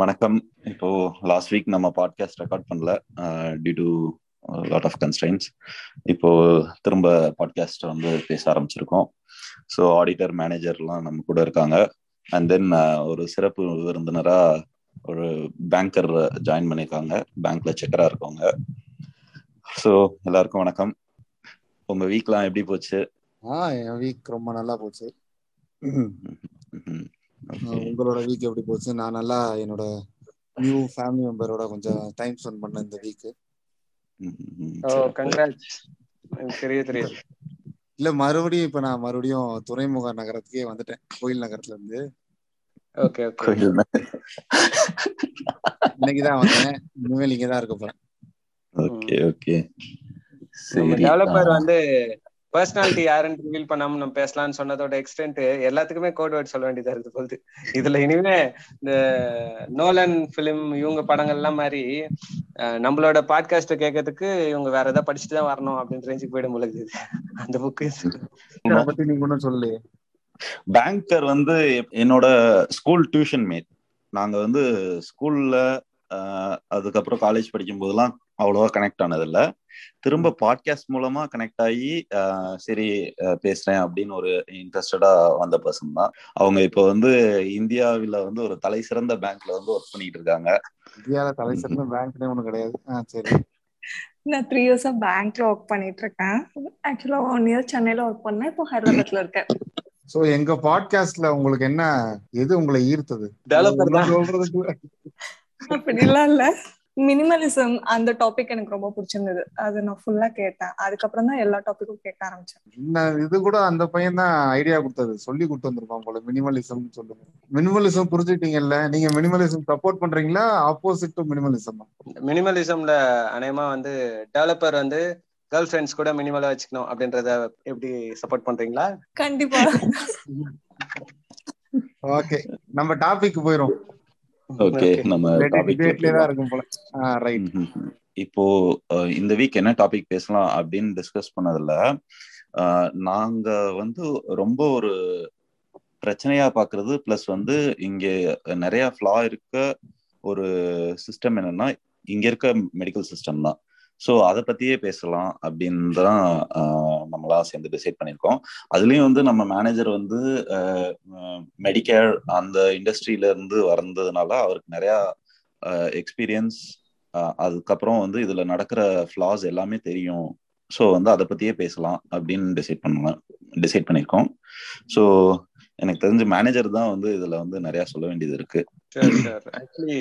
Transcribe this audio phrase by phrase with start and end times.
[0.00, 0.36] வணக்கம்.
[0.70, 0.88] இப்போ
[1.30, 2.92] last week நம்ம பாட்காஸ்ட் ரெக்கார்ட் பண்ணல.
[3.64, 3.88] Due to
[4.72, 5.46] lot of constraints
[6.12, 6.30] இப்போ
[6.84, 7.08] திரும்ப
[7.40, 9.06] பாட்காஸ்ட் வந்து பேச ஆரம்பிச்சிருக்கோம்.
[9.74, 11.76] ஸோ ஆடிட்டர் மேனேஜர்லாம் நம்ம கூட இருக்காங்க.
[12.26, 12.70] அண்ட் தென்
[13.10, 14.38] ஒரு சிறப்பு விருந்தினரா
[15.10, 15.26] ஒரு
[15.74, 16.12] பேங்கர்
[16.48, 17.14] ஜாயின் பண்ணியிருக்காங்க
[17.46, 18.44] பேங்க்ல செக்கரா இருக்கவங்க.
[19.82, 19.92] ஸோ
[20.28, 20.94] எல்லாருக்கும் வணக்கம்.
[21.88, 23.00] உங்க வீக்லாம் எப்படி போச்சு?
[23.42, 25.08] ஆ என் வீக் ரொம்ப நல்லா போச்சு.
[27.82, 28.90] உங்களோட வீக் எப்படி போச்சு?
[28.94, 29.84] நான் நல்லா என்னோட
[30.56, 33.28] நியூ ஃபேமிலி மெம்பரோட கொஞ்சம் டைம் ஸ்பெண்ட் பண்ண இந்த வீக்
[34.84, 35.76] ஓ கங்க்ராட்ஸ்
[36.60, 37.16] தெரிய தெரியாது
[37.98, 41.00] இல்ல மறுபடியும் இப்ப நான் மறுபடியும் துறைமுக நகரத்துக்கே வந்துட்டேன்.
[41.20, 41.98] கோயில் நகரத்துல இருந்து.
[42.96, 43.52] ஓகே ஓகே
[45.98, 46.78] இன்னைக்குதான் வந்தேன்.
[47.02, 47.98] இனிமேல் இங்க தான் இருக்க போறேன்.
[48.74, 49.56] Okay okay.
[50.74, 51.76] நம்ம டெவலப்பர் வந்து
[52.56, 55.38] பர்சனாலிட்டி யாருன்னு ரிவீல் பண்ணாம நம்ம பேசலாம்னு சொன்னதோட எக்ஸ்டென்ட்
[55.68, 57.42] எல்லாத்துக்குமே கோட் வேர்ட் சொல்ல வேண்டியதா இருக்கு போகுது.
[57.72, 58.92] இதுல இனிமே இந்த
[59.68, 62.00] நோலன் பிலிம் இவங்க படங்கள் எல்லாம் மாதிரி
[62.58, 66.84] நம்மளோட பாட்காஸ்ட் கேட்கறதுக்கு இவங்க வேற ஏதாவது படிச்சுட்டு தான் வரணும் அப்படின்னு ரேஞ்சுக்கு போயிட முடியுது
[67.34, 67.88] அந்த புக்கு
[68.84, 69.78] பத்தி நீங்க ஒன்றும் சொல்லலையே.
[70.72, 72.26] பேங்கர் வந்து என்னோட
[72.68, 73.68] ஸ்கூல் டியூஷன் மேட்
[74.08, 74.62] நாங்க வந்து
[75.08, 75.80] ஸ்கூல்ல
[76.66, 79.40] அதுக்கப்புறம் காலேஜ் படிக்கும் போதெல்லாம் அவ்வளோவா கனெக்ட் ஆனதில்ல.
[80.04, 81.92] திரும்ப பாட்காஸ்ட் மூலமா கனெக்ட் ஆகி
[82.64, 82.88] சரி
[83.44, 86.12] பேசுறேன் அப்படின்னு ஒரு இன்ட்ரெஸ்டடா வந்த பர்சன் தான்.
[86.32, 87.10] அவங்க இப்போ வந்து
[87.60, 90.50] இந்தியாவில வந்து ஒரு தலை சிறந்த பேங்க்ல வந்து ஒர்க் பண்ணிட்டு இருக்காங்க.
[90.98, 92.74] இந்தியாவில தலை சிறந்த பேங்க்னே ஒண்ணு கிடையாது.
[93.14, 93.30] சரி.
[94.32, 96.40] நான் த்ரீ இயர்ஸா பேங்க்ல ஒர்க் பண்ணிட்டு இருக்கேன்.
[96.88, 98.50] ஆக்சுவலா ஒன் இயர் சென்னையில ஒர்க் பண்ணேன்.
[98.52, 99.48] இப்போ ஹைதராபாத்ல இருக்கேன்.
[100.12, 101.82] சோ எங்க பாட்காஸ்ட்ல உங்களுக்கு என்ன
[102.42, 103.26] எது உங்களை ஈர்த்தது?
[103.50, 104.76] டெவலப்பர்
[105.74, 106.44] அப்படிலாம் இல்ல.
[106.96, 109.42] மினிமலிசம் அந்த டாபிக் எனக்கு ரொம்ப பிடிச்சிருந்தது.
[109.64, 110.72] அது நான் ஃபுல்லா கேட்டேன்.
[110.84, 112.62] அதுக்கப்புறம் தான் எல்லா டாபிக்கும் கேட்க ஆரம்பிச்சேன்.
[113.24, 115.14] இது கூட அந்த பையன் தான் ஐடியா கொடுத்தது.
[115.26, 120.44] சொல்லி கொடுத்து வந்திருப்பான் போல மினிமலிசம் சொல்லுங்க மினிமலிசம் புரிஞ்சுட்டீங்கல்ல நீங்க மினிமலிசம் சப்போர்ட் பண்றீங்களா?
[120.70, 121.80] ஆப்போசிட் டு மினிமலிசம்
[122.30, 122.94] மினிமலிசம்ல
[123.36, 123.92] அநேகமா வந்து
[124.36, 125.00] டெவலப்பர் வந்து
[125.52, 127.30] கேர்ள் ஃப்ரெண்ட்ஸ் கூட மினிமலா வச்சுக்கணும் அப்படின்றத
[127.70, 127.90] எப்படி
[128.22, 128.86] சப்போர்ட் பண்றீங்களா?
[129.22, 129.62] கண்டிப்பா.
[132.16, 132.38] ஓகே
[132.78, 133.74] நம்ம டாபிக் போயிரும்.
[134.58, 136.62] ஓகே நம்ம இருக்கும் போல.
[137.18, 137.48] ரைட்
[138.14, 138.44] இப்போ
[139.06, 141.98] இந்த வீக் என்ன டாபிக் பேசலாம் அப்படின்னு டிஸ்கஸ் பண்ணதுல
[142.92, 144.92] நாங்க வந்து ரொம்ப ஒரு
[146.06, 148.06] பிரச்சனையா பாக்குறது பிளஸ் வந்து இங்க
[148.54, 149.78] நிறைய ஃபிளா இருக்க
[150.20, 150.46] ஒரு
[151.06, 153.58] சிஸ்டம் என்னன்னா இங்க இருக்க மெடிக்கல் சிஸ்டம் தான்.
[154.04, 156.22] ஸோ அதை பத்தியே பேசலாம் அப்படின்னு தான்
[157.12, 158.38] நம்மளா சேர்ந்து டிசைட் பண்ணியிருக்கோம்.
[158.74, 160.20] அதுலயும் வந்து நம்ம மேனேஜர் வந்து
[161.66, 164.94] மெடிக்கேர் அந்த இண்டஸ்ட்ரியில இருந்து வந்ததுனால அவருக்கு நிறைய
[166.00, 166.60] எக்ஸ்பீரியன்ஸ்
[167.44, 170.28] அதுக்கப்புறம் வந்து இதுல நடக்கிற ஃபிளாஸ் எல்லாமே தெரியும்.
[170.70, 173.18] ஸோ வந்து அதை பத்தியே பேசலாம் அப்படின்னு டிசைட் பண்ணலாம்
[173.64, 174.28] டிசைட் பண்ணியிருக்கோம்.
[174.94, 175.02] ஸோ
[175.78, 178.60] எனக்கு தெரிஞ்ச மேனேஜர் தான் வந்து இதுல வந்து நிறைய சொல்ல வேண்டியது இருக்கு.
[179.60, 180.00] ஆக்சுவலி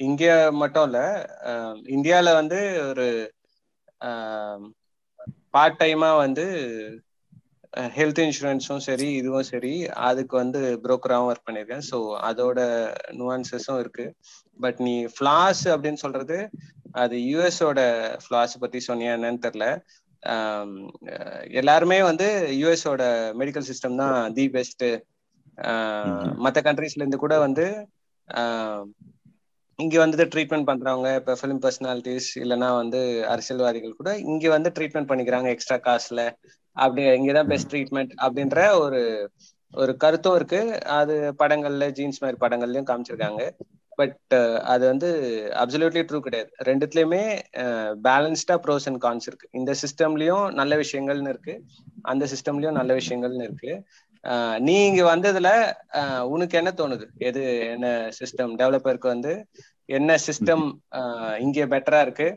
[0.00, 0.24] இங்க
[0.60, 1.00] மட்டும் இல்ல
[1.96, 2.58] இந்தியால வந்து
[2.88, 3.06] ஒரு
[5.54, 6.44] பார்ட் டைமா வந்து
[7.96, 9.72] ஹெல்த் இன்சூரன்ஸும் சரி இதுவும் சரி
[10.08, 11.84] அதுக்கு வந்து புரோக்கராகவும் ஒர்க் பண்ணியிருக்கேன்.
[11.90, 11.96] ஸோ
[12.28, 12.58] அதோட
[13.18, 14.06] நுவான்சஸும் இருக்கு.
[14.60, 16.38] பட் நீ ஃபிளாஸ் அப்படின்னு சொல்றது
[17.02, 17.80] அது யூஎஸோட
[18.24, 19.64] ஃபிளாஸ் பத்தி சொன்னியா என்னன்னு தெரில.
[21.60, 22.26] எல்லாருமே வந்து
[22.60, 23.02] யூஎஸோட
[23.40, 24.84] மெடிக்கல் சிஸ்டம் தான் தி பெஸ்ட்
[26.44, 27.66] மற்ற கண்ட்ரீஸ்ல இருந்து கூட வந்து
[29.78, 35.48] இங்க வந்துட்டு ட்ரீட்மெண்ட் பண்றவங்க இப்ப பிலிம் பர்சனாலிட்டிஸ் இல்லைன்னா வந்து அரசியல்வாதிகள் கூட இங்க வந்து ட்ரீட்மெண்ட் பண்ணிக்கிறாங்க
[35.54, 36.20] எக்ஸ்ட்ரா காசுல.
[36.76, 39.00] அப்படி இங்கதான் பெஸ்ட் ட்ரீட்மெண்ட் அப்படின்ற ஒரு
[39.74, 40.60] ஒரு கருத்தும் இருக்கு.
[40.98, 43.42] அது படங்கள்ல ஜீன்ஸ் மாதிரி படங்கள்லயும் காமிச்சிருக்காங்க.
[43.98, 45.08] பட் அது வந்து
[45.62, 46.50] அப்சல்யூட்லி ட்ரூ கிடையாது.
[46.68, 47.22] ரெண்டுத்துலயுமே
[48.06, 49.46] பேலன்ஸ்டா ப்ரோஸ் அண்ட் கான்ஸ் இருக்கு.
[49.52, 51.54] இந்த சிஸ்டம்லயும் நல்ல விஷயங்கள்னு இருக்கு.
[52.02, 53.72] அந்த சிஸ்டம்லயும் நல்ல விஷயங்கள்னு இருக்கு.
[54.60, 55.48] நீ இங்க வந்ததுல
[56.32, 57.06] உனக்கு என்ன தோணுது?
[57.28, 57.42] எது
[57.74, 57.86] என்ன
[58.18, 59.32] சிஸ்டம் டெவலப்பருக்கு வந்து
[59.88, 60.64] என்ன சிஸ்டம்
[61.44, 62.28] இங்க பெட்டரா இருக்கு?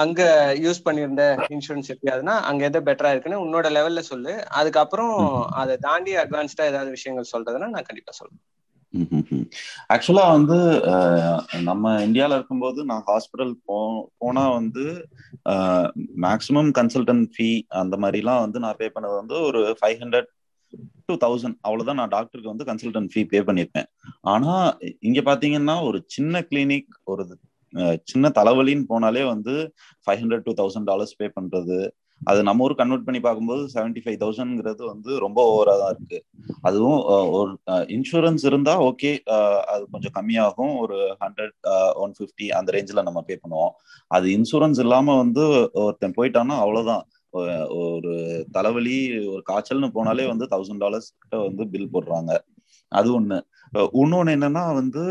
[0.00, 0.20] அங்க
[0.64, 1.22] யூஸ் பண்ணிருந்த
[1.54, 4.34] இன்சூரன்ஸ் எப்படியாதுன்னா அங்க எது பெட்டரா இருக்குன்னு உன்னோட லெவல்ல சொல்லு.
[4.60, 5.16] அதுக்கப்புறம்
[5.60, 8.40] அதை தாண்டி அட்வான்ஸ்டா ஏதாவது விஷயங்கள் சொல்றதுன்னா நான் கண்டிப்பா சொல்றேன்.
[9.94, 10.56] ஆக்சுவலா வந்து
[11.68, 13.76] நம்ம இந்தியால இருக்கும்போது நான் ஹாஸ்பிட்டல் போ
[14.18, 14.84] போனா வந்து
[16.24, 17.48] மேக்சிமம் கன்சல்டன்ட் ஃபீ
[17.82, 20.30] அந்த மாதிரிலாம் வந்து நான் பே பண்ணது வந்து ஒரு ஃபைவ் ஹண்ட்ரட்
[21.08, 23.88] டூ தௌசண்ட் அவ்வளவுதான் நான் டாக்டருக்கு வந்து கன்சல்டன்ட் ஃபீ பே பண்ணியிருப்பேன்
[24.32, 24.52] ஆனா
[25.08, 27.24] இங்க பாத்தீங்கன்னா ஒரு சின்ன கிளினிக் ஒரு
[28.10, 29.54] சின்ன தலைவலின்னு போனாலே வந்து
[30.04, 31.78] five hundred to thousand dollars pay பண்றது.
[32.20, 36.18] அது நம்ம ஊர் கன்வெர்ட் பண்ணி பார்க்கும்போது செவன்டி ஃபைவ் தௌசண்ட்ங்கிறது வந்து ரொம்ப ஓவரா தான் இருக்கு.
[36.68, 36.98] அதுவும்
[37.38, 37.52] ஒரு
[37.96, 39.12] இன்சூரன்ஸ் இருந்தா ஓகே
[39.72, 40.74] அது கொஞ்சம் கம்மியாகும்.
[40.82, 41.54] ஒரு ஹண்ட்ரட்
[42.04, 43.72] ஒன் ஃபிஃப்டி அந்த ரேஞ்சில் நம்ம பே பண்ணுவோம்.
[44.16, 45.44] அது இன்சூரன்ஸ் இல்லாம வந்து
[45.84, 48.12] ஒருத்தன் போயிட்டான்னா அவ்வளோதான் ஒரு
[48.52, 48.96] தலைவலி
[49.32, 52.32] ஒரு காய்ச்சல்னு போனாலே வந்து தௌசண்ட் டாலர்ஸ் கிட்ட வந்து பில் போடுறாங்க.
[52.92, 53.38] அது ஒண்ணு.
[54.02, 55.02] இன்னொன்னு என்னன்னா வந்து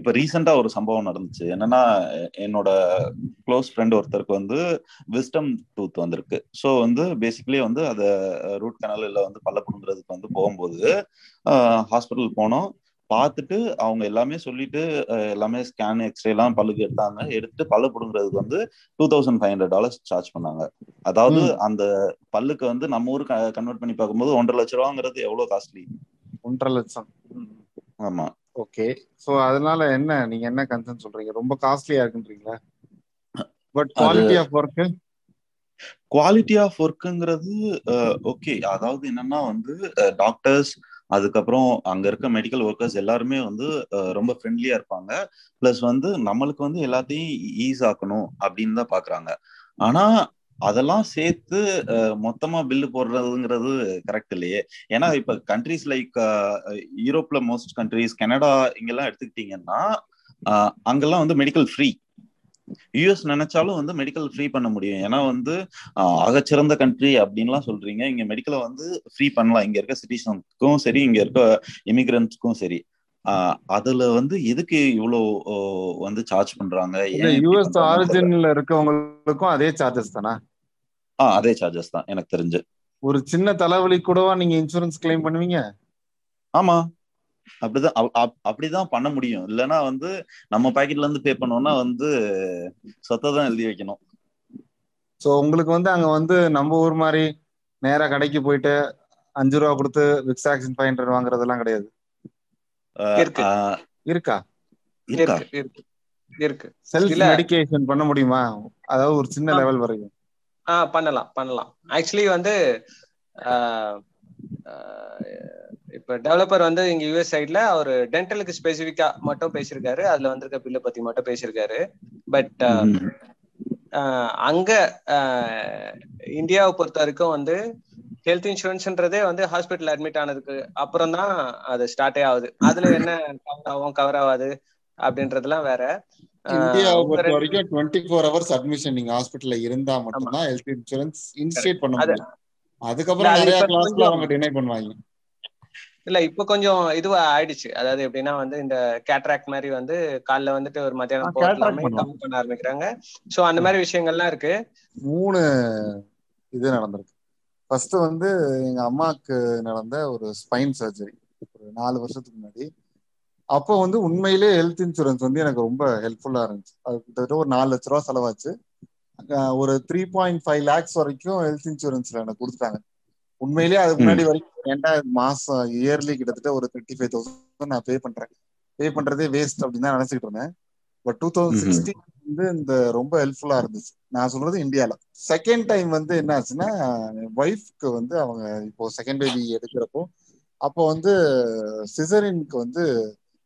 [0.00, 1.44] இப்ப ரீசெண்டா ஒரு சம்பவம் நடந்துச்சு.
[1.54, 1.82] என்னன்னா
[2.46, 2.70] என்னோட
[3.46, 4.58] க்ளோஸ் ஃப்ரெண்ட் ஒருத்தருக்கு வந்து
[5.12, 6.38] விஸ்டம் டூத் வந்திருக்கு.
[6.62, 8.08] ஸோ வந்து பேசிக்கலி வந்து அதை
[8.62, 11.06] ரூட் கனலில் வந்து பல்ல புடுங்குறதுக்கு வந்து போகும்போது
[11.92, 12.68] ஹாஸ்பிட்டல் போனோம்.
[13.10, 14.82] பார்த்துட்டு அவங்க எல்லாமே சொல்லிட்டு
[15.34, 17.18] எல்லாமே ஸ்கேன் எக்ஸ்ரே எல்லாம் பல்லுக்கு எடுத்தாங்க.
[17.36, 18.58] எடுத்துட்டு பல்லு புடுங்குறதுக்கு வந்து
[18.98, 20.64] two thousand five hundred dollars charge பண்ணாங்க.
[21.10, 21.84] அதாவது அந்த
[22.36, 23.26] பல்லுக்கு வந்து நம்ம ஊர்
[23.58, 25.84] கன்வெர்ட் பண்ணி பார்க்கும்போது ஒன்றரை லட்ச ரூபாங்கிறது எவ்வளவு காஸ்ட்லி
[26.48, 27.08] ஒன்றரை லட்சம்.
[28.08, 28.26] ஆமா.
[28.64, 28.86] ஓகே.
[29.24, 31.32] சோ அதனால என்ன நீங்க என்ன கன்சர்ன் சொல்றீங்க?
[31.40, 32.56] ரொம்ப காஸ்ட்லியா இருக்குன்றீங்களா?
[33.74, 34.80] But quality of work
[36.14, 37.54] quality of ஒர்க்குங்கிறது
[38.32, 39.74] okay அதாவது என்னன்னா வந்து
[40.20, 40.70] டாக்டர்ஸ்
[41.10, 43.66] அதுக்கப்புறம் அங்க இருக்க மெடிக்கல் ஒர்க்கர்ஸ் எல்லாருமே வந்து
[44.12, 45.10] ரொம்ப ஃப்ரெண்ட்லியா இருப்பாங்க.
[45.62, 49.30] பிளஸ் வந்து நம்மளுக்கு வந்து எல்லாத்தையும் e-, ஈஸ் ஆக்கணும் அப்படின்னு தான் பாக்குறாங்க.
[49.78, 50.04] ஆனா
[50.58, 51.58] அதெல்லாம் சேர்த்து
[52.26, 53.72] மொத்தமா பில்லு போடுறதுங்கிறது
[54.08, 54.60] கரெக்ட் இல்லையே.
[54.88, 56.16] ஏன்னா இப்ப கண்ட்ரிஸ் லைக்
[57.06, 59.80] யூரோப்ல மோஸ்ட் கண்ட்ரிஸ் கனடா இங்கெல்லாம் எடுத்துக்கிட்டீங்கன்னா
[60.82, 61.88] அங்கெல்லாம் வந்து மெடிக்கல் ஃப்ரீ
[63.00, 65.00] யூஎஸ் நினைச்சாலும் வந்து மெடிக்கல் ஃப்ரீ பண்ண முடியும்.
[65.06, 65.54] ஏன்னா வந்து
[66.26, 68.02] ஆகச்சிறந்த கண்ட்ரி அப்படின்லாம் சொல்றீங்க.
[68.12, 69.66] இங்க மெடிக்கலை வந்து ஃப்ரீ பண்ணலாம்.
[69.68, 71.44] இங்க இருக்க சிட்டிசனுக்கும் சரி இங்க இருக்க
[71.92, 72.80] இமிகிரண்ட்ஸ்க்கும் சரி.
[73.76, 75.30] அதுல வந்து எதுக்கு இவ்வளவு
[75.98, 76.96] வந்து சார்ஜ் பண்றாங்க?
[77.46, 80.34] யூஎஸ் ஆரிஜின்ல இருக்கவங்களுக்கும் அதே சார்ஜஸ் தானா?
[81.18, 82.06] ஆ அதே சார்ஜஸ் தான்.
[82.06, 82.60] எனக்கு தெரிஞ்சு.
[83.02, 85.58] ஒரு சின்ன தலைவலி கூடவா நீங்க இன்சூரன்ஸ் கிளைம் பண்ணுவீங்க?
[86.54, 86.76] ஆமா.
[87.62, 87.96] அப்படிதான்
[88.48, 89.44] அப்படிதான் பண்ண முடியும்.
[89.48, 90.10] இல்லைன்னா வந்து
[90.54, 92.08] நம்ம பாக்கெட்ல இருந்து பே பண்ணோம்னா வந்து
[93.00, 94.00] சொத்தை தான் எழுதி வைக்கணும்.
[95.20, 97.24] சோ உங்களுக்கு வந்து அங்க வந்து நம்ம ஊர் மாதிரி
[97.82, 98.74] நேரா கடைக்கு போயிட்டு
[99.36, 101.86] அஞ்சு ரூபா கொடுத்து விக்ஸாக்சின் ஃபைவ் ஹண்ட்ரட் வாங்குறதெல்லாம் கிடையாது.
[103.22, 103.48] இருக்கா.
[104.12, 104.36] இருக்கா?
[105.08, 105.82] இருக்கு?
[106.38, 108.40] இருக்கு செல்ஃப் மெடிகேஷன் பண்ண முடியுமா?
[108.84, 110.12] அதாவது ஒரு சின்ன லெவல் வரைக்கும்
[110.66, 111.70] ஆ பண்ணலாம் பண்ணலாம்.
[111.96, 112.54] ஆக்சுவலி வந்து
[115.94, 120.02] இப்ப டெவலப்பர் வந்து இங்க யூஎஸ் சைட்ல அவர் டென்டலுக்கு ஸ்பெசிபிக்கா மட்டும் பேசியிருக்காரு.
[120.12, 121.80] அதுல வந்திருக்க பில்ல பத்தி மட்டும் பேசியிருக்காரு.
[122.30, 122.62] பட்
[124.50, 124.70] அங்க
[126.40, 127.56] இந்தியாவை பொறுத்த வரைக்கும் வந்து
[128.26, 131.34] ஹெல்த் இன்சூரன்ஸ்ன்றதே வந்து ஹாஸ்பிட்டல் அட்மிட் ஆனதுக்கு அப்புறம் தான்
[131.72, 132.48] அது ஸ்டார்டே ஆகுது.
[132.68, 133.12] அதுல என்ன
[133.44, 134.48] கவர் ஆகும் கவர் ஆகாது
[134.98, 135.82] அப்படின்றதுலாம் வேற.
[136.44, 141.96] இந்தியாவை பொறுத்த வரைக்கும் டுவெண்ட்டி ஃபோர் ஹவர்ஸ் அட்மிஷன் நீங்க ஹாஸ்பிட்டல்ல இருந்தா மட்டும்தான் ஹெல்த் இன்சூரன்ஸ் இன்ஸ்டேட் பண்ண
[141.96, 142.32] முடியும்.
[142.82, 144.92] அதுக்கப்புறம் நிறைய கிளாஸ்ல அவங்க டினை பண்ணுவாங்க.
[146.06, 147.68] இல்ல இப்ப கொஞ்சம் இதுவா ஆயிடுச்சு.
[147.72, 148.76] அதாவது எப்படின்னா வந்து இந்த
[149.08, 149.96] கேட்ராக்ட் மாதிரி வந்து
[150.28, 151.32] காலைல வந்துட்டு ஒரு மத்தியானம்
[151.62, 151.86] கம்மி
[152.16, 152.84] பண்ண ஆரம்பிக்கிறாங்க.
[153.34, 154.52] சோ அந்த மாதிரி விஷயங்கள்லாம் இருக்கு.
[154.96, 155.40] மூணு
[156.52, 157.14] இது நடந்திருக்கு.
[157.70, 158.28] ஃபர்ஸ்ட் வந்து
[158.62, 161.14] எங்க அம்மாவுக்கு நடந்த ஒரு ஸ்பைன் சர்ஜரி
[161.56, 162.66] ஒரு நாலு வருஷத்துக்கு முன்னாடி.
[163.48, 166.74] அப்போ வந்து உண்மையிலே ஹெல்த் இன்சூரன்ஸ் வந்து எனக்கு ரொம்ப ஹெல்ப்ஃபுல்லா இருந்துச்சு.
[166.82, 168.52] அது கிட்டத்தட்ட ஒரு நாலு லட்ச ரூபா செலவாச்சு.
[169.60, 172.78] ஒரு த்ரீ பாயிண்ட் ஃபைவ் லேக்ஸ் வரைக்கும் ஹெல்த் இன்சூரன்ஸ்ல எனக்கு கொடுத்தாங்க
[173.40, 178.32] உண்மையிலேயே அதுக்கு முன்னாடி வரைக்கும் ஏன்டா மாசம் இயர்லி கிட்டத்தட்ட ஒரு தேர்ட்டி ஃபைவ் தௌசண்ட் நான் பே பண்றேன்.
[178.78, 180.52] பே பண்றதே வேஸ்ட் அப்படின்னு தான் நினைச்சிட்டு இருந்தேன்.
[181.06, 183.92] பட் டூ தௌசண்ட் சிக்ஸ்டீன் வந்து இந்த ரொம்ப ஹெல்ப்ஃபுல்லா இருந்துச்சு.
[184.08, 184.94] நான் சொல்றது இந்தியால.
[185.28, 186.68] செகண்ட் டைம் வந்து என்ன ஆச்சுன்னா
[187.42, 190.02] ஒய்ஃப்க்கு வந்து அவங்க இப்போ செகண்ட் பேபி எடுக்கிறப்போ
[190.60, 191.12] அப்போ வந்து
[191.94, 192.84] சிசரின்க்கு வந்து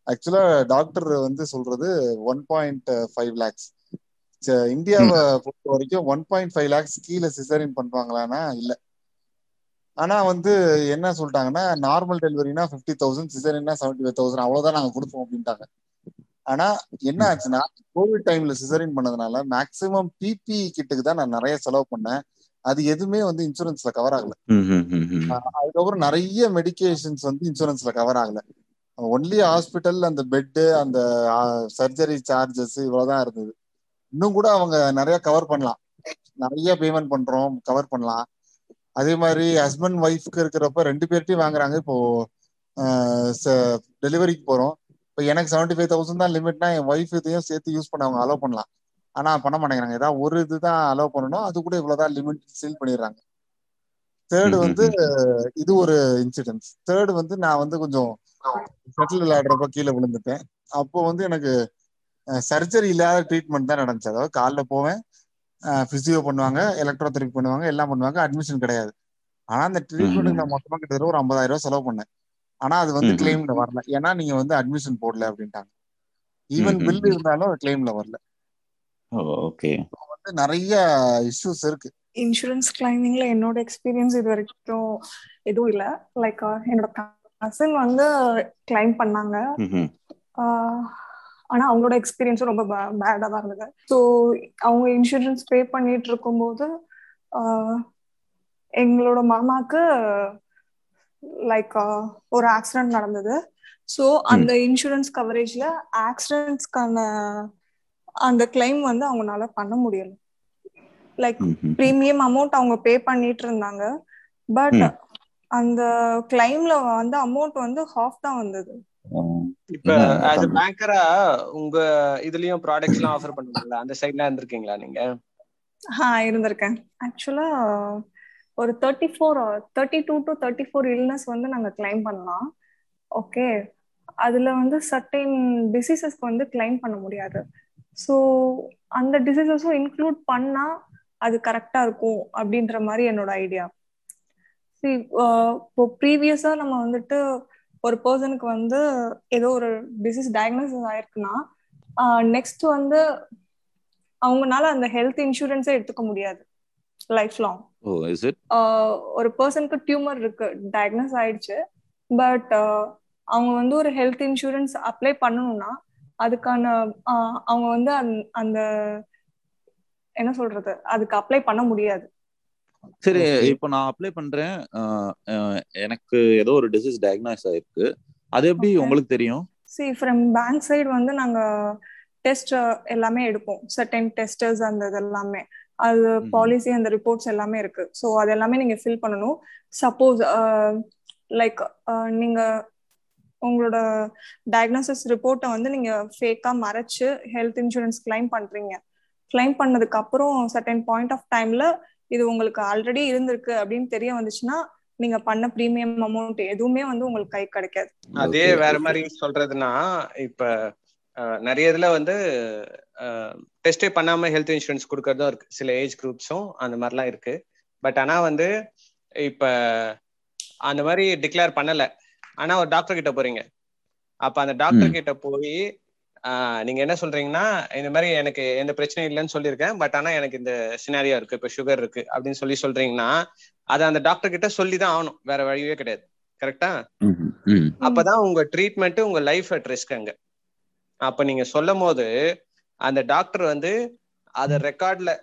[0.07, 1.89] ஆக்சுவலா டாக்டர் வந்து சொல்றது
[2.33, 3.69] ஒன் பாயிண்ட் ஃபைவ் லேக்ஸ்
[4.75, 8.73] இந்தியாவை பொறுத்த வரைக்கும் ஒன் பாயிண்ட் ஃபைவ் லேக்ஸ் கீழே சிசரின் பண்ணுவாங்களான்னா இல்ல.
[10.03, 10.53] ஆனா வந்து
[10.95, 15.65] என்ன சொல்லிட்டாங்கன்னா நார்மல் டெலிவரினா ஃபிஃப்டி தௌசண்ட் சிசரின்னா செவன்டி ஃபைவ் தௌசண்ட் அவ்வளவுதான் நாங்க கொடுப்போம் அப்படின்ட்டாங்க.
[16.51, 16.67] ஆனா
[17.11, 17.61] என்ன ஆச்சுன்னா
[17.97, 22.23] கோவிட் டைம்ல சிசரின் பண்ணதுனால மேக்சிமம் பிபி கிட்டுக்கு தான் நான் நிறைய செலவு பண்ணேன்.
[22.65, 24.35] அது எதுவுமே வந்து இன்சூரன்ஸ்ல கவர் ஆகல.
[25.59, 28.41] அதுக்கப்புறம் நிறைய மெடிகேஷன்ஸ் வந்து இன்சூரன்ஸ்ல கவர் ஆகல.
[28.99, 30.99] ஒன்லி ஹாஸ்பிட்டல் அந்த பெட்டு அந்த
[31.79, 33.53] சர்ஜரி சார்ஜஸ் இவ்வளவுதான் இருந்தது.
[34.13, 35.81] இன்னும் கூட அவங்க நிறைய கவர் பண்ணலாம்.
[36.45, 38.27] நிறைய பேமெண்ட் பண்றோம் கவர் பண்ணலாம்.
[39.01, 41.77] அதே மாதிரி ஹஸ்பண்ட் ஒய்ஃப்க்கு இருக்கிறப்ப ரெண்டு பேர்ட்டையும் வாங்குறாங்க.
[41.83, 41.97] இப்போ
[44.05, 44.75] டெலிவரிக்கு போறோம்.
[45.11, 48.43] இப்போ எனக்கு செவன்டி ஃபைவ் தௌசண்ட் தான் லிமிட்னா என் ஒய்ஃப் இதையும் சேர்த்து யூஸ் பண்ண அவங்க அலோவ்
[48.45, 48.71] பண்ணலாம்.
[49.17, 49.97] ஆனா பண்ண மாட்டேங்கிறாங்க.
[50.01, 51.45] ஏதாவது ஒரு இதுதான் அலோவ் பண்ணணும்.
[51.49, 53.19] அது கூட இவ்வளவுதான் லிமிட் சீல் பண்ணிடுறாங்க.
[54.31, 54.85] தேர்டு வந்து
[55.63, 58.11] இது ஒரு இன்சிடென்ட் தேர்டு வந்து நான் வந்து கொஞ்சம்
[58.97, 60.43] செட்டில் விளையாடுறப்ப கீழே விழுந்துட்டேன்.
[60.81, 61.53] அப்போ வந்து எனக்கு
[62.51, 64.13] சர்ஜரி இல்லாத ட்ரீட்மெண்ட் தான் நடந்துச்சு.
[64.13, 65.01] அதாவது காலைல போவேன்.
[65.91, 68.93] பிசியோ பண்ணுவாங்க எலக்ட்ரோதெரபி பண்ணுவாங்க எல்லாம் பண்ணுவாங்க அட்மிஷன் கிடையாது.
[69.49, 72.11] ஆனா அந்த ட்ரீட்மெண்ட்டுக்கு நான் மொத்தமா கிட்டத்தட்ட ஒரு ஐம்பதாயிரம் ரூபாய் செலவு பண்ணேன்.
[72.61, 73.81] ஆனா அது வந்து கிளைம்ல வரல.
[73.97, 75.71] ஏன்னா நீங்க வந்து அட்மிஷன் போடல அப்படின்ட்டாங்க.
[76.51, 78.17] ஈவன் பில் இருந்தாலும் கிளைம்ல வரல.
[79.47, 79.73] ஓகே
[80.23, 80.75] வந்து நிறைய
[81.31, 81.89] இஷ்யூஸ் இருக்கு.
[82.25, 84.97] இன்சூரன்ஸ் கிளைமிங்ல என்னோட எக்ஸ்பீரியன்ஸ் இது வரைக்கும்
[85.43, 85.85] எதுவும் இல்ல.
[86.23, 86.89] லைக் என்னோட
[87.43, 88.07] கசின் வந்து
[88.71, 89.37] கிளைம் பண்ணாங்க.
[91.51, 92.65] ஆனா அவங்களோட எக்ஸ்பீரியன்ஸும் ரொம்ப
[93.03, 93.67] பேடா தான் இருந்தது.
[93.91, 93.97] ஸோ
[94.67, 96.67] அவங்க இன்சூரன்ஸ் பே பண்ணிட்டு இருக்கும்போது
[98.73, 99.81] எங்களோட மாமாக்கு
[101.51, 101.77] லைக்
[102.37, 103.35] ஒரு ஆக்சிடென்ட் நடந்தது.
[103.89, 104.05] ஸோ
[104.35, 105.65] அந்த இன்சூரன்ஸ் கவரேஜ்ல
[106.09, 106.99] ஆக்சிடென்ட்ஸ்க்கான
[108.29, 110.13] அந்த கிளைம் வந்து அவங்களால பண்ண முடியல.
[111.19, 111.41] லைக்
[111.79, 113.83] ப்ரீமியம் அமௌண்ட் அவங்க பே பண்ணிட்டு இருந்தாங்க.
[114.49, 114.83] பட்
[115.51, 115.83] அந்த
[116.33, 118.73] கிளைம்ல வந்து அமௌண்ட் வந்து ஹாஃப் தான் வந்தது.
[119.71, 119.91] இப்ப
[120.29, 121.01] ஆஸ் பேங்கரா
[121.61, 121.77] உங்க
[122.29, 123.83] இதுலயும் ப்ராடக்ட்ஸ் எல்லாம் ஆஃபர் பண்ணுவீங்களா?
[123.83, 125.01] அந்த சைட்ல இருந்திருக்கீங்களா நீங்க?
[125.99, 126.77] ஆ இருந்திருக்கேன்.
[127.07, 127.47] ஆக்சுவலா
[128.59, 129.39] ஒரு thirty four
[129.77, 132.49] thirty two to thirty four illness வந்து நாங்க கிளைம் பண்ணலாம்.
[133.11, 133.47] ஓகே
[134.19, 135.35] அதுல வந்து சர்டைன்
[135.75, 137.41] டிசீசஸ்க்கு வந்து கிளைம் பண்ண முடியாது.
[137.99, 138.15] ஸோ
[138.99, 140.65] அந்த டிசீசஸும் இன்க்ளூட் பண்ணா
[141.21, 143.65] அது கரெக்டா இருக்கும் அப்படின்ற மாதிரி என்னோட ஐடியா
[144.83, 147.19] இப்போ ப்ரீவியஸா நம்ம வந்துட்டு
[147.85, 148.81] ஒரு பர்சனுக்கு வந்து
[149.29, 149.69] ஏதோ ஒரு
[150.03, 151.35] டிசீஸ் டயக்னோசிஸ் ஆயிருக்குன்னா
[152.35, 153.01] நெக்ஸ்ட் வந்து
[154.23, 156.41] அவங்கனால அந்த ஹெல்த் இன்சூரன்ஸே எடுத்துக்க முடியாது.
[157.09, 157.61] லைஃப் லாங்
[159.13, 161.57] ஒரு பர்சனுக்கு டியூமர் இருக்கு டயக்னோஸ் ஆயிடுச்சு
[162.11, 162.53] பட்
[163.29, 165.71] அவங்க வந்து ஒரு ஹெல்த் இன்சூரன்ஸ் அப்ளை பண்ணணும்னா
[166.19, 166.65] அதுக்கான
[167.45, 167.93] அவங்க வந்து
[168.41, 168.59] அந்த
[170.17, 172.07] என்ன சொல்றது அதுக்கு அப்ளை பண்ண முடியாது.
[173.05, 173.23] சரி
[173.53, 174.57] இப்போ நான் அப்ளை பண்றேன்.
[175.85, 177.87] எனக்கு ஏதோ ஒரு டிசீஸ் டயக்னைஸ் ஆயிருக்கு.
[178.33, 179.45] அது எப்படி உங்களுக்கு தெரியும்?
[179.75, 181.41] சி ஃப்ரம் பேங்க் சைடு வந்து நாங்க
[182.27, 182.53] டெஸ்ட்
[182.95, 183.61] எல்லாமே எடுப்போம்.
[183.77, 185.43] சர்டன் டெஸ்டர்ஸ் அந்த இது எல்லாமே
[185.87, 187.85] அது பாலிசி அந்த ரிப்போர்ட்ஸ் எல்லாமே இருக்கு.
[188.01, 189.37] ஸோ அது எல்லாமே நீங்க ஃபில் பண்ணணும்.
[189.83, 190.21] சப்போஸ்
[191.41, 191.61] லைக்
[192.21, 192.41] நீங்க
[193.43, 193.79] உங்களோட
[194.55, 198.75] டயக்னோசிஸ் ரிப்போர்ட்டை வந்து நீங்க ஃபேக்கா மறைச்சு ஹெல்த் இன்சூரன்ஸ் கிளைம் பண்றீங்க.
[199.35, 201.65] கிளைம் பண்ணதுக்கு அப்புறம் சர்டன் பாயிண்ட் ஆஃப் டைம்ல
[202.11, 204.59] இது உங்களுக்கு ஆல்ரெடி இருந்திருக்கு அப்படின்னு தெரிய வந்துச்சுன்னா
[205.01, 207.91] நீங்க பண்ண பிரீமியம் அமௌண்ட் எதுவுமே வந்து உங்களுக்கு கை கிடைக்காது.
[208.23, 209.71] அதே வேற மாதிரி சொல்றதுன்னா
[210.27, 210.49] இப்ப
[211.47, 212.15] நிறைய இதுல வந்து
[213.65, 215.47] டெஸ்டே பண்ணாம ஹெல்த் இன்சூரன்ஸ் கொடுக்கறதும் இருக்கு.
[215.59, 217.35] சில ஏஜ் குரூப்ஸும் அந்த மாதிரிலாம் இருக்கு.
[217.83, 218.49] பட் ஆனா வந்து
[219.29, 219.45] இப்ப
[220.69, 221.87] அந்த மாதிரி டிக்ளேர் பண்ணல.
[222.43, 223.41] ஆனா ஒரு டாக்டர் கிட்ட போறீங்க.
[224.21, 225.55] அப்ப அந்த டாக்டர் கிட்ட போய்
[226.65, 229.79] நீங்க என்ன சொல்றீங்கன்னா இந்த மாதிரி எனக்கு எந்த பிரச்சனையும் இல்லைன்னு சொல்லியிருக்கேன்.
[229.79, 231.39] பட் ஆனா எனக்கு இந்த சினாரியா இருக்கு.
[231.43, 233.25] இப்ப சுகர் இருக்கு அப்படின்னு சொல்லி சொல்றீங்கன்னா
[233.63, 235.19] அதை அந்த டாக்டர் கிட்ட சொல்லிதான் ஆகணும்.
[235.23, 236.09] வேற வழியே கிடையாது.
[236.45, 236.85] கரெக்டா
[237.81, 240.17] அப்பதான் உங்க ட்ரீட்மெண்ட் உங்க லைஃப் அட் ரிஸ்க் அங்க.
[240.97, 242.07] அப்ப நீங்க சொல்லும் போது
[242.77, 243.99] அந்த டாக்டர் வந்து
[244.31, 245.17] அத ரெக்கார்ட்ல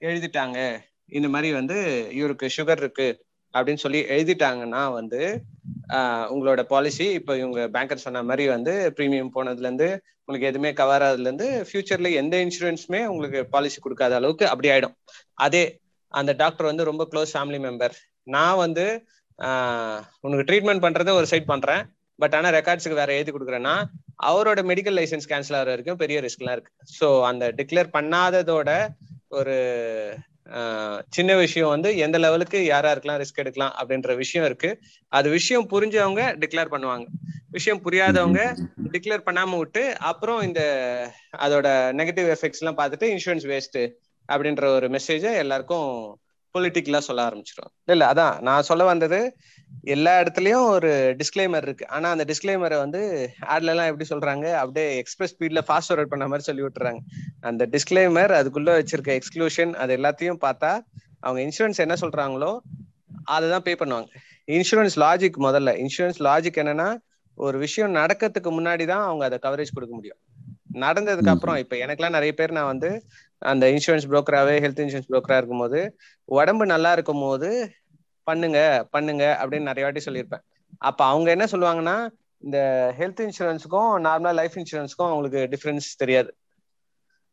[0.00, 0.78] எழுதிட்டாங்க.
[1.04, 3.24] இந்த மாதிரி வந்து இவருக்கு சுகர் இருக்கு.
[3.54, 5.20] அப்படின்னு சொல்லி எழுதிட்டாங்கன்னா வந்து
[6.34, 9.88] உங்களோட பாலிசி இப்போ இவங்க பேங்கர் சொன்ன மாதிரி வந்து ப்ரீமியம் போனதுல இருந்து
[10.24, 14.94] உங்களுக்கு எதுவுமே கவர் ஆகுதுல இருந்து ஃபியூச்சர்ல எந்த இன்சூரன்ஸுமே உங்களுக்கு பாலிசி கொடுக்காத அளவுக்கு அப்படி ஆயிடும்.
[15.46, 15.64] அதே
[16.14, 17.94] அந்த டாக்டர் வந்து ரொம்ப க்ளோஸ் ஃபேமிலி மெம்பர்
[18.34, 18.86] நான் வந்து
[20.24, 21.82] உனக்கு ட்ரீட்மெண்ட் பண்றதை ஒரு சைட் பண்றேன்.
[22.18, 23.76] பட் ஆனா ரெக்கார்ட்ஸுக்கு வேற எழுதி கொடுக்குறேன்னா
[24.30, 26.72] அவரோட மெடிக்கல் லைசன்ஸ் கேன்சல் ஆகிற வரைக்கும் பெரிய ரிஸ்க்லாம் இருக்கு.
[26.98, 28.70] ஸோ அந்த டிக்ளேர் பண்ணாததோட
[29.38, 29.56] ஒரு
[31.08, 34.80] சின்ன விஷயம் வந்து எந்த லெவலுக்கு யாரா இருக்கலாம் ரிஸ்க் எடுக்கலாம் அப்படின்ற விஷயம் இருக்கு.
[35.08, 37.06] அது விஷயம் புரிஞ்சவங்க டிக்ளேர் பண்ணுவாங்க.
[37.50, 38.40] விஷயம் புரியாதவங்க
[38.92, 40.62] டிக்ளேர் பண்ணாம விட்டு அப்புறம் இந்த
[41.36, 41.68] அதோட
[42.00, 43.80] நெகட்டிவ் எஃபெக்ட்ஸ் எல்லாம் பார்த்துட்டு இன்சூரன்ஸ் வேஸ்ட்
[44.32, 46.21] அப்படின்ற ஒரு மெசேஜை எல்லாருக்கும்
[46.54, 48.40] பொலிட்டிக்கலா சொல்ல ஆரம்பிச்சிடும் இல்ல அதான்.
[48.40, 49.18] நான் சொல்ல வந்தது
[49.84, 51.88] எல்லா இடத்துலயும் ஒரு டிஸ்கிளைமர் இருக்கு.
[51.88, 54.52] ஆனா அந்த டிஸ்கிளைமரை வந்து ஆட்ல எல்லாம் எப்படி சொல்றாங்க?
[54.52, 57.00] அப்படியே எக்ஸ்பிரஸ் ஸ்பீட்ல ஃபாஸ்ட் ஃபார்வர்ட் பண்ண மாதிரி சொல்லி விட்டுறாங்க.
[57.40, 60.72] அந்த டிஸ்கிளைமர் அதுக்குள்ள வச்சிருக்க எக்ஸ்க்ளூஷன் அது எல்லாத்தையும் பார்த்தா
[61.20, 62.52] அவங்க இன்சூரன்ஸ் என்ன சொல்றாங்களோ
[63.24, 64.08] அதை பே பண்ணுவாங்க.
[64.48, 65.70] இன்சூரன்ஸ் லாஜிக் முதல்ல.
[65.82, 66.88] இன்சூரன்ஸ் லாஜிக் என்னன்னா
[67.34, 70.20] ஒரு விஷயம் நடக்கிறதுக்கு முன்னாடி தான் அவங்க அதை கவரேஜ் கொடுக்க முடியும்.
[70.74, 72.90] நடந்ததுக்கு அப்புறம் இப்ப எனக்குலாம் நிறைய பேர் நான் வந்து
[73.42, 77.70] அந்த இன்சூரன்ஸ் புரோக்கராகவே ஹெல்த் இன்சூரன்ஸ் புரோக்கராக இருக்கும்போது உடம்பு நல்லா இருக்கும் போது
[78.22, 80.44] பண்ணுங்க பண்ணுங்க அப்படின்னு நிறைய வாட்டி சொல்லியிருப்பேன்.
[80.78, 82.58] அப்போ அவங்க என்ன சொல்லுவாங்கன்னா இந்த
[82.98, 86.36] ஹெல்த் இன்சூரன்ஸுக்கும் நார்மலாக லைஃப் இன்சூரன்ஸுக்கும் அவங்களுக்கு டிஃப்ரென்ஸ் தெரியாது.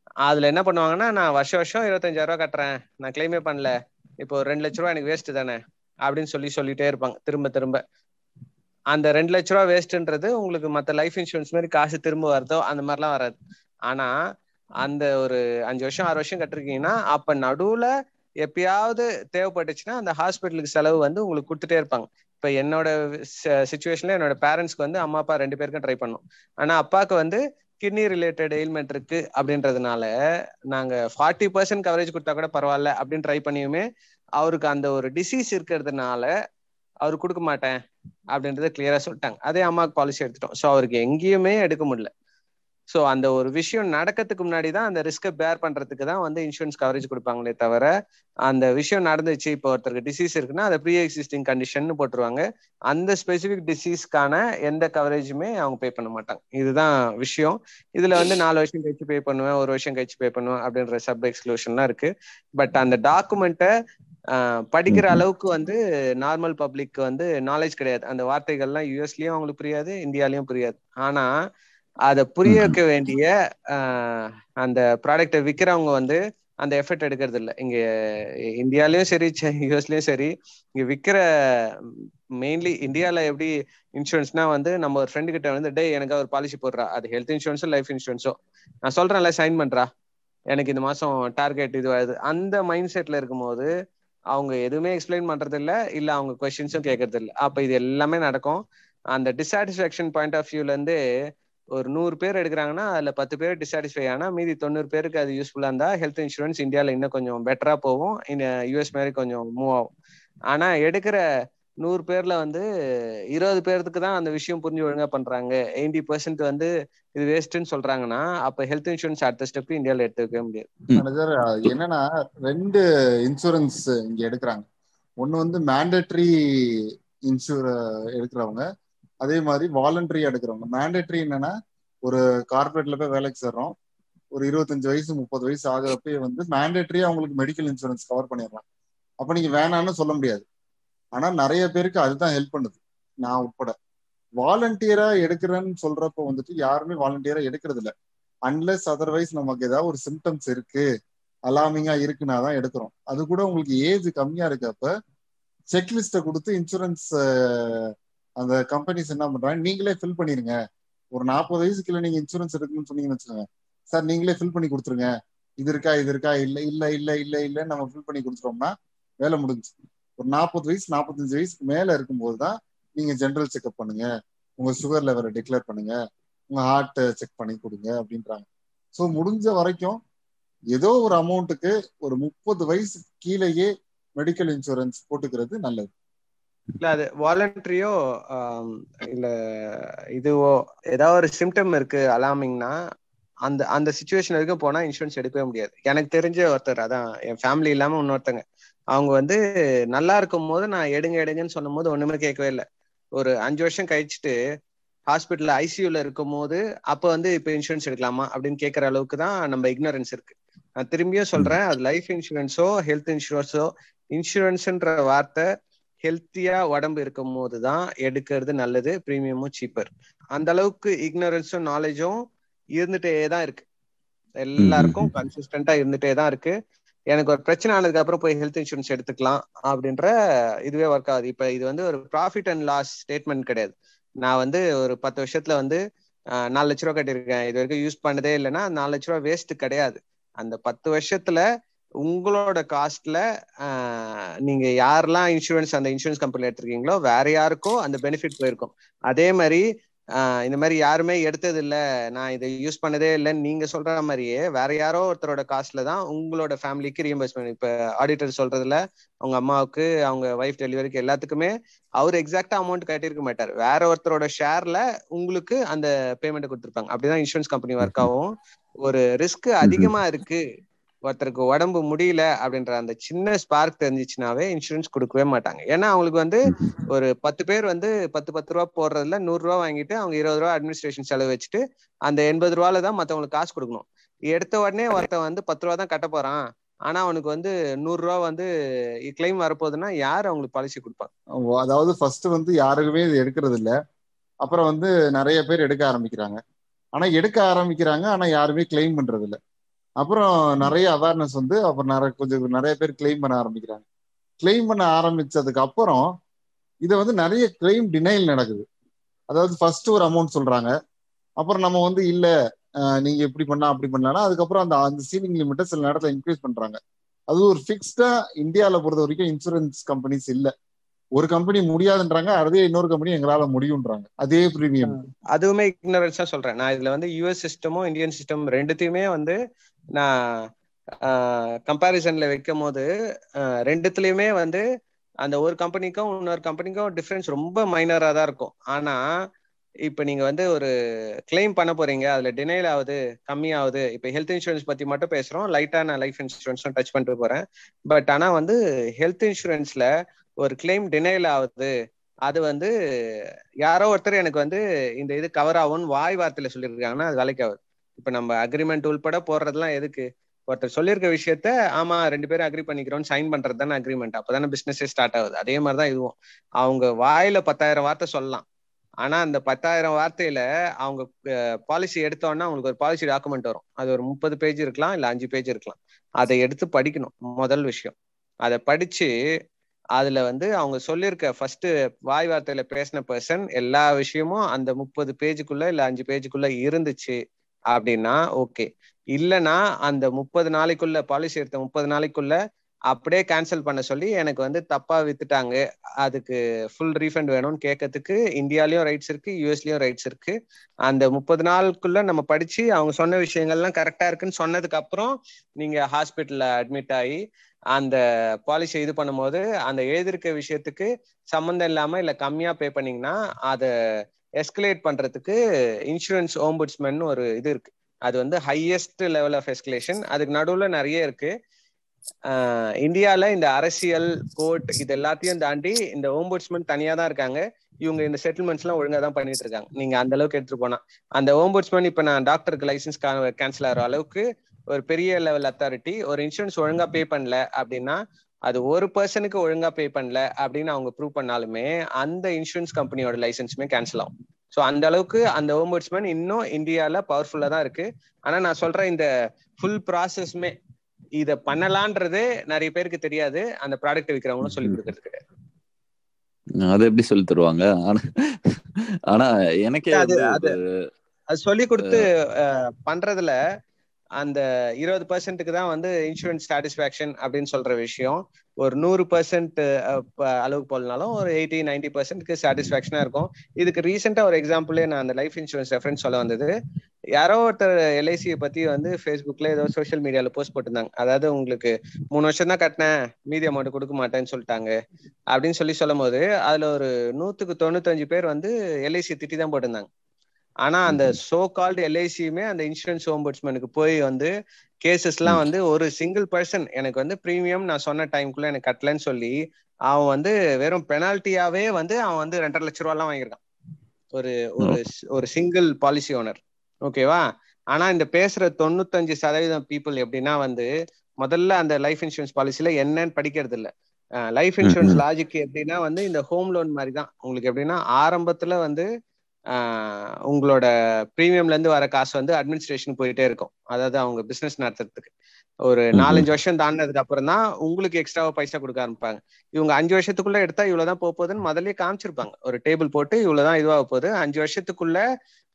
[0.03, 2.77] அதில் என்ன பண்ணுவாங்கன்னா நான் வருஷம் வருஷம் இருபத்தஞ்சாயிரம் ரூபா கட்டுறேன்.
[2.95, 3.79] நான் கிளைமே பண்ணல.
[4.15, 5.57] இப்போ ஒரு ரெண்டு லட்ச ரூபா எனக்கு வேஸ்ட்டு தானே?
[5.99, 7.87] அப்படின்னு சொல்லி சொல்லிட்டே இருப்பாங்க திரும்ப திரும்ப.
[8.81, 13.15] அந்த ரெண்டு லட்ச ரூபா வேஸ்ட்டுன்றது உங்களுக்கு மற்ற லைஃப் இன்சூரன்ஸ் மாதிரி காசு திரும்ப வருதோ அந்த மாதிரிலாம்
[13.15, 13.37] வராது.
[13.75, 14.35] ஆனால்
[14.69, 17.87] அந்த ஒரு அஞ்சு வருஷம் ஆறு வருஷம் கட்டிருக்கீங்கன்னா அப்ப நடுவுல
[18.35, 19.05] எப்பயாவது
[19.37, 22.07] தேவைப்பட்டுச்சுன்னா அந்த ஹாஸ்பிட்டலுக்கு செலவு வந்து உங்களுக்கு கொடுத்துட்டே இருப்பாங்க.
[22.35, 22.87] இப்ப என்னோட
[23.71, 26.23] சுச்சுவேஷன்ல என்னோட பேரண்ட்ஸ்க்கு வந்து அம்மா அப்பா ரெண்டு பேருக்கும் ட்ரை பண்ணோம்.
[26.57, 27.39] ஆனா அப்பாவுக்கு வந்து
[27.83, 30.03] கிட்னி ரிலேட்டட் எயில்மெண்ட் இருக்கு அப்படின்றதுனால
[30.59, 33.83] நாங்க ஃபார்ட்டி பர்சன்ட் கவரேஜ் கொடுத்தா கூட பரவாயில்ல அப்படின்னு ட்ரை பண்ணியுமே
[34.25, 36.23] அவருக்கு அந்த ஒரு டிசீஸ் இருக்கிறதுனால
[36.93, 37.79] அவர் கொடுக்க மாட்டேன்
[38.27, 39.37] அப்படின்றத கிளியரா சொல்லிட்டாங்க.
[39.39, 40.55] அதே அம்மாவுக்கு பாலிசி எடுத்துட்டோம்.
[40.61, 42.09] ஸோ அவருக்கு எங்கேயுமே எடுக்க முடியல.
[42.89, 47.11] ஸோ அந்த ஒரு விஷயம் நடக்கிறதுக்கு முன்னாடி தான் அந்த ரிஸ்க்கை பேர் பண்றதுக்கு தான் வந்து இன்சூரன்ஸ் கவரேஜ்
[47.11, 47.85] கொடுப்பாங்களே தவிர
[48.39, 52.41] அந்த விஷயம் நடந்துச்சு இப்போ ஒருத்தருக்கு டிசீஸ் இருக்குன்னா அதை ப்ரீ எக்ஸிஸ்டிங் கண்டிஷன் போட்டுருவாங்க.
[52.81, 54.33] அந்த ஸ்பெசிபிக் டிசீஸ்க்கான
[54.69, 56.41] எந்த கவரேஜுமே அவங்க பே பண்ண மாட்டாங்க.
[56.61, 57.57] இதுதான் விஷயம்.
[57.95, 61.89] இதுல வந்து நாலு வருஷம் கழிச்சு பே பண்ணுவேன் ஒரு வருஷம் கழிச்சு பே பண்ணுவேன் அப்படின்ற சப் எக்ஸ்க்ளூஷன்லாம்
[61.91, 62.11] இருக்கு.
[62.53, 63.71] பட் அந்த டாக்குமெண்ட்டை
[64.73, 65.75] படிக்கிற அளவுக்கு வந்து
[66.23, 68.03] நார்மல் பப்ளிக் வந்து நாலேஜ் கிடையாது.
[68.11, 70.77] அந்த வார்த்தைகள்லாம் யூஎஸ்லயும் அவங்களுக்கு புரியாது இந்தியாலயும் புரியாது.
[71.07, 71.25] ஆனா
[71.99, 73.23] அதை புரிய வைக்க வேண்டிய
[74.63, 76.17] அந்த ப்ராடக்டை விற்கிறவங்க வந்து
[76.59, 77.75] அந்த எஃபர்ட் எடுக்கிறது இல்லை இங்க
[78.61, 79.27] இந்தியாலயும் சரி
[79.63, 80.29] யூஎஸ்லயும் சரி
[80.75, 81.17] இங்க விற்கிற
[82.41, 83.47] மெயின்லி இந்தியால எப்படி
[83.93, 86.85] இன்சூரன்ஸ்னா வந்து நம்ம ஒரு ஃப்ரெண்டு கிட்ட வந்து டே எனக்கு ஒரு பாலிசி போடுறா.
[86.95, 88.33] அது ஹெல்த் இன்சூரன்ஸோ லைஃப் இன்சூரன்ஸோ
[88.83, 89.85] நான் சொல்றேன்ல சைன் பண்றா.
[90.45, 92.13] எனக்கு இந்த மாசம் டார்கெட் இது வருது.
[92.31, 93.67] அந்த மைண்ட் செட்ல இருக்கும்போது
[94.25, 98.61] அவங்க எதுவுமே எக்ஸ்பிளைன் பண்றது இல்ல இல்ல அவங்க கொஸ்டின்ஸும் கேட்கறது இல்ல அப்ப இது எல்லாமே நடக்கும்.
[99.05, 100.97] அந்த டிசாட்டிஸ்பாக்சன் பாயிண்ட் ஆஃப் வியூல இருந்து
[101.69, 105.89] ஒரு நூறு பேர் எடுக்கிறாங்கன்னா அதுல பத்து பேர் டிசாட்டிஸ்ஃபை ஆனா மீதி தொண்ணூறு பேருக்கு அது யூஸ்ஃபுல்லா இருந்தா
[105.95, 108.17] ஹெல்த் இன்சூரன்ஸ் இந்தியாவில இன்னும் கொஞ்சம் பெட்டரா போகும்.
[108.27, 109.95] இந்த யூஎஸ் மாதிரி கொஞ்சம் மூவ் ஆகும்.
[110.43, 111.17] ஆனா எடுக்கிற
[111.77, 112.61] நூறு பேர்ல வந்து
[113.29, 115.51] இருபது பேர்த்துக்கு தான் அந்த விஷயம் புரிஞ்சு ஒழுங்கா பண்றாங்க.
[115.79, 116.69] எயிட்டி பெர்சென்ட் வந்து
[117.15, 120.69] இது வேஸ்ட்னு சொல்றாங்கன்னா அப்ப ஹெல்த் இன்சூரன்ஸ் அடுத்த ஸ்டெப் இந்தியாவில எடுத்து வைக்க முடியாது.
[121.69, 121.99] என்னன்னா
[122.41, 122.81] ரெண்டு
[123.27, 124.63] இன்சூரன்ஸ் இங்க எடுக்கிறாங்க.
[125.17, 126.27] ஒன்னு வந்து மேண்டட்ரி
[127.29, 127.69] இன்சூர்
[128.17, 128.63] எடுக்கிறவங்க
[129.19, 130.67] அதே மாதிரி வாலண்டரி எடுக்கிறவங்க.
[130.71, 131.53] மேண்டேட்ரி என்னன்னா
[132.03, 132.19] ஒரு
[132.51, 133.73] கார்பரேட்ல போய் வேலைக்கு சேர்றோம்.
[134.27, 138.67] ஒரு இருபத்தஞ்சு வயசு முப்பது வயசு ஆகிறப்பயே வந்து மேண்டேட்ரியா அவங்களுக்கு மெடிக்கல் இன்சூரன்ஸ் கவர் பண்ணிடலாம்.
[139.19, 140.43] அப்ப நீங்க வேணான்னு சொல்ல முடியாது.
[141.13, 142.77] ஆனா நிறைய பேருக்கு அதுதான் ஹெல்ப் பண்ணுது.
[143.13, 143.69] நான் உட்பட.
[144.35, 147.93] வாலண்டியரா எடுக்கிறேன்னு சொல்றப்ப வந்துட்டு யாருமே வாலண்டியரா எடுக்கிறது இல்லை.
[148.41, 150.85] அன்லெஸ் அதர்வைஸ் நமக்கு ஏதாவது ஒரு சிம்டம்ஸ் இருக்கு.
[151.43, 152.93] அலாமிங்கா இருக்குன்னா தான் எடுக்கிறோம்.
[153.03, 154.99] அது கூட உங்களுக்கு ஏஜ் கம்மியா இருக்கப்ப
[155.67, 157.07] செக்லிஸ்ட கொடுத்து இன்சூரன்ஸ்
[158.39, 159.61] அந்த கம்பெனிஸ் என்ன பண்றாங்க?
[159.67, 160.53] நீங்களே ஃபில் பண்ணிருங்க.
[161.11, 163.45] ஒரு நாற்பது வயசுக்குள்ள நீங்க இன்சூரன்ஸ் எடுக்கணும்னு சொன்னீங்கன்னு வச்சுக்கோங்க.
[163.89, 165.07] சார் நீங்களே ஃபில் பண்ணி கொடுத்துருங்க.
[165.57, 168.69] இது இருக்கா இது இருக்கா இல்ல இல்ல இல்ல இல்ல இல்ல நம்ம ஃபில் பண்ணி கொடுத்துட்டோம்னா
[169.19, 169.71] வேலை முடிஞ்சு
[170.19, 172.57] ஒரு நாற்பது வயசு நாற்பத்தஞ்சு வயசுக்கு மேல இருக்கும்போது தான்
[172.95, 174.05] நீங்க ஜென்ரல் செக்அப் பண்ணுங்க.
[174.59, 175.93] உங்க சுகர் லெவலை டிக்ளேர் பண்ணுங்க.
[176.49, 178.45] உங்க ஹார்ட்டை செக் பண்ணி கொடுங்க அப்படின்றாங்க.
[178.95, 179.97] ஸோ முடிஞ்ச வரைக்கும்
[180.63, 183.67] ஏதோ ஒரு அமௌண்ட்டுக்கு ஒரு முப்பது வயசு கீழேயே
[184.15, 185.91] மெடிக்கல் இன்சூரன்ஸ் போட்டுக்கிறது நல்லது.
[186.69, 187.93] இல்ல அது வாலண்டரியோ
[189.07, 189.27] இல்ல
[190.17, 190.51] இதுவோ
[190.95, 192.71] ஏதாவது ஒரு சிம்டம் இருக்கு அலாமிங்னா
[193.37, 195.71] அந்த அந்த சுச்சுவேஷன் வரைக்கும் போனா இன்சூரன்ஸ் எடுக்கவே முடியாது.
[195.89, 198.41] எனக்கு தெரிஞ்ச ஒருத்தர் அதான் என் ஃபேமிலி இல்லாம இன்னொருத்தங்க.
[198.87, 199.37] அவங்க வந்து
[199.95, 202.65] நல்லா இருக்கும் போது நான் எடுங்க எடுங்கன்னு சொல்லும் போது ஒண்ணுமே கேட்கவே இல்லை.
[203.11, 204.33] ஒரு அஞ்சு வருஷம் கழிச்சுட்டு
[205.07, 206.57] ஹாஸ்பிட்டல் ஐசியூல இருக்கும் போது
[206.93, 210.33] அப்ப வந்து இப்ப இன்சூரன்ஸ் எடுக்கலாமா அப்படின்னு கேட்கற அளவுக்கு தான் நம்ம இக்னரன்ஸ் இருக்கு.
[210.75, 213.65] நான் திரும்பியும் சொல்றேன் அது லைஃப் இன்சூரன்ஸோ ஹெல்த் இன்சூரன்ஸோ
[214.09, 215.47] இன்சூரன்ஸ்ன்ற வார்த்தை
[216.03, 219.89] ஹெல்த்தியா உடம்பு இருக்கும் போது தான் எடுக்கிறது நல்லது ப்ரீமியமும் சீப்பர்
[220.35, 222.19] அந்த அளவுக்கு இக்னரன்ஸும் நாலேஜும்
[222.69, 223.63] இருந்துட்டே தான் இருக்கு.
[224.35, 226.53] எல்லாருக்கும் கன்சிஸ்டண்டா இருந்துட்டே தான் இருக்கு.
[227.07, 230.05] எனக்கு ஒரு பிரச்சனை ஆனதுக்கு அப்புறம் போய் ஹெல்த் இன்சூரன்ஸ் எடுத்துக்கலாம் அப்படின்ற
[230.67, 231.29] இதுவே ஒர்க் ஆகுது.
[231.33, 233.73] இப்ப இது வந்து ஒரு ப்ராஃபிட் அண்ட் லாஸ் ஸ்டேட்மெண்ட் கிடையாது.
[234.15, 235.79] நான் வந்து ஒரு பத்து வருஷத்துல வந்து
[236.55, 237.45] நாலு லட்ச ரூபா கட்டியிருக்கேன்.
[237.49, 239.97] இது வரைக்கும் யூஸ் பண்ணதே இல்லைன்னா நாலு லட்ச ரூபா வேஸ்ட் கிடையாது.
[240.37, 241.39] அந்த பத்து வருஷத்துல
[241.95, 243.17] உங்களோட காஸ்ட்ல
[244.39, 248.73] நீங்க யாரெல்லாம் இன்சூரன்ஸ் அந்த இன்சூரன்ஸ் கம்பெனி எடுத்திருக்கீங்களோ வேற யாருக்கோ அந்த பெனிஃபிட் போயிருக்கும்.
[249.03, 249.61] அதே மாதிரி
[250.45, 251.75] இந்த மாதிரி யாருமே எடுத்தது இல்ல
[252.11, 257.05] நான் இதை யூஸ் பண்ணதே இல்லைன்னு நீங்க சொல்ற மாதிரியே வேற யாரோ ஒருத்தரோட காஸ்ட்ல தான் உங்களோட ஃபேமிலிக்கு
[257.07, 257.67] ரீஎம்பர்ஸ்மெண்ட் இப்ப
[257.99, 258.77] ஆடிட்டர் சொல்றதுல
[259.21, 261.51] அவங்க அம்மாவுக்கு அவங்க ஒய்ஃப் டெலிவரிக்கு எல்லாத்துக்குமே
[261.93, 263.51] அவர் எக்ஸாக்டா அமௌண்ட் கட்டியிருக்க மாட்டார்.
[263.55, 265.87] வேற ஒருத்தரோட ஷேர்ல உங்களுக்கு அந்த
[266.21, 266.91] பேமெண்ட் கொடுத்துருப்பாங்க.
[266.93, 268.33] அப்படிதான் இன்சூரன்ஸ் கம்பெனி ஒர்க் ஆகும்
[268.75, 270.41] ஒரு ரிஸ்க் அதிகமா இருக்கு.
[271.03, 275.61] ஒருத்தருக்கு உடம்பு முடியல அப்படின்ற அந்த சின்ன ஸ்பார்க் தெரிஞ்சிச்சுனாவே இன்சூரன்ஸ் கொடுக்கவே மாட்டாங்க.
[275.73, 276.39] ஏன்னா அவங்களுக்கு வந்து
[276.93, 281.09] ஒரு பத்து பேர் வந்து பத்து பத்து ரூபா போடுறதுல நூறு ரூபா வாங்கிட்டு அவங்க இருபது ரூபா அட்மினிஸ்ட்ரேஷன்
[281.11, 281.61] செலவு வச்சுட்டு
[282.01, 283.87] அந்த எண்பது ரூபால தான் மத்தவங்களுக்கு காசு கொடுக்கணும்.
[284.23, 286.45] எடுத்த உடனே ஒருத்தன் வந்து பத்து ரூபா தான் கட்ட போறான்.
[286.87, 287.51] ஆனா அவனுக்கு வந்து
[287.85, 288.45] நூறு ரூபா வந்து
[289.17, 291.13] கிளைம் வரப்போகுதுன்னா யார் அவங்களுக்கு பாலிசி கொடுப்பாங்க?
[291.63, 293.71] அதாவது ஃபர்ஸ்ட் வந்து யாருக்குமே இது எடுக்கிறது இல்ல.
[294.39, 296.37] அப்புறம் வந்து நிறைய பேர் எடுக்க ஆரம்பிக்கிறாங்க.
[296.93, 299.37] ஆனா எடுக்க ஆரம்பிக்கிறாங்க ஆனா யாருமே கிளைம் பண்றது இல்ல.
[299.95, 303.85] அப்புறம் நிறைய அவேர்னஸ் வந்து அப்புறம் நிறைய கொஞ்சம் நிறைய பேர் கிளைம் பண்ண ஆரம்பிக்கிறாங்க.
[304.39, 306.07] கிளைம் பண்ண ஆரம்பிச்சதுக்கு அப்புறம்
[306.81, 308.63] இதை வந்து நிறைய கிளைம் டினைல் நடக்குது.
[309.29, 310.69] அதாவது ஃபர்ஸ்ட் ஒரு அமௌண்ட் சொல்றாங்க.
[311.37, 312.27] அப்புறம் நம்ம வந்து இல்ல
[313.05, 316.77] நீங்க இப்படி பண்ணா அப்படி பண்ணலாம் அதுக்கப்புறம் அந்த அந்த சீலிங் லிமிட்டை சில நேரத்தில் இன்க்ரீஸ் பண்றாங்க.
[317.27, 318.09] அது ஒரு ஃபிக்ஸ்டா
[318.43, 320.47] இந்தியாவில் பொறுத்த வரைக்கும் இன்சூரன்ஸ் கம்பெனிஸ் இல்ல.
[321.11, 324.93] ஒரு கம்பெனி முடியாதுன்றாங்க அதே இன்னொரு கம்பெனி எங்களால முடியும்ன்றாங்க அதே பிரீமியம்
[325.35, 326.57] அதுவுமே இக்னரன்ஸா சொல்றேன்.
[326.59, 329.35] நான் இதுல வந்து யூஎஸ் சிஸ்டமும் இந்தியன் சிஸ்டம் ரெண்டுத்தையுமே வந்து
[329.89, 330.23] நான்
[331.69, 332.83] கம்பாரிசன்ல வைக்கும் போது
[333.69, 334.61] ரெண்டுத்துலயுமே வந்து
[335.19, 338.53] அந்த ஒரு கம்பெனிக்கும் இன்னொரு கம்பெனிக்கும் டிஃப்ரென்ஸ் ரொம்ப மைனரா தான் இருக்கும்.
[338.75, 338.95] ஆனா
[339.75, 340.69] இப்ப நீங்க வந்து ஒரு
[341.31, 342.97] கிளைம் பண்ண போறீங்க அதுல டினைல் ஆகுது
[343.29, 347.45] கம்மியாகுது இப்ப ஹெல்த் இன்சூரன்ஸ் பத்தி மட்டும் பேசுறோம் லைட்டா நான் லைஃப் இன்சூரன்ஸும் டச் பண்ணிட்டு போறேன்.
[347.85, 348.55] பட் ஆனா வந்து
[348.99, 349.85] ஹெல்த் இன்சூரன்ஸ்ல
[350.37, 351.71] ஒரு கிளைம் டினைல் ஆகுது
[352.19, 352.69] அது வந்து
[353.57, 354.59] யாரோ ஒருத்தர் எனக்கு வந்து
[355.01, 357.61] இந்த இது கவர் ஆகும்னு வாய் வார்த்தையில சொல்லியிருக்காங்கன்னா அது வேலைக்கு ஆகுது.
[357.99, 360.05] இப்ப நம்ம அக்ரிமெண்ட் உள்பட போடுறதுலாம் எதுக்கு?
[360.47, 361.47] ஒருத்தர் சொல்லியிருக்க விஷயத்த
[361.79, 365.35] ஆமா ரெண்டு பேரும் அக்ரி பண்ணிக்கிறோம் சைன் பண்றது தானே அக்ரிமெண்ட் அப்பதானே பிசினஸே ஸ்டார்ட் ஆகுது.
[365.37, 366.15] அதே மாதிரிதான் இதுவும்.
[366.55, 368.45] அவங்க வாயில பத்தாயிரம் வார்த்தை சொல்லலாம்.
[368.97, 370.39] ஆனா அந்த பத்தாயிரம் வார்த்தையில
[370.77, 371.01] அவங்க
[371.67, 373.65] பாலிசி எடுத்தோன்னா அவங்களுக்கு ஒரு பாலிசி டாக்குமெண்ட் வரும்.
[373.73, 375.79] அது ஒரு முப்பது பேஜ் இருக்கலாம் இல்ல அஞ்சு பேஜ் இருக்கலாம்.
[376.15, 377.97] அதை எடுத்து படிக்கணும் முதல் விஷயம்.
[378.39, 379.09] அதை படிச்சு
[379.89, 381.67] அதுல வந்து அவங்க சொல்லியிருக்க ஃபர்ஸ்ட்
[381.99, 387.17] வாய் வார்த்தையில பேசின பர்சன் எல்லா விஷயமும் அந்த முப்பது பேஜுக்குள்ள இல்ல அஞ்சு பேஜுக்குள்ள இருந்துச்சு.
[387.69, 388.65] அப்படின்னா ஓகே
[389.07, 392.33] இல்லைன்னா அந்த முப்பது நாளைக்குள்ள பாலிசி எடுத்த முப்பது நாளைக்குள்ள
[392.81, 395.55] அப்படியே கேன்சல் பண்ண சொல்லி எனக்கு வந்து தப்பா வித்துட்டாங்க.
[395.97, 396.37] அதுக்கு
[396.73, 400.33] ஃபுல் ரீஃபண்ட் வேணும்னு கேட்கறதுக்கு இந்தியாலயும் ரைட்ஸ் இருக்கு யூஎஸ்லயும் ரைட்ஸ் இருக்கு.
[400.79, 405.13] அந்த முப்பது நாளுக்குள்ள நம்ம படிச்சு அவங்க சொன்ன விஷயங்கள்லாம் கரெக்டா இருக்குன்னு சொன்னதுக்கு அப்புறம்
[405.55, 407.19] நீங்க ஹாஸ்பிட்டல்ல அட்மிட் ஆகி
[407.65, 407.95] அந்த
[408.47, 410.87] பாலிசி இது பண்ணும்போது அந்த எழுதிருக்க விஷயத்துக்கு
[411.27, 413.15] சம்மந்தம் இல்லாம இல்ல கம்மியா பே பண்ணீங்கன்னா
[413.49, 413.71] அதை
[414.33, 415.35] எஸ்கலேட் பண்றதுக்கு
[415.91, 417.71] இன்சூரன்ஸ் ஓம்புட்ஸ்மென் ஒரு இது இருக்கு.
[418.01, 421.31] அது வந்து ஹையஸ்ட் லெவல் ஆஃப் எஸ்கலேஷன் அதுக்கு நடுவுல நிறைய இருக்கு.
[422.85, 427.39] இந்தியால இந்த அரசியல் கோர்ட் இது எல்லாத்தையும் தாண்டி இந்த ஓம்புட்ஸ்மென் தனியா தான் இருக்காங்க.
[427.85, 429.69] இவங்க இந்த செட்டில்மெண்ட்ஸ் எல்லாம் ஒழுங்கா தான் பண்ணிட்டு இருக்காங்க.
[429.79, 430.77] நீங்க அந்த அளவுக்கு எடுத்துட்டு போனா.
[431.11, 432.99] அந்த ஓம்புட்ஸ்மென் இப்ப நான் டாக்டருக்கு லைசன்ஸ்
[433.41, 434.23] கேன்சல் ஆகிற அளவுக்கு
[434.67, 437.95] ஒரு பெரிய லெவல் அத்தாரிட்டி ஒரு இன்சூரன்ஸ் ஒழுங்கா பே பண்ணல அப்படின்னா
[438.41, 441.65] அது ஒரு பர்சனுக்கு ஒழுங்கா பே பண்ணல அப்படின்னு அவங்க ப்ரூவ் பண்ணாலுமே
[442.01, 444.19] அந்த இன்சூரன்ஸ் கம்பெனியோட லைசன்ஸுமே கேன்சல் ஆகும்.
[444.53, 447.85] ஸோ அந்த அளவுக்கு அந்த ஓம்புட்ஸ்மேன் இன்னும் இந்தியால பவர்ஃபுல்லா தான் இருக்கு.
[448.23, 449.05] ஆனா நான் சொல்றேன் இந்த
[449.59, 450.51] ஃபுல் ப்ராசஸ்மே
[451.21, 452.21] இத பண்ணலான்றது
[452.53, 453.41] நிறைய பேருக்கு தெரியாது.
[453.65, 455.27] அந்த ப்ராடக்ட் விற்கிறவங்களும் சொல்லி கொடுக்கறது கிடையாது
[456.73, 457.65] அது எப்படி சொல்லி தருவாங்க?
[459.11, 459.27] ஆனா
[459.67, 460.15] எனக்கே அது
[461.27, 461.99] அது சொல்லி கொடுத்து
[462.87, 463.31] பண்றதுல
[464.21, 464.39] அந்த
[464.81, 468.19] இருபது பர்சன்ட்டுக்கு தான் வந்து இன்சூரன்ஸ் சாட்டிஸ்ஃபேக்ஷன் அப்படின்னு சொல்ற விஷயம்.
[468.57, 469.59] ஒரு நூறு பர்சன்ட்
[470.45, 473.27] அளவுக்கு போலனாலும் ஒரு எயிட்டி நைன்டி பர்சன்ட்க்கு சாட்டிஸ்ஃபேக்ஷனா இருக்கும்.
[473.61, 476.49] இதுக்கு ரீசெண்டா ஒரு எக்ஸாம்பிளே நான் அந்த லைஃப் இன்சூரன்ஸ் ரெஃபரன்ஸ் சொல்ல வந்தது.
[477.17, 480.91] யாரோ ஒருத்தர் எல்ஐசியை பத்தி வந்து ஃபேஸ்புக்ல ஏதோ சோஷியல் மீடியால போஸ்ட் போட்டிருந்தாங்க.
[481.03, 481.71] அதாவது உங்களுக்கு
[482.11, 484.69] மூணு வருஷம் தான் கட்டினேன் மீதி அமௌண்ட் கொடுக்க மாட்டேன்னு சொல்லிட்டாங்க.
[485.31, 486.89] அப்படின்னு சொல்லி சொல்லும் போது அதுல ஒரு
[487.21, 488.51] நூத்துக்கு தொண்ணூத்தஞ்சு பேர் வந்து
[488.89, 489.89] எல்ஐசி திட்டி தான் போட்டிருந்தாங்க.
[490.59, 494.29] ஆனா அந்த சோ கால்டு எல்ஐசியுமே அந்த இன்சூரன்ஸ் ஓம்பட்ஸ்மேனுக்கு போய் வந்து
[494.81, 499.33] கேசஸ் எல்லாம் வந்து ஒரு சிங்கிள் பர்சன் எனக்கு வந்து ப்ரீமியம் நான் சொன்ன டைம்குள்ள எனக்கு கட்டலன்னு சொல்லி
[499.79, 503.43] அவன் வந்து வெறும் பெனால்ட்டியாவே வந்து அவன் வந்து ரெண்டரை லட்ச ரூபா எல்லாம் வாங்கியிருக்கான்.
[504.13, 504.77] ஒரு ஒரு
[505.15, 506.39] ஒரு சிங்கிள் பாலிசி ஓனர்
[506.81, 507.21] ஓகேவா?
[507.67, 510.67] ஆனா இந்த பேசுற தொண்ணூத்தஞ்சு சதவீதம் பீப்புள் எப்படின்னா வந்து
[511.17, 513.69] முதல்ல அந்த லைஃப் இன்சூரன்ஸ் பாலிசில என்னன்னு படிக்கிறது இல்ல.
[514.31, 518.85] லைஃப் இன்சூரன்ஸ் லாஜிக் எப்படின்னா வந்து இந்த ஹோம் லோன் மாதிரி தான் உங்களுக்கு எப்படின்னா ஆரம்பத்துல வந்து
[520.29, 520.65] உங்களோட
[521.17, 523.51] ப்ரீமியம்ல இருந்து வர காசு வந்து அட்மினிஸ்ட்ரேஷன் போயிட்டே இருக்கும்.
[523.65, 525.11] அதாவது அவங்க பிசினஸ் நடத்துறதுக்கு.
[525.59, 529.19] ஒரு நாலஞ்சு வருஷம் தாண்டினதுக்கு அப்புறம் தான் உங்களுக்கு எக்ஸ்ட்ராவா பைசா கொடுக்க ஆரம்பிப்பாங்க.
[529.53, 532.33] இவங்க அஞ்சு வருஷத்துக்குள்ள எடுத்தா இவ்வளவுதான் போக போகுதுன்னு முதல்ல காமிச்சிருப்பாங்க.
[532.41, 534.09] ஒரு டேபிள் போட்டு இவ்வளவுதான் இதுவாக போகுது.
[534.23, 534.97] அஞ்சு வருஷத்துக்குள்ள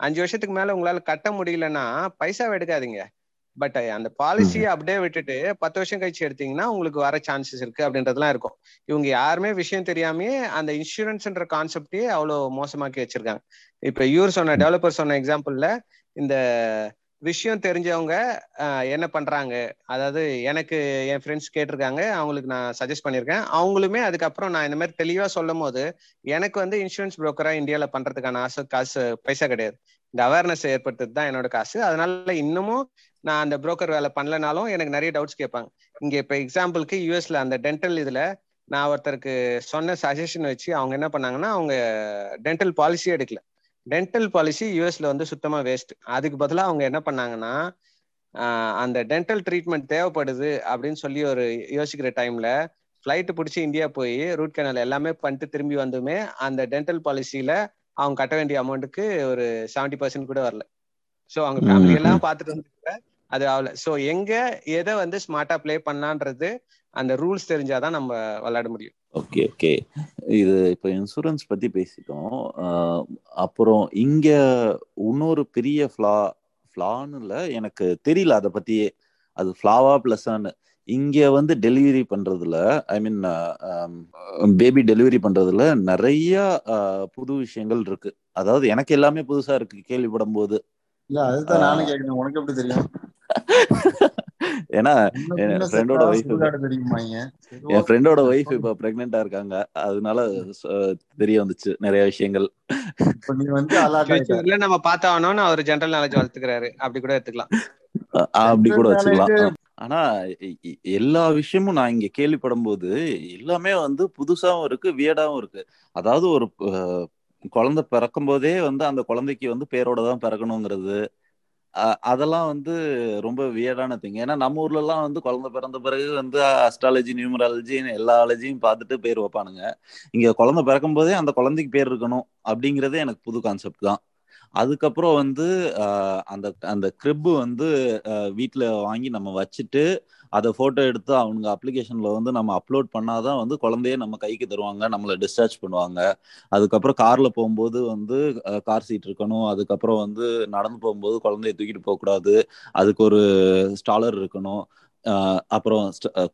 [0.00, 1.84] அஞ்சு வருஷத்துக்கு மேல உங்களால கட்ட முடியலன்னா
[2.20, 3.00] பைசா எடுக்காதீங்க.
[3.56, 8.56] பட் அந்த பாலிசியை அப்படியே விட்டுட்டு பத்து வருஷம் கழிச்சு எடுத்தீங்கன்னா உங்களுக்கு வர சான்சஸ் இருக்கு அப்படின்றதுலாம் இருக்கும்.
[8.88, 13.42] இவங்க யாருமே விஷயம் தெரியாமே அந்த இன்சூரன்ஸ்ன்ற கான்செப்டே அவ்வளவு மோசமாக்கி வச்சிருக்காங்க.
[13.82, 15.68] இப்ப இவர் சொன்ன டெவலப்பர் சொன்ன எக்ஸாம்பிள்ல
[16.16, 16.34] இந்த
[17.22, 18.14] விஷயம் தெரிஞ்சவங்க
[18.94, 19.54] என்ன பண்றாங்க?
[19.92, 20.78] அதாவது எனக்கு
[21.12, 23.44] என் ஃப்ரெண்ட்ஸ் கேட்டிருக்காங்க அவங்களுக்கு நான் சஜஸ்ட் பண்ணியிருக்கேன்.
[23.58, 25.82] அவங்களுமே அதுக்கப்புறம் நான் இந்த மாதிரி தெளிவா சொல்லும் போது
[26.34, 29.76] எனக்கு வந்து இன்சூரன்ஸ் புரோக்கரா இந்தியாவில பண்றதுக்கான ஆசை காசு பைசா கிடையாது.
[30.14, 31.76] இந்த அவேர்னஸ் ஏற்படுத்துறது தான் என்னோட காசு.
[31.82, 32.84] அதனால இன்னமும்
[33.24, 35.68] நான் அந்த புரோக்கர் வேலை பண்ணலனாலும் எனக்கு நிறைய டவுட்ஸ் கேட்பாங்க.
[36.00, 38.20] இங்க இப்ப எக்ஸாம்பிளுக்கு யூஎஸ்ல அந்த டென்டல் இதுல
[38.68, 41.74] நான் ஒருத்தருக்கு சொன்ன சஜஷன் வச்சு அவங்க என்ன பண்ணாங்கன்னா அவங்க
[42.42, 43.40] டென்டல் பாலிசி எடுக்கல.
[43.86, 47.54] டென்டல் பாலிசி யூஎஸ்ல வந்து சுத்தமா வேஸ்ட் அதுக்கு பதிலாக அவங்க என்ன பண்ணாங்கன்னா
[48.74, 51.44] அந்த டென்டல் ட்ரீட்மெண்ட் தேவைப்படுது அப்படின்னு சொல்லி ஒரு
[51.78, 52.48] யோசிக்கிற டைம்ல
[53.04, 57.52] ஃப்ளைட்டு பிடிச்சி இந்தியா போய் ரூட் கேனல் எல்லாமே பண்ணிட்டு திரும்பி வந்துமே அந்த டென்டல் பாலிசியில
[57.96, 60.64] அவங்க கட்ட வேண்டிய அமௌண்ட்டுக்கு ஒரு செவன்டி பர்சன்ட் கூட வரல.
[61.30, 62.94] ஸோ அவங்க ஃபேமிலி எல்லாம் பார்த்துட்டு வந்து
[63.30, 63.70] அது ஆகல.
[63.84, 64.32] ஸோ எங்க
[64.78, 66.50] எதை வந்து ஸ்மார்ட்டா பிளே பண்ணலான்றது
[66.96, 68.96] அந்த ரூல்ஸ் தெரிஞ்சாதான் நம்ம விளையாட முடியும்.
[69.14, 69.72] ஓகே ஓகே
[70.40, 72.36] இது இப்போ இன்சூரன்ஸ் பத்தி பேசிட்டோம்.
[73.44, 74.28] அப்புறம் இங்க
[75.08, 76.16] இன்னொரு பெரிய ஃப்ளா
[76.76, 78.38] ஃப்ளான்னு இல்லை எனக்கு தெரியல.
[78.40, 78.86] அதை பத்தியே
[79.36, 80.52] அது ஃப்ளாவா பிளஸ்ஸான்னு
[80.88, 82.56] இங்க வந்து டெலிவரி பண்றதுல
[82.94, 83.20] ஐ மீன்
[84.62, 86.34] பேபி டெலிவரி பண்றதுல நிறைய
[87.14, 88.10] புது விஷயங்கள் இருக்கு.
[88.32, 90.58] அதாவது எனக்கு எல்லாமே புதுசா இருக்கு கேள்விப்படும் போது
[91.10, 92.86] இல்ல அதுதான் நானும் கேக்குறேன் உனக்கு எப்படி தெரியும்?
[94.78, 94.92] ஏன்னா
[95.42, 96.30] என் ஃப்ரெண்டோட ஒய்ஃப்
[96.64, 97.16] தெரியுமாங்க
[97.74, 99.54] என் ஃப்ரெண்டோட ஒய்ஃப் இப்ப பிரெக்னெண்டா இருக்காங்க.
[99.88, 100.26] அதனால
[101.22, 102.46] தெரிய வந்துச்சு நிறைய விஷயங்கள்.
[103.40, 106.70] நீ வந்து ஃபியூச்சர்ல நம்ம பார்த்தாவணும்னு அவர் ஜெனரல் நாலேஜ் வளர்த்துக்கிறாரு.
[106.82, 107.52] அப்படி கூட எடுத்துக்கலாம்.
[108.44, 109.60] அப்படி கூட வச்சுக்கலாம்.
[109.78, 109.98] ஆனா
[110.96, 112.90] எல்லா விஷயமும் நான் இங்க கேள்விப்படும் போது
[113.36, 115.62] எல்லாமே வந்து புதுசாவும் இருக்கு வியடாவும் இருக்கு.
[115.96, 116.46] அதாவது ஒரு
[117.52, 120.98] குழந்தை பிறக்கும் போதே வந்து அந்த குழந்தைக்கு வந்து பேரோட தான் பிறக்கணுங்கிறது
[122.08, 122.72] அதெல்லாம் வந்து
[123.26, 128.14] ரொம்ப வியடான திங் ஏன்னா நம்ம ஊர்ல எல்லாம் வந்து குழந்தை பிறந்த பிறகு வந்து அஸ்ட்ராலஜி நியூமராலஜின்னு எல்லா
[128.24, 129.62] அலஜியும் பார்த்துட்டு பேர் வைப்பானுங்க.
[130.14, 134.00] இங்க குழந்தை பிறக்கும் போதே அந்த குழந்தைக்கு பேர் இருக்கணும் அப்படிங்கறதே எனக்கு புது கான்செப்ட் தான்.
[134.54, 135.46] அதுக்கப்புறம் வந்து
[136.34, 137.68] அந்த அந்த கிரிப்பு வந்து
[138.38, 139.84] வீட்டில் வாங்கி நம்ம வச்சுட்டு
[140.32, 145.14] அதை ஃபோட்டோ எடுத்து அவங்க அப்ளிகேஷனில் வந்து நம்ம அப்லோட் பண்ணாதான் வந்து குழந்தைய நம்ம கைக்கு தருவாங்க நம்மளை
[145.24, 146.00] டிஸ்சார்ஜ் பண்ணுவாங்க.
[146.52, 148.18] அதுக்கப்புறம் காரில் போகும்போது வந்து
[148.68, 149.46] கார் சீட் இருக்கணும்.
[149.52, 152.34] அதுக்கப்புறம் வந்து நடந்து போகும்போது குழந்தைய தூக்கிட்டு போகக்கூடாது.
[152.80, 153.20] அதுக்கு ஒரு
[153.82, 154.62] ஸ்டாலர் இருக்கணும்.
[155.56, 155.86] அப்புறம்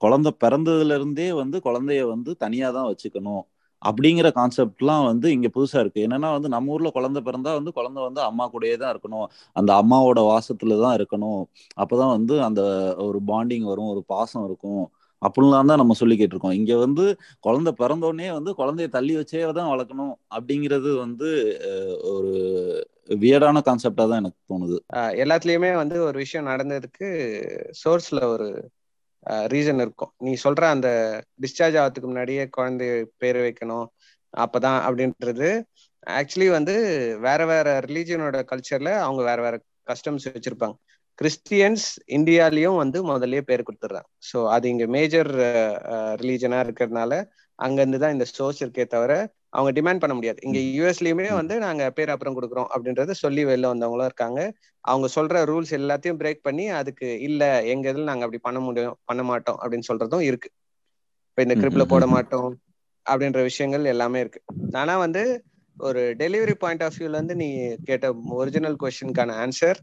[0.05, 3.43] குழந்தை பிறந்ததுல இருந்தே வந்து குழந்தைய வந்து தனியாக தான் வச்சுக்கணும்.
[3.83, 6.05] அப்படிங்கிற கான்செப்ட்லாம் வந்து இங்க புதுசா இருக்கு.
[6.07, 9.27] என்னன்னா வந்து நம்ம ஊர்ல குழந்தை பிறந்தா வந்து குழந்தை வந்து அம்மா கூடயே தான் இருக்கணும்.
[9.57, 11.43] அந்த அம்மாவோட வாசத்துல தான் இருக்கணும்.
[11.83, 12.63] அப்பதான் வந்து அந்த
[13.09, 14.83] ஒரு பாண்டிங் வரும் ஒரு பாசம் இருக்கும்
[15.23, 17.05] அப்படிலாம் தான் நம்ம சொல்லிக்கிட்டு இருக்கோம் இங்க வந்து
[17.45, 21.29] குழந்தை பிறந்தோடனே வந்து குழந்தைய தள்ளி வச்சே தான் வளர்க்கணும் அப்படிங்கிறது வந்து
[22.13, 22.33] ஒரு
[23.23, 24.77] வியர்டான கான்செப்டா தான் எனக்கு தோணுது.
[24.93, 27.09] எல்லாத்துலேயுமே எல்லாத்துலயுமே வந்து ஒரு விஷயம் நடந்ததுக்கு
[27.83, 28.49] சோர்ஸ்ல ஒரு
[29.53, 30.13] ரீசன் இருக்கும்.
[30.19, 30.89] நீ சொல்ற அந்த
[31.43, 32.89] டிஸ்சார்ஜ் ஆகிறதுக்கு முன்னாடியே குழந்தை
[33.19, 33.87] பேர் வைக்கணும்
[34.35, 35.51] அப்பதான் அப்படின்றது.
[36.19, 36.75] ஆக்சுவலி வந்து
[37.21, 40.77] வேற வேற ரிலீஜியனோட கல்ச்சர்ல அவங்க வேற வேற கஸ்டம்ஸ் வச்சிருப்பாங்க.
[41.19, 41.87] கிறிஸ்டியன்ஸ்
[42.19, 44.09] இந்தியாலையும் வந்து முதல்லயே பேர் கொடுத்துட்றாங்க.
[44.31, 45.31] ஸோ அது இங்க மேஜர்
[46.23, 47.13] ரிலீஜனா இருக்கிறதுனால
[47.59, 49.13] அங்கிருந்து தான் இந்த சோர்ஸ் இருக்கே தவிர
[49.53, 50.39] அவங்க டிமாண்ட் பண்ண முடியாது.
[50.43, 54.41] இங்க யூஎஸ்லயுமே வந்து நாங்க பேர் அப்புறம் கொடுக்குறோம் அப்படின்றத சொல்லி வெளில வந்தவங்களும் இருக்காங்க.
[54.85, 59.23] அவங்க சொல்ற ரூல்ஸ் எல்லாத்தையும் பிரேக் பண்ணி அதுக்கு இல்ல எங்க இதுல நாங்க அப்படி பண்ண முடியும் பண்ண
[59.23, 60.51] மாட்டோம் அப்படின்னு சொல்றதும் இருக்கு.
[61.29, 62.51] இப்ப இந்த கிரிப்ல போட மாட்டோம்
[63.07, 64.41] அப்படின்ற விஷயங்கள் எல்லாமே இருக்கு.
[64.81, 65.23] ஆனா வந்து
[65.77, 67.49] ஒரு டெலிவரி பாயிண்ட் ஆஃப் வியூல இருந்து நீ
[67.85, 68.07] கேட்ட
[68.39, 69.79] ஒரிஜினல் கொஸ்டினுக்கான ஆன்சர்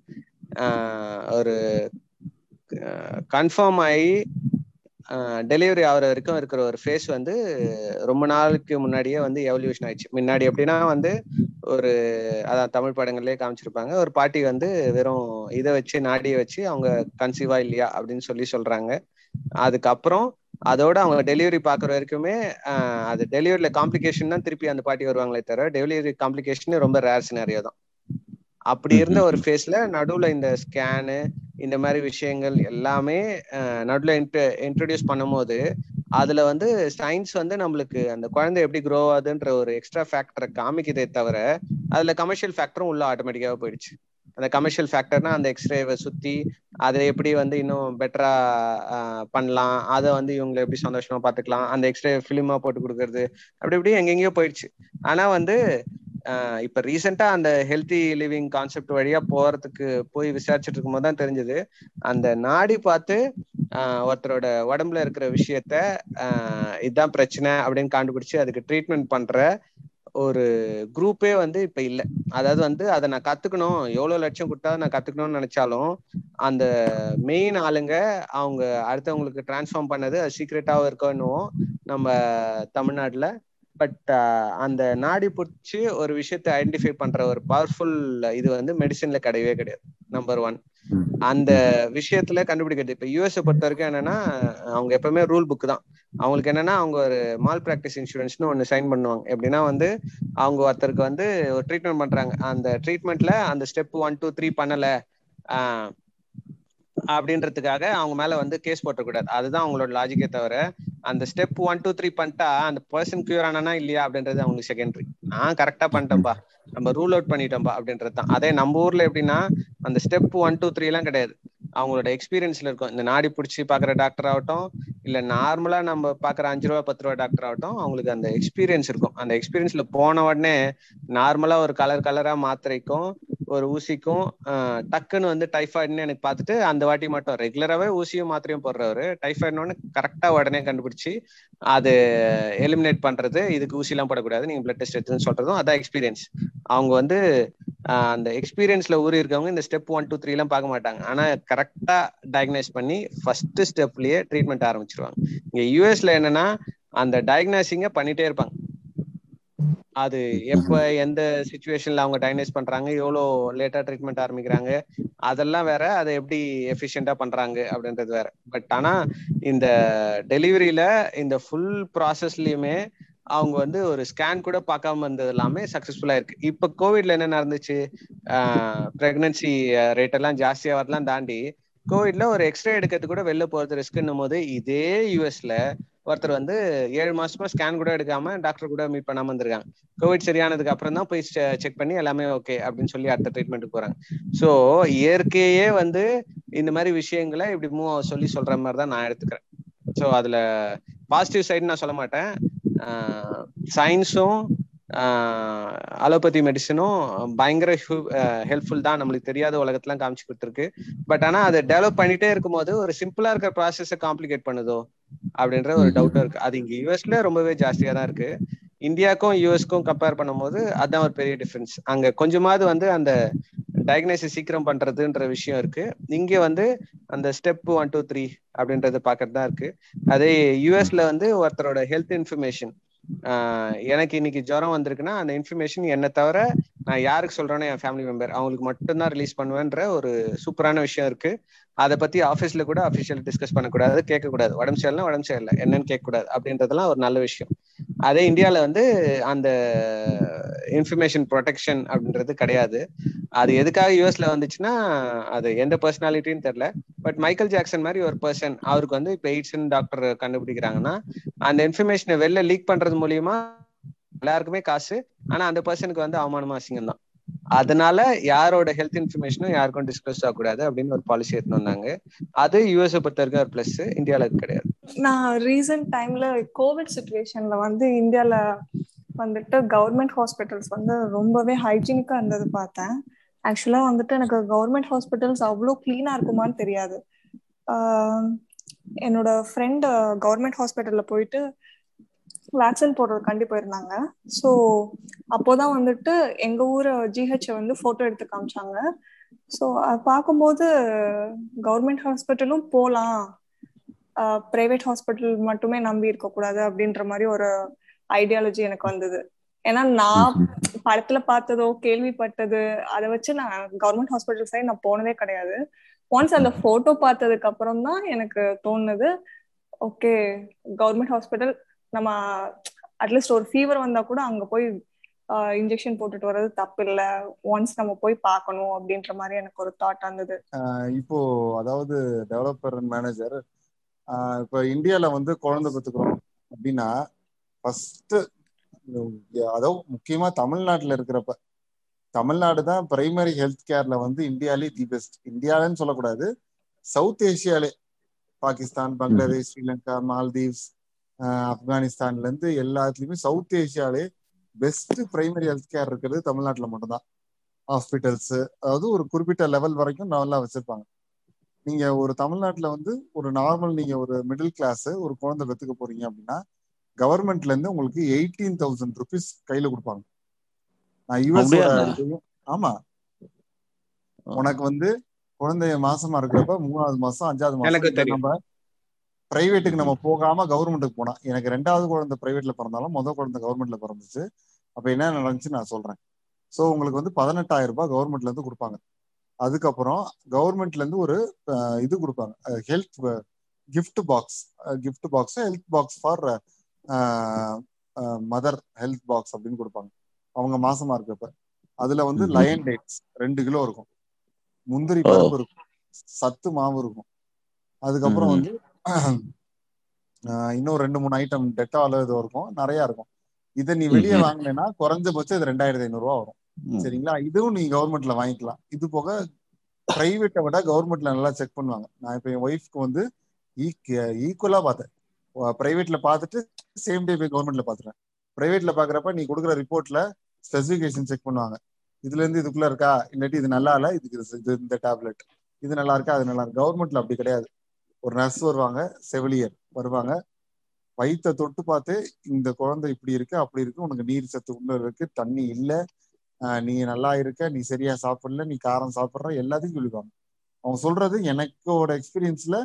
[1.38, 1.56] ஒரு
[3.34, 4.12] கன்ஃபார்ம் ஆகி
[5.50, 7.34] டெலிவரி ஆகிற வரைக்கும் இருக்கிற ஒரு ஃபேஸ் வந்து
[8.10, 10.08] ரொம்ப நாளுக்கு முன்னாடியே வந்து எவல்யூஷன் ஆயிடுச்சு.
[10.18, 11.12] முன்னாடி எப்படின்னா வந்து
[11.74, 11.92] ஒரு
[12.52, 13.94] அதான் தமிழ் படங்கள்லயே காமிச்சிருப்பாங்க.
[14.04, 14.68] ஒரு பாட்டி வந்து
[14.98, 15.28] வெறும்
[15.60, 16.90] இதை வச்சு நாடியை வச்சு அவங்க
[17.24, 18.92] கன்சீவா இல்லையா அப்படின்னு சொல்லி சொல்றாங்க.
[19.66, 20.28] அதுக்கப்புறம்
[20.72, 22.36] அதோட அவங்க டெலிவரி பாக்குற வரைக்குமே
[23.12, 27.78] அது டெலிவரியில காம்ப்ளிகேஷன் தான் திருப்பி அந்த பாட்டி வருவாங்களே தவிர டெலிவரி காம்ப்ளிகேஷன் ரொம்ப ரேர் சினாரியோ தான்.
[28.72, 31.20] அப்படி இருந்த ஒரு ஃபேஸ்ல நடுவுல இந்த ஸ்கேனு
[31.66, 33.20] இந்த மாதிரி விஷயங்கள் எல்லாமே
[33.90, 34.16] நடுவுல
[34.68, 35.58] இன்ட்ரடியூஸ் பண்ணும்போது
[36.20, 36.68] அதுல வந்து
[36.98, 41.38] சயின்ஸ் வந்து நம்மளுக்கு அந்த குழந்தை எப்படி க்ரோ ஆகுதுன்ற ஒரு எக்ஸ்ட்ரா ஃபேக்டரை காமிக்குதே தவிர
[41.96, 43.92] அதுல கமர்ஷியல் ஃபேக்டரும் உள்ள ஆட்டோமேட்டிக்காக போயிடுச்சு.
[44.38, 46.34] அந்த கமர்ஷியல் ஃபேக்டர்னா அந்த எக்ஸ்ரேவை சுத்தி
[46.88, 48.34] அதை எப்படி வந்து இன்னும் பெட்டரா
[49.36, 49.78] பண்ணலாம்.
[49.96, 53.24] அதை வந்து இவங்களை எப்படி சந்தோஷமா பாத்துக்கலாம் அந்த எக்ஸ்ரே ஃபிலிமா போட்டு கொடுக்கறது
[53.62, 54.68] அப்படி இப்படி எங்கெங்கயோ போயிடுச்சு.
[55.02, 55.56] ஆனா வந்து
[56.66, 61.58] இப்ப ரீசெண்டா அந்த ஹெல்த்தி லிவிங் கான்செப்ட் வழியா போறதுக்கு போய் விசாரிச்சுட்டு இருக்கும் போது தான் தெரிஞ்சது.
[62.10, 63.18] அந்த நாடி பார்த்து
[64.10, 65.76] ஒருத்தரோட உடம்புல இருக்கிற விஷயத்த
[66.86, 69.36] இதுதான் பிரச்சனை அப்படின்னு கண்டுபிடிச்சு அதுக்கு ட்ரீட்மெண்ட் பண்ற
[70.24, 70.44] ஒரு
[70.96, 72.02] குரூப்பே வந்து இப்ப இல்ல.
[72.30, 73.80] அதாவது வந்து அதை நான் கத்துக்கணும்.
[73.98, 75.92] எவ்வளவு லட்சம் கொடுத்தா நான் கத்துக்கணும்னு நினைச்சாலும்
[76.48, 76.64] அந்த
[77.30, 77.96] மெயின் ஆளுங்க
[78.40, 81.46] அவங்க அடுத்தவங்களுக்கு டிரான்ஸ்ஃபார்ம் பண்ணது அது சீக்ரெட்டாவும் இருக்கணும்
[81.84, 82.08] நம்ம
[82.78, 83.28] தமிழ்நாட்டுல
[83.78, 89.20] பட் uh, அந்த நாடி பிடிச்சி ஒரு விஷயத்தை ஐடென்டிஃபை பண்ற ஒரு பவர்ஃபுல் uh, இது வந்து மெடிசன்ல
[89.28, 89.84] கிடையவே கிடையாது.
[90.10, 90.58] நம்பர் ஒன்
[91.30, 91.52] அந்த
[91.94, 92.96] விஷயத்துல கண்டுபிடிக்கிறது.
[92.96, 94.16] இப்ப யூஎஸ்ஏ பொறுத்த வரைக்கும் என்னன்னா
[94.76, 95.84] அவங்க எப்பவுமே ரூல் புக் தான்.
[96.14, 99.24] அவங்களுக்கு என்னன்னா அவங்க ஒரு மால் பிராக்டிஸ் இன்சூரன்ஸ்னு ஒன்னு சைன் பண்ணுவாங்க.
[99.34, 99.90] எப்படின்னா வந்து
[100.34, 102.36] அவங்க ஒருத்தருக்கு வந்து ஒரு ட்ரீட்மெண்ட் பண்றாங்க.
[102.52, 104.88] அந்த ட்ரீட்மெண்ட்ல அந்த ஸ்டெப் ஒன் டூ த்ரீ பண்ணல.
[105.58, 105.90] ஆஹ்
[107.16, 110.56] அப்படின்றதுக்காக அவங்க மேல வந்து கேஸ் போட்டக்கூடாது அதுதான் அவங்களோட லாஜிக்கே தவிர
[111.02, 115.58] அந்த ஸ்டெப் ஒன் டூ த்ரீ பண்ணிட்டா அந்த பர்சன் கியூர் ஆனா இல்லையா அப்படின்றது அவங்களுக்கு செகண்டரி நான்
[115.62, 116.34] கரெக்டா பண்ணிட்டேன்பா.
[116.76, 119.38] நம்ம ரூல் அவுட் பண்ணிட்டோம்பா அப்படின்றது தான் அதே நம்ம ஊர்ல எப்படின்னா
[119.84, 121.34] அந்த ஸ்டெப் ஒன் டூ த்ரீ எல்லாம் கிடையாது.
[121.76, 122.92] அவங்களோட எக்ஸ்பீரியன்ஸ்ல இருக்கும்.
[122.94, 124.66] இந்த நாடி பிடிச்சி பாக்குற டாக்டர் ஆகட்டும்
[125.04, 129.16] இல்ல நார்மலா நம்ம பாக்குற அஞ்சு ரூபா பத்து ரூபா டாக்டர் ஆகட்டும் அவங்களுக்கு அந்த எக்ஸ்பீரியன்ஸ் இருக்கும்.
[129.22, 130.56] அந்த எக்ஸ்பீரியன்ஸ்ல போன உடனே
[131.10, 133.08] நார்மலா ஒரு கலர் கலரா மாத்திரைக்கும்
[133.56, 134.26] ஒரு ஊசிக்கும்
[134.94, 137.38] டக்குன்னு வந்து டைஃபாய்டுன்னு எனக்கு பார்த்துட்டு அந்த வாட்டி மட்டும்.
[137.44, 141.14] ரெகுலராகவே ஊசியும் மாத்திரையும் போடுறவர் டைஃபாய்டுன்னு கரெக்டாக உடனே கண்டுபிடிச்சி
[141.76, 141.94] அது
[142.68, 146.24] எலிமினேட் பண்ணுறது இதுக்கு ஊசிலாம் போடக்கூடாது நீங்கள் பிளட் டெஸ்ட் எடுத்துன்னு சொல்கிறதும் அதான் எக்ஸ்பீரியன்ஸ்
[146.76, 147.20] அவங்க வந்து
[148.16, 151.02] அந்த எக்ஸ்பீரியன்ஸில் ஊறி இருக்கவங்க இந்த ஸ்டெப் ஒன் டூ த்ரீ எல்லாம் பார்க்க மாட்டாங்க.
[151.12, 152.06] ஆனால் கரெக்டாக
[152.36, 155.18] டயக்னைஸ் பண்ணி ஃபர்ஸ்ட் ஸ்டெப்லேயே ட்ரீட்மெண்ட் ஆரம்பிச்சிருவாங்க.
[155.50, 156.48] இங்கே யூஎஸில் என்னென்னா
[157.04, 158.54] அந்த டயக்னாசிங்கை பண்ணிகிட்டே இருப்பாங்க.
[159.94, 164.72] அது எப்ப எந்த சுச்சுவேஷன்ல அவங்க டயக்னைஸ் பண்றாங்க எவ்வளோ லேட்டா ட்ரீட்மெண்ட் ஆரம்பிக்கிறாங்க
[165.30, 166.40] அதெல்லாம் வேற அதை எப்படி
[166.74, 168.28] எஃபிஷியண்டா பண்றாங்க அப்படின்றது வேற.
[168.50, 168.94] பட் ஆனா
[169.44, 169.68] இந்த
[170.30, 170.84] டெலிவரியில
[171.16, 172.78] இந்த ஃபுல் ப்ராசஸ்லயுமே
[173.30, 176.36] அவங்க வந்து ஒரு ஸ்கேன் கூட பார்க்காம இருந்தது எல்லாமே சக்சஸ்ஃபுல்லா இருக்கு.
[176.42, 177.78] இப்ப கோவிட்ல என்ன நடந்துச்சு?
[179.00, 179.52] பிரெக்னன்சி
[180.00, 181.40] ரேட் எல்லாம் ஜாஸ்தியா வரலாம் தாண்டி
[181.86, 185.54] கோவிட்ல ஒரு எக்ஸ்ரே எடுக்கிறது கூட வெளில போறது ரிஸ்க்னும் போது இதே யூஎஸ்ல
[186.10, 186.56] ஒருத்தர் வந்து
[187.02, 189.68] ஏழு மாசமா ஸ்கேன் கூட எடுக்காம டாக்டர் கூட மீட் பண்ணாம இருந்திருக்காங்க.
[190.02, 191.24] கோவிட் சரியானதுக்கு அப்புறம் தான் போய்
[191.64, 193.98] செக் பண்ணி எல்லாமே ஓகே அப்படின்னு சொல்லி அடுத்த ட்ரீட்மெண்ட்டுக்கு போறாங்க.
[194.42, 194.50] ஸோ
[195.00, 196.04] இயற்கையே வந்து
[196.62, 199.46] இந்த மாதிரி விஷயங்களை இப்படி மூவ் சொல்லி சொல்ற மாதிரி தான் நான் எடுத்துக்கிறேன்.
[200.00, 200.38] ஸோ அதுல
[201.14, 202.32] பாசிட்டிவ் சைடு நான் சொல்ல மாட்டேன்.
[203.76, 204.40] சயின்ஸும்
[206.06, 207.00] அலோபதி மெடிசனும்
[207.40, 207.72] பயங்கர
[208.50, 209.00] ஹெல்ப்ஃபுல் தான்.
[209.02, 210.66] நம்மளுக்கு தெரியாத உலகத்துலாம் காமிச்சு கொடுத்துருக்கு.
[211.10, 214.78] பட் ஆனா அதை டெவலப் பண்ணிட்டே இருக்கும்போது ஒரு சிம்பிளா இருக்கிற ப்ராசஸை காம்ப்ளிகேட் பண்ணுதோ
[215.40, 216.40] அப்படின்ற ஒரு டவுட்டும் இருக்கு.
[216.40, 218.30] அது இங்க யூஎஸ்ல ரொம்பவே ஜாஸ்தியா தான் இருக்கு.
[218.80, 223.32] இந்தியாவுக்கும் யூஎஸ்க்கும் கம்பேர் பண்ணும்போது அதான் ஒரு பெரிய டிஃபரன்ஸ் அங்க கொஞ்சமாவது வந்து அந்த
[223.86, 225.84] டயக்னைசிஸ் சீக்கிரம் பண்றதுன்ற விஷயம் இருக்கு.
[226.08, 226.66] இங்க வந்து
[227.06, 228.24] அந்த ஸ்டெப் ஒன் டூ த்ரீ
[228.58, 229.70] அப்படின்றத பாக்குறது தான் இருக்கு.
[230.08, 230.32] அதே
[230.66, 232.74] யூஎஸ்ல வந்து ஒருத்தரோட ஹெல்த் இன்ஃபர்மேஷன்
[233.94, 236.38] எனக்கு இன்னைக்கு ஜுரம் வந்திருக்குன்னா அந்த இன்ஃபர்மேஷன் என்ன தவிர
[236.88, 240.12] நான் யாருக்கு சொல்றேனோ என் ஃபேமிலி மெம்பர் அவங்களுக்கு மட்டும்தான் ரிலீஸ் பண்ணுவேன்ற ஒரு
[240.46, 241.32] சூப்பரான விஷயம் இருக்கு.
[241.78, 244.54] அதை பத்தி ஆஃபீஸ்ல கூட அஃபிஷியல் டிஸ்கஸ் பண்ணக்கூடாது கேட்கக்கூடாது.
[244.62, 245.54] உடம்பு சரியில்லை உடம்பு சரியில்லை.
[245.64, 247.52] என்னன்னு கேட்கக்கூடாது அப்படின்றதெல்லாம் ஒரு நல்ல விஷயம்.
[248.00, 248.84] அதே இந்தியாவில் வந்து
[249.22, 249.50] அந்த
[250.72, 252.90] இன்ஃபர்மேஷன் ப்ரொடெக்ஷன் அப்படின்றது கிடையாது.
[253.30, 254.74] அது எதுக்காக யூஎஸ்ல வந்துச்சுன்னா
[255.26, 256.72] அது எந்த பர்சனாலிட்டின்னு தெரியல.
[257.02, 261.00] பட் மைக்கேல் ஜாக்சன் மாதிரி ஒரு பர்சன் அவருக்கு வந்து இப்போ எய்ட்ஸ் டாக்டர் கண்டுபிடிக்கிறாங்கன்னா
[261.38, 263.50] அந்த இன்ஃபர்மேஷனை வெளில லீக் பண்றது மூலியமா
[264.20, 265.08] எல்லாருக்குமே காசு.
[265.28, 267.00] ஆனா அந்த பர்சனுக்கு வந்து அவமானமா அசிங்கம் தான்
[267.60, 271.88] அதனால யாரோட ஹெல்த் இன்ஃபர்மேஷனும் யாருக்கும் டிஸ்கஸ் ஆகக்கூடாது அப்படின்னு ஒரு பாலிசி எடுத்து வந்தாங்க.
[272.44, 274.70] அது யூஎஸ் பொறுத்த வரைக்கும் ஒரு பிளஸ் இந்தியால கிடையாது.
[275.06, 276.26] நான் ரீசெண்ட் டைம்ல
[276.60, 278.36] கோவிட் சுச்சுவேஷன்ல வந்து இந்தியால
[279.22, 282.96] வந்துட்டு கவர்மெண்ட் ஹாஸ்பிட்டல்ஸ் வந்து ரொம்பவே ஹைஜீனிக்கா இருந்தது பார்த்தேன்.
[283.44, 286.98] ஆக்சுவலா வந்துட்டு எனக்கு கவர்மெண்ட் ஹாஸ்பிட்டல்ஸ் அவ்வளோ கிளீனா இருக்குமான்னு தெரியாது.
[289.08, 289.86] என்னோட ஃப்ரெண்ட்
[290.26, 291.40] கவர்மெண்ட் ஹாஸ்பிட்டல்ல போயிட்டு
[292.60, 293.94] வேக்சின் போடுறதுக்காண்டி போயிருந்தாங்க.
[294.40, 294.50] ஸோ
[295.36, 296.14] அப்போதான் வந்துட்டு
[296.48, 298.78] எங்க ஊர் ஜிஹெச் வந்து போட்டோ எடுத்து காமிச்சாங்க.
[299.52, 300.66] ஸோ அது பார்க்கும்போது
[301.68, 303.20] கவர்மெண்ட் ஹாஸ்பிட்டலும் போகலாம்
[304.54, 307.50] பிரைவேட் ஹாஸ்பிட்டல் மட்டுமே நம்பி இருக்கக்கூடாது அப்படின்ற மாதிரி ஒரு
[308.10, 309.20] ஐடியாலஜி எனக்கு வந்தது.
[309.66, 310.36] ஏன்னா நான்
[310.88, 312.62] படத்துல பார்த்ததோ கேள்விப்பட்டது
[312.96, 315.56] அதை வச்சு நான் கவர்மெண்ட் ஹாஸ்பிட்டல் சைடு நான் போனதே கிடையாது.
[316.12, 319.10] ஒன்ஸ் அந்த போட்டோ பார்த்ததுக்கு அப்புறம் தான் எனக்கு தோணுது
[319.88, 320.14] ஓகே
[320.82, 321.54] கவர்மெண்ட் ஹாஸ்பிட்டல்
[321.98, 322.12] நம்ம
[323.04, 324.66] அட்லீஸ்ட் ஒரு ஃபீவர் வந்தா கூட அங்க போய்
[325.60, 327.02] இன்ஜெக்ஷன் போட்டுட்டு வர்றது தப்பு இல்ல
[327.54, 330.36] ஒன்ஸ் நம்ம போய் பார்க்கணும் அப்படின்ற மாதிரி எனக்கு ஒரு தாட் வந்தது.
[331.00, 331.18] இப்போ
[331.60, 331.96] அதாவது
[332.32, 333.36] டெவலப்பர் அண்ட் மேனேஜர்
[334.44, 336.16] இப்போ இந்தியால வந்து குழந்தை பெற்றுக்கிறோம்
[336.52, 336.88] அப்படின்னா
[337.64, 338.16] ஃபர்ஸ்ட்
[339.50, 341.34] அதாவது முக்கியமா தமிழ்நாட்டுல இருக்கிறப்ப
[342.16, 346.28] தமிழ்நாடு தான் பிரைமரி ஹெல்த் கேர்ல வந்து இந்தியாலே தி பெஸ்ட் இந்தியாலன்னு சொல்லக்கூடாது
[346.86, 347.72] சவுத் ஏசியாலே
[348.44, 350.66] பாகிஸ்தான் பங்களாதேஷ் ஸ்ரீலங்கா மால்தீவ்ஸ்
[351.20, 354.04] ஆப்கானிஸ்தான்ல இருந்து எல்லாத்துலயுமே சவுத் ஏசியாலே
[354.56, 357.06] பெஸ்ட் பிரைமரி ஹெல்த் கேர் இருக்கிறது தமிழ்நாட்டில் மட்டும்தான்.
[357.68, 360.84] ஹாஸ்பிட்டல்ஸ் அதாவது ஒரு குறிப்பிட்ட லெவல் வரைக்கும் நல்லா வச்சிருப்பாங்க.
[361.66, 366.38] நீங்க ஒரு தமிழ்நாட்டில் வந்து ஒரு நார்மல் நீங்க ஒரு மிடில் கிளாஸ் ஒரு குழந்தை பெற்றுக்க போறீங்க அப்படின்னா
[366.98, 370.02] கவர்மெண்ட்ல இருந்து உங்களுக்கு எயிட்டீன் தௌசண்ட் ருபீஸ் கையில கொடுப்பாங்க.
[371.10, 371.54] நான் யூஎஸ்
[372.48, 372.72] ஆமா.
[374.28, 374.90] உனக்கு வந்து
[375.40, 377.74] குழந்தைய மாசமா இருக்கிறப்ப மூணாவது மாசம் அஞ்சாவது மாசம்
[378.16, 378.32] நம்ம
[379.32, 384.22] பிரைவேட்டுக்கு நம்ம போகாம கவர்மெண்ட்டுக்கு போனா எனக்கு ரெண்டாவது குழந்தை பிரைவேட்ல பிறந்தாலும் முதல் குழந்தை கவர்மெண்ட்ல பிறந்துச்சு.
[384.78, 386.00] அப்ப என்ன நடந்துச்சு நான் சொல்றேன்.
[386.54, 388.78] ஸோ உங்களுக்கு வந்து பதினெட்டாயிரம் ரூபாய் கவர்மெண்ட்ல இருந்து கொடுப்பாங்க.
[389.40, 390.04] அதுக்கப்புறம்
[390.36, 391.18] கவர்மெண்ட்ல இருந்து ஒரு
[391.86, 392.34] இது கொடுப்பாங்க.
[392.70, 393.00] Health
[393.70, 394.40] gift box
[394.86, 396.24] gift box health box for
[398.34, 399.90] mother health box அப்படின்னு கொடுப்பாங்க.
[400.36, 401.28] அவங்க மாசமா இருக்கப்ப.
[401.80, 403.90] அதுல வந்து லயன் டேட்ஸ் ரெண்டு கிலோ இருக்கும்.
[404.68, 405.64] முந்திரி பருப்பு இருக்கும்.
[406.20, 407.08] சத்து மாவு இருக்கும்.
[407.84, 408.52] அதுக்கப்புறம் வந்து
[410.58, 412.48] இன்னும் ரெண்டு மூணு ஐட்டம் டெட்டால் இது இருக்கும்.
[412.60, 413.10] நிறைய இருக்கும்.
[413.62, 416.38] இதை நீ வெளியே வாங்கினேன்னா குறைஞ்சபட்சம் இது ரெண்டாயிரத்தி ஐநூறு ரூபா வரும்
[416.84, 417.14] சரிங்களா?
[417.28, 418.60] இதுவும் நீ கவர்மெண்ட்ல வாங்கிக்கலாம்.
[418.76, 419.10] இது போக
[419.88, 421.88] பிரைவேட்டை விட கவர்மெண்ட்ல நல்லா செக் பண்ணுவாங்க.
[422.04, 423.04] நான் இப்ப என் ஒய்ஃப்க்கு வந்து
[424.28, 424.92] ஈக்குவலா பார்த்தேன்.
[425.60, 426.40] பிரைவேட்ல பார்த்துட்டு
[426.86, 427.98] சேம் டே போய் கவர்மெண்ட்ல பாத்துறேன்
[428.38, 430.00] பிரைவேட்ல பாக்குறப்ப நீ கொடுக்குற ரிப்போர்ட்ல
[430.46, 431.56] ஸ்பெசிபிகேஷன் செக் பண்ணுவாங்க.
[432.04, 432.92] இதுல இருந்து இதுக்குள்ள இருக்கா?
[433.14, 433.88] இல்லாட்டி இது நல்லா இல்ல?
[433.98, 435.22] இதுக்கு இது இந்த டேப்லெட்
[435.64, 436.16] இது நல்லா இருக்கா?
[436.18, 436.62] அது நல்லா இருக்கு?
[436.64, 437.48] கவர்மெண்ட்ல அப்படி கிடையாது.
[438.04, 438.80] ஒரு நர்ஸ் வருவாங்க
[439.12, 440.12] செவிலியர் வருவாங்க.
[440.98, 441.96] வயிற்ற தொட்டு பார்த்து
[442.36, 445.80] இந்த குழந்தை இப்படி இருக்கு அப்படி இருக்கு உனக்கு நீர் சத்து உள்ள இருக்கு தண்ணி இல்லை
[446.68, 450.12] நீ நல்லா இருக்க நீ சரியா சாப்பிடல நீ காரம் சாப்பிட்ற எல்லாத்தையும் சொல்லிடுவாங்க.
[450.64, 452.58] அவங்க சொல்றது எனக்கோட எக்ஸ்பீரியன்ஸ்ல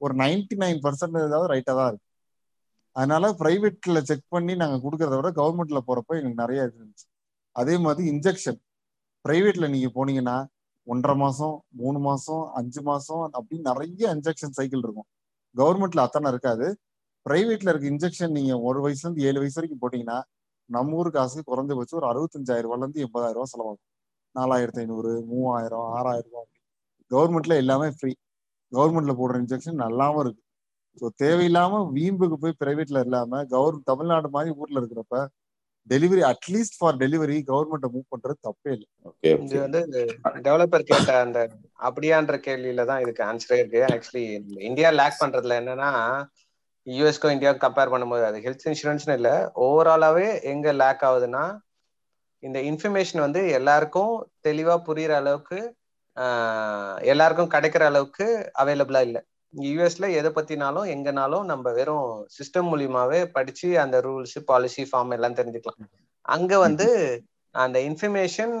[0.00, 2.06] ஒரு நைன்டி நைன் பர்சன்ட் ஏதாவது ரைட்டா தான் இருக்கு.
[2.96, 7.06] அதனால பிரைவேட்ல செக் பண்ணி நாங்க கொடுக்கறத விட கவர்மெண்ட்ல போறப்ப எனக்கு நிறைய இருந்துச்சு.
[7.56, 8.58] அதே மாதிரி இன்ஜெக்ஷன்
[9.24, 10.36] பிரைவேட்ல நீங்க போனீங்கன்னா
[10.88, 15.08] ஒன்றரை மாசம் மூணு மாசம் அஞ்சு மாசம் அப்படின்னு நிறைய இன்ஜெக்ஷன் சைக்கிள் இருக்கும்.
[15.54, 16.66] கவர்மெண்ட்ல அத்தனை இருக்காது.
[17.26, 20.18] பிரைவேட்ல இருக்க இன்ஜெக்ஷன் நீங்க ஒரு வயசுல இருந்து ஏழு வயசு வரைக்கும் போட்டீங்கன்னா
[20.70, 23.82] நம்ம ஊர் காசு குறைஞ்சபட்சம் ஒரு அறுபத்தஞ்சாயிரம் ரூபாய்ல இருந்து எண்பதாயிரம் ரூபாய் செலவாகும்.
[24.34, 26.48] நாலாயிரத்தி ஐநூறு மூவாயிரம் ஆறாயிரம் ரூபாய்
[27.10, 28.12] கவர்மெண்ட்ல எல்லாமே ஃப்ரீ
[28.72, 30.42] கவர்மெண்ட்ல போடுற இன்ஜெக்ஷன் நல்லாவும் இருக்கு.
[31.00, 35.16] ஸோ தேவையில்லாம வீம்புக்கு போய் பிரைவேட்ல இல்லாம கவர் தமிழ்நாடு மாதிரி ஊர்ல இருக்கிறப்ப
[35.90, 38.88] delivery at least for delivery கவர்மெண்ட்டை மூவ் பண்றது தப்பே இல்லை.
[39.08, 39.80] ஓகே இது வந்து
[40.46, 41.38] டெவலப்பர் கேட்ட அந்த
[41.88, 43.80] அப்படியான்ற கேள்வியில தான் இதுக்கு ஆன்சரே இருக்கு.
[43.92, 44.24] ஆக்சுவலி
[44.70, 45.90] இந்தியா லேக் பண்றதுல என்னன்னா
[46.86, 49.30] யூஎஸ்க்கும் இந்தியாவுக்கும் கம்பேர் பண்ணும்போது அது ஹெல்த் இன்சூரன்ஸ்னு இல்ல.
[49.66, 51.44] ஓவராலாவே எங்க லேக் ஆகுதுன்னா
[52.42, 54.12] இந்த இன்ஃபர்மேஷன் வந்து எல்லாருக்கும்
[54.46, 55.58] தெளிவா புரியுற அளவுக்கு
[57.12, 58.26] எல்லாருக்கும் கிடைக்கிற அளவுக்கு
[58.62, 59.18] அவைலபிளா இல்ல.
[59.54, 65.80] யூஎஸ்ல எதை பத்தினாலும் எங்கனாலும் நம்ம வெறும் சிஸ்டம் மூலியமாவே படிச்சு அந்த ரூல்ஸ் பாலிசி ஃபார்ம் எல்லாம் தெரிஞ்சுக்கலாம்.
[66.28, 66.88] அங்க வந்து
[67.54, 68.54] அந்த information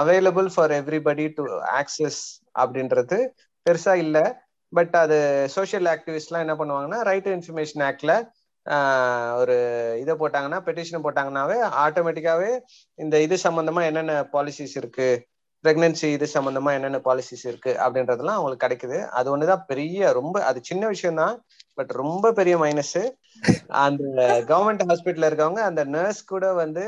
[0.00, 1.44] available for everybody to
[1.80, 2.20] access
[2.58, 3.18] அப்படின்றது
[3.66, 4.18] பெருசா இல்ல.
[4.72, 5.16] பட் அது
[5.48, 8.12] சோஷியல் ஆக்டிவிஸ்ட்லாம் என்ன பண்ணுவாங்கன்னா ரைட் இன்ஃபர்மேஷன் ஆக்ட்ல
[9.40, 9.56] ஒரு
[10.02, 12.50] இதை போட்டாங்கன்னா பெட்டிஷன் போட்டாங்கன்னாவே ஆட்டோமேட்டிக்காவே
[12.98, 15.08] இந்த இது சம்பந்தமா என்னென்ன பாலிசிஸ் இருக்கு
[15.64, 18.98] பிரெக்னன்சி இது சம்மந்தமா என்னென்ன பாலிசிஸ் இருக்கு அப்படின்றதெல்லாம் அவங்களுக்கு கிடைக்குது.
[19.10, 21.34] அது ஒண்ணுதான் பெரிய ரொம்ப அது சின்ன விஷயம் தான்
[21.74, 22.98] பட் ரொம்ப பெரிய மைனஸ்
[23.78, 24.02] அந்த
[24.48, 26.84] கவர்மெண்ட் ஹாஸ்பிட்டல்ல இருக்கவங்க அந்த நர்ஸ் கூட வந்து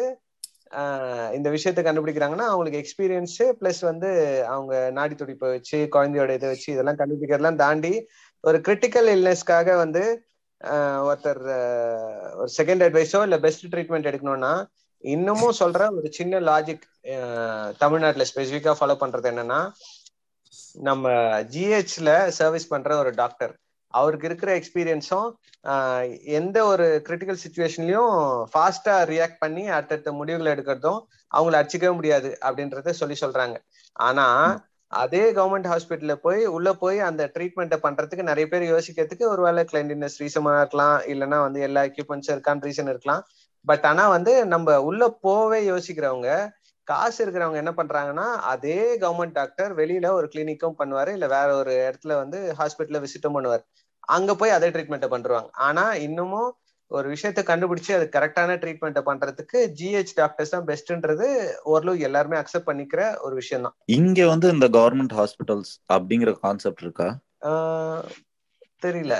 [0.73, 4.09] ஆஹ் இந்த விஷயத்த கண்டுபிடிக்கிறாங்கன்னா அவங்களுக்கு எக்ஸ்பீரியன்ஸ் பிளஸ் வந்து
[4.47, 7.93] அவங்க நாடி துடிப்பை வச்சு குழந்தையோட இதை வச்சு இதெல்லாம் கண்டுபிடிக்கிறதெல்லாம் தாண்டி
[8.45, 10.03] ஒரு கிரிட்டிக்கல் இல்னஸ்க்காக வந்து
[10.61, 11.43] ஆஹ் ஒருத்தர்
[12.37, 14.53] ஒரு செகண்ட் அட்வைஸோ இல்லை பெஸ்ட் ட்ரீட்மெண்ட் எடுக்கணும்னா
[15.15, 16.85] இன்னமும் சொல்ற ஒரு சின்ன லாஜிக்
[17.79, 19.61] தமிழ்நாட்டுல ஸ்பெசிஃபிக்கா ஃபாலோ பண்றது என்னன்னா
[20.89, 21.13] நம்ம
[21.55, 23.53] ஜிஹெச்ல சர்வீஸ் பண்ற ஒரு டாக்டர்
[23.95, 25.29] அவருக்கு இருக்கிற எக்ஸ்பீரியன்ஸும்
[26.39, 28.15] எந்த ஒரு கிரிட்டிக்கல் சுச்சுவேஷன்லயும்
[28.53, 31.01] ஃபாஸ்டா ரியாக்ட் பண்ணி அடுத்தடுத்த முடிவுகளை எடுக்கிறதும்
[31.35, 33.57] அவங்கள அடிச்சுக்கவே முடியாது அப்படின்றத சொல்லி சொல்றாங்க.
[33.97, 34.27] ஆனா
[34.93, 40.53] அதே கவர்மெண்ட் ஹாஸ்பிட்டல்ல போய் உள்ள போய் அந்த ட்ரீட்மெண்ட்டை பண்றதுக்கு நிறைய பேர் யோசிக்கிறதுக்கு ஒருவேளை கிளைண்டினஸ் ரீசனா
[40.61, 43.25] இருக்கலாம் இல்லைன்னா வந்து எல்லா எக்யூப்மெண்ட்ஸும் இருக்கான்னு ரீசன் இருக்கலாம்.
[43.67, 46.31] பட் ஆனா வந்து நம்ம உள்ள போவே யோசிக்கிறவங்க
[46.89, 52.15] காசு இருக்கிறவங்க என்ன பண்றாங்கன்னா அதே கவர்மெண்ட் டாக்டர் வெளியில ஒரு கிளினிக்கும் பண்ணுவாரு இல்ல வேற ஒரு இடத்துல
[52.17, 53.65] வந்து ஹாஸ்பிட்டல்ல விசிட்டும் பண்ணுவார்.
[54.09, 56.51] அங்க போய் அதே ட்ரீட்மெண்ட்டை பண்றாங்க ஆனா இன்னமும்
[56.91, 61.27] ஒரு விஷயத்த கண்டுபிடிச்சு அது கரெக்டான ட்ரீட்மெண்ட்டை பண்றதுக்கு ஜிஹெச் டாக்டர்ஸ் தான் பெஸ்ட்ன்றது
[61.63, 67.09] ஓரளவு எல்லாருமே அக்செப்ட் பண்ணிக்கிற ஒரு விஷயம் தான் இங்க வந்து இந்த கவர்மெண்ட் ஹாஸ்பிட்டல்ஸ் அப்படிங்கிற கான்செப்ட் இருக்கா?
[68.83, 69.15] தெரியல.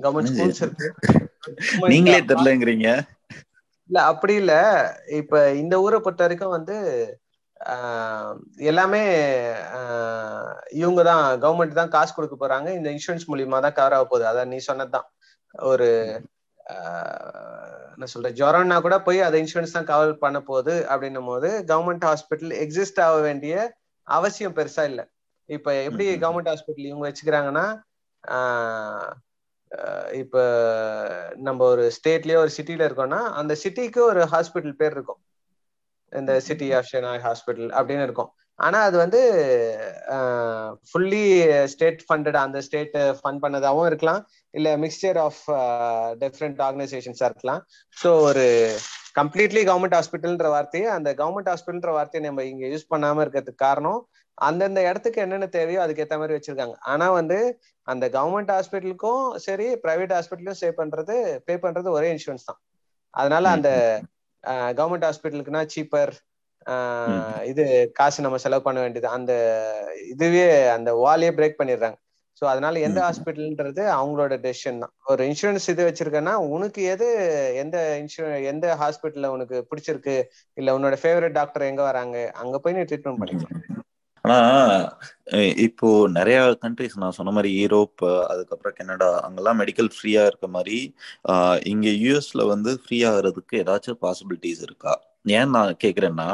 [1.92, 2.88] நீங்களே தெரியலங்கிறீங்க.
[3.90, 4.54] இல்ல அப்படி இல்ல.
[5.20, 6.76] இப்ப இந்த ஊரை பொறுத்த வரைக்கும் வந்து
[8.70, 9.00] எல்லாமே
[10.82, 12.68] இவங்க தான் கவர்மெண்ட் தான் காசு கொடுக்க போறாங்க.
[12.78, 14.24] இந்த இன்சூரன்ஸ் மூலியமா தான் கவர் ஆக போகுது.
[14.30, 15.08] அதான் நீ சொன்னதுதான்.
[15.70, 15.88] ஒரு
[17.94, 22.54] என்ன சொல்ற ஜுரம்னா கூட போய் அதை இன்சூரன்ஸ் தான் கவர் பண்ண போகுது அப்படின்னும் போது கவர்மெண்ட் ஹாஸ்பிட்டல்
[22.64, 23.54] எக்ஸிஸ்ட் ஆக வேண்டிய
[24.08, 25.04] அவசியம் பெருசா இல்லை.
[25.48, 27.66] இப்ப எப்படி கவர்மெண்ட் ஹாஸ்பிட்டல் இவங்க வச்சுக்கிறாங்கன்னா
[30.12, 30.36] இப்ப
[31.46, 35.20] நம்ம ஒரு ஸ்டேட்லயோ ஒரு சிட்டில இருக்கோம்னா அந்த சிட்டிக்கு ஒரு ஹாஸ்பிட்டல் பேர் இருக்கும்.
[36.12, 38.30] இந்த சிட்டி ஆஃப் ஷெனாய் ஹாஸ்பிட்டல் அப்படின்னு இருக்கும்.
[38.58, 39.20] ஆனா அது வந்து
[40.88, 41.24] ஃபுல்லி
[41.66, 44.22] ஸ்டேட் ஃபண்டட் அந்த ஸ்டேட் ஃபண்ட் பண்ணதாகவும் இருக்கலாம்.
[44.54, 45.42] இல்ல மிக்சர் ஆஃப்
[46.24, 47.62] டிஃப்ரெண்ட் ஆர்கனைசேஷன்ஸா இருக்கலாம்.
[47.96, 48.46] ஸோ ஒரு
[49.20, 54.00] கம்ப்ளீட்லி கவர்மெண்ட் ஹாஸ்பிட்டல்ன்ற வார்த்தையை அந்த கவர்மெண்ட் ஹாஸ்பிட்டல்ன்ற வார்த்தையை நம்ம இங்க யூஸ் பண்ணாம இருக்கிறதுக்கு காரணம்
[54.48, 56.76] அந்தந்த இடத்துக்கு என்னென்ன தேவையோ அதுக்கு ஏற்ற மாதிரி வச்சிருக்காங்க.
[56.92, 57.38] ஆனா வந்து
[57.88, 61.14] அந்த கவர்மெண்ட் ஹாஸ்பிட்டலுக்கும் சரி பிரைவேட் ஹாஸ்பிட்டலும் சே பண்றது
[61.46, 62.60] பே பண்றது ஒரே இன்சூரன்ஸ் தான்.
[63.14, 63.70] அதனால அந்த
[64.78, 66.12] கவர்மெண்ட் ஹாஸ்பிட்டலுக்குனா சீப்பர்
[67.50, 67.64] இது
[67.98, 69.08] காசு நம்ம செலவு பண்ண வேண்டியது.
[69.16, 69.32] அந்த
[70.12, 71.98] இதுவே அந்த வாலையே பிரேக் பண்ணிடுறாங்க.
[72.42, 74.92] ஸோ அதனால எந்த ஹாஸ்பிட்டல்ன்றது அவங்களோட டெசிஷன் தான்.
[75.12, 77.06] ஒரு இன்சூரன்ஸ் இது வச்சிருக்கேன்னா உனக்கு எது
[77.62, 78.22] எந்த இன்சூ
[78.52, 80.16] எந்த ஹாஸ்பிட்டல்ல உனக்கு பிடிச்சிருக்கு?
[80.56, 82.16] இல்ல உன்னோட ஃபேவரட் டாக்டர் எங்க வராங்க?
[82.42, 83.56] அங்க போய் நீ ட்ரீட்மெண்ட் பண்ணிக்கலாம்.
[84.24, 84.38] ஆனா
[85.66, 88.02] இப்போ நிறைய கண்ட்ரிஸ் நான் சொன்ன மாதிரி யூரோப்
[88.32, 90.78] அதுக்கப்புறம் கனடா அங்கெல்லாம் மெடிக்கல் ஃப்ரீயா இருக்க மாதிரி
[91.72, 94.94] இங்க யூஎஸ்ல வந்து ஃப்ரீ ஆகிறதுக்கு ஏதாச்சும் பாசிபிலிட்டிஸ் இருக்கா?
[95.38, 96.28] ஏன் நான் கேக்குறேன்னா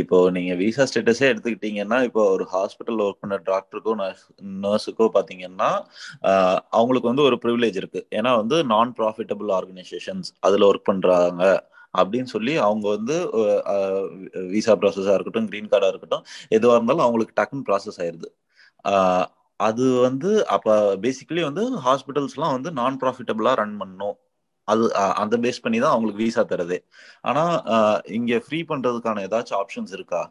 [0.00, 3.92] இப்போ நீங்க விசா ஸ்டேட்டஸே எடுத்துக்கிட்டீங்கன்னா இப்போ ஒரு ஹாஸ்பிட்டல் ஒர்க் பண்ண டாக்டருக்கோ
[4.64, 5.70] நர்ஸுக்கோ பாத்தீங்கன்னா
[6.78, 8.02] அவங்களுக்கு வந்து ஒரு ப்ரிவிலேஜ் இருக்கு.
[8.18, 11.42] ஏன்னா வந்து நான் ப்ராஃபிட்டபிள் ஆர்கனைசேஷன்ஸ் அதுல ஒர்க் பண்றாங்க.
[11.96, 13.16] அப்படின்னு சொல்லி அவங்க வந்து
[14.50, 18.30] விசா ப்ராசஸாக இருக்கட்டும் க்ரீன் கார்டாக இருக்கட்டும் எதுவாக இருந்தாலும் அவங்களுக்கு டக்குன்னு ப்ராசஸ் ஆயிடுது
[19.60, 20.72] அது வந்து அப்போ
[21.04, 24.16] பேசிக்கலி வந்து ஹாஸ்பிட்டல்ஸ்லாம் வந்து நான் ப்ராஃபிட்டபுளாக ரன் பண்ணும்
[24.68, 24.84] அது
[25.22, 26.76] அந்த பேஸ் பண்ணி தான் அவங்களுக்கு விசா தருது.
[27.22, 27.42] ஆனா
[28.18, 30.22] இங்க ஃப்ரீ பண்றதுக்கான ஏதாச்சும் ஆப்ஷன்ஸ் இருக்கா?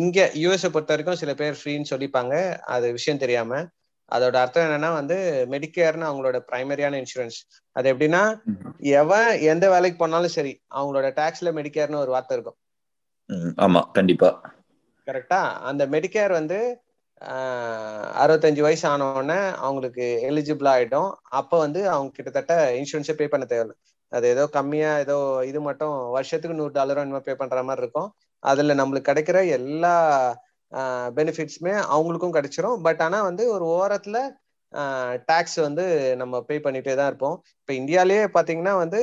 [0.00, 2.34] இங்க யூஎஸ்ஏ பொறுத்த வரைக்கும் சில பேர் ஃப்ரீன்னு சொல்லிப்பாங்க.
[2.74, 3.52] அது விஷயம் தெரியாம.
[4.12, 5.16] அதோட அர்த்தம் என்னன்னா வந்து
[5.54, 7.38] மெடிக்கேர்னு அவங்களோட பிரைமரியான இன்சூரன்ஸ்
[7.76, 8.22] அது எப்படின்னா
[9.00, 12.58] எவன் எந்த வேலைக்கு போனாலும் சரி அவங்களோட டாக்ஸ்ல மெடிக்கேர்னு ஒரு வார்த்தை இருக்கும்.
[13.58, 14.30] ஆமா கண்டிப்பா.
[15.06, 15.40] கரெக்டா
[15.70, 16.58] அந்த மெடிக்கேர் வந்து
[18.22, 21.10] அறுபத்தஞ்சு வயசு ஆன உடனே அவங்களுக்கு எலிஜிபிள் ஆயிடும்.
[21.40, 23.76] அப்ப வந்து அவங்க கிட்டத்தட்ட இன்சூரன்ஸே பே பண்ண தேவையில்லை.
[24.12, 25.16] அது ஏதோ கம்மியா ஏதோ
[25.50, 28.08] இது மட்டும் வருஷத்துக்கு நூறு டாலரும் இனிமே பே பண்ற மாதிரி இருக்கும்.
[28.42, 29.94] அதுல நம்மளுக்கு கிடைக்கிற எல்லா
[31.18, 32.78] பெனிஃபிட்ஸுமே அவங்களுக்கும் கிடைச்சிரும்.
[32.86, 34.20] பட் ஆனால் வந்து ஒரு ஓரத்தில்
[35.30, 35.84] டேக்ஸ் வந்து
[36.20, 37.36] நம்ம பே பண்ணிகிட்டே தான் இருப்போம்.
[37.60, 39.00] இப்போ இந்தியாலேயே பார்த்தீங்கன்னா வந்து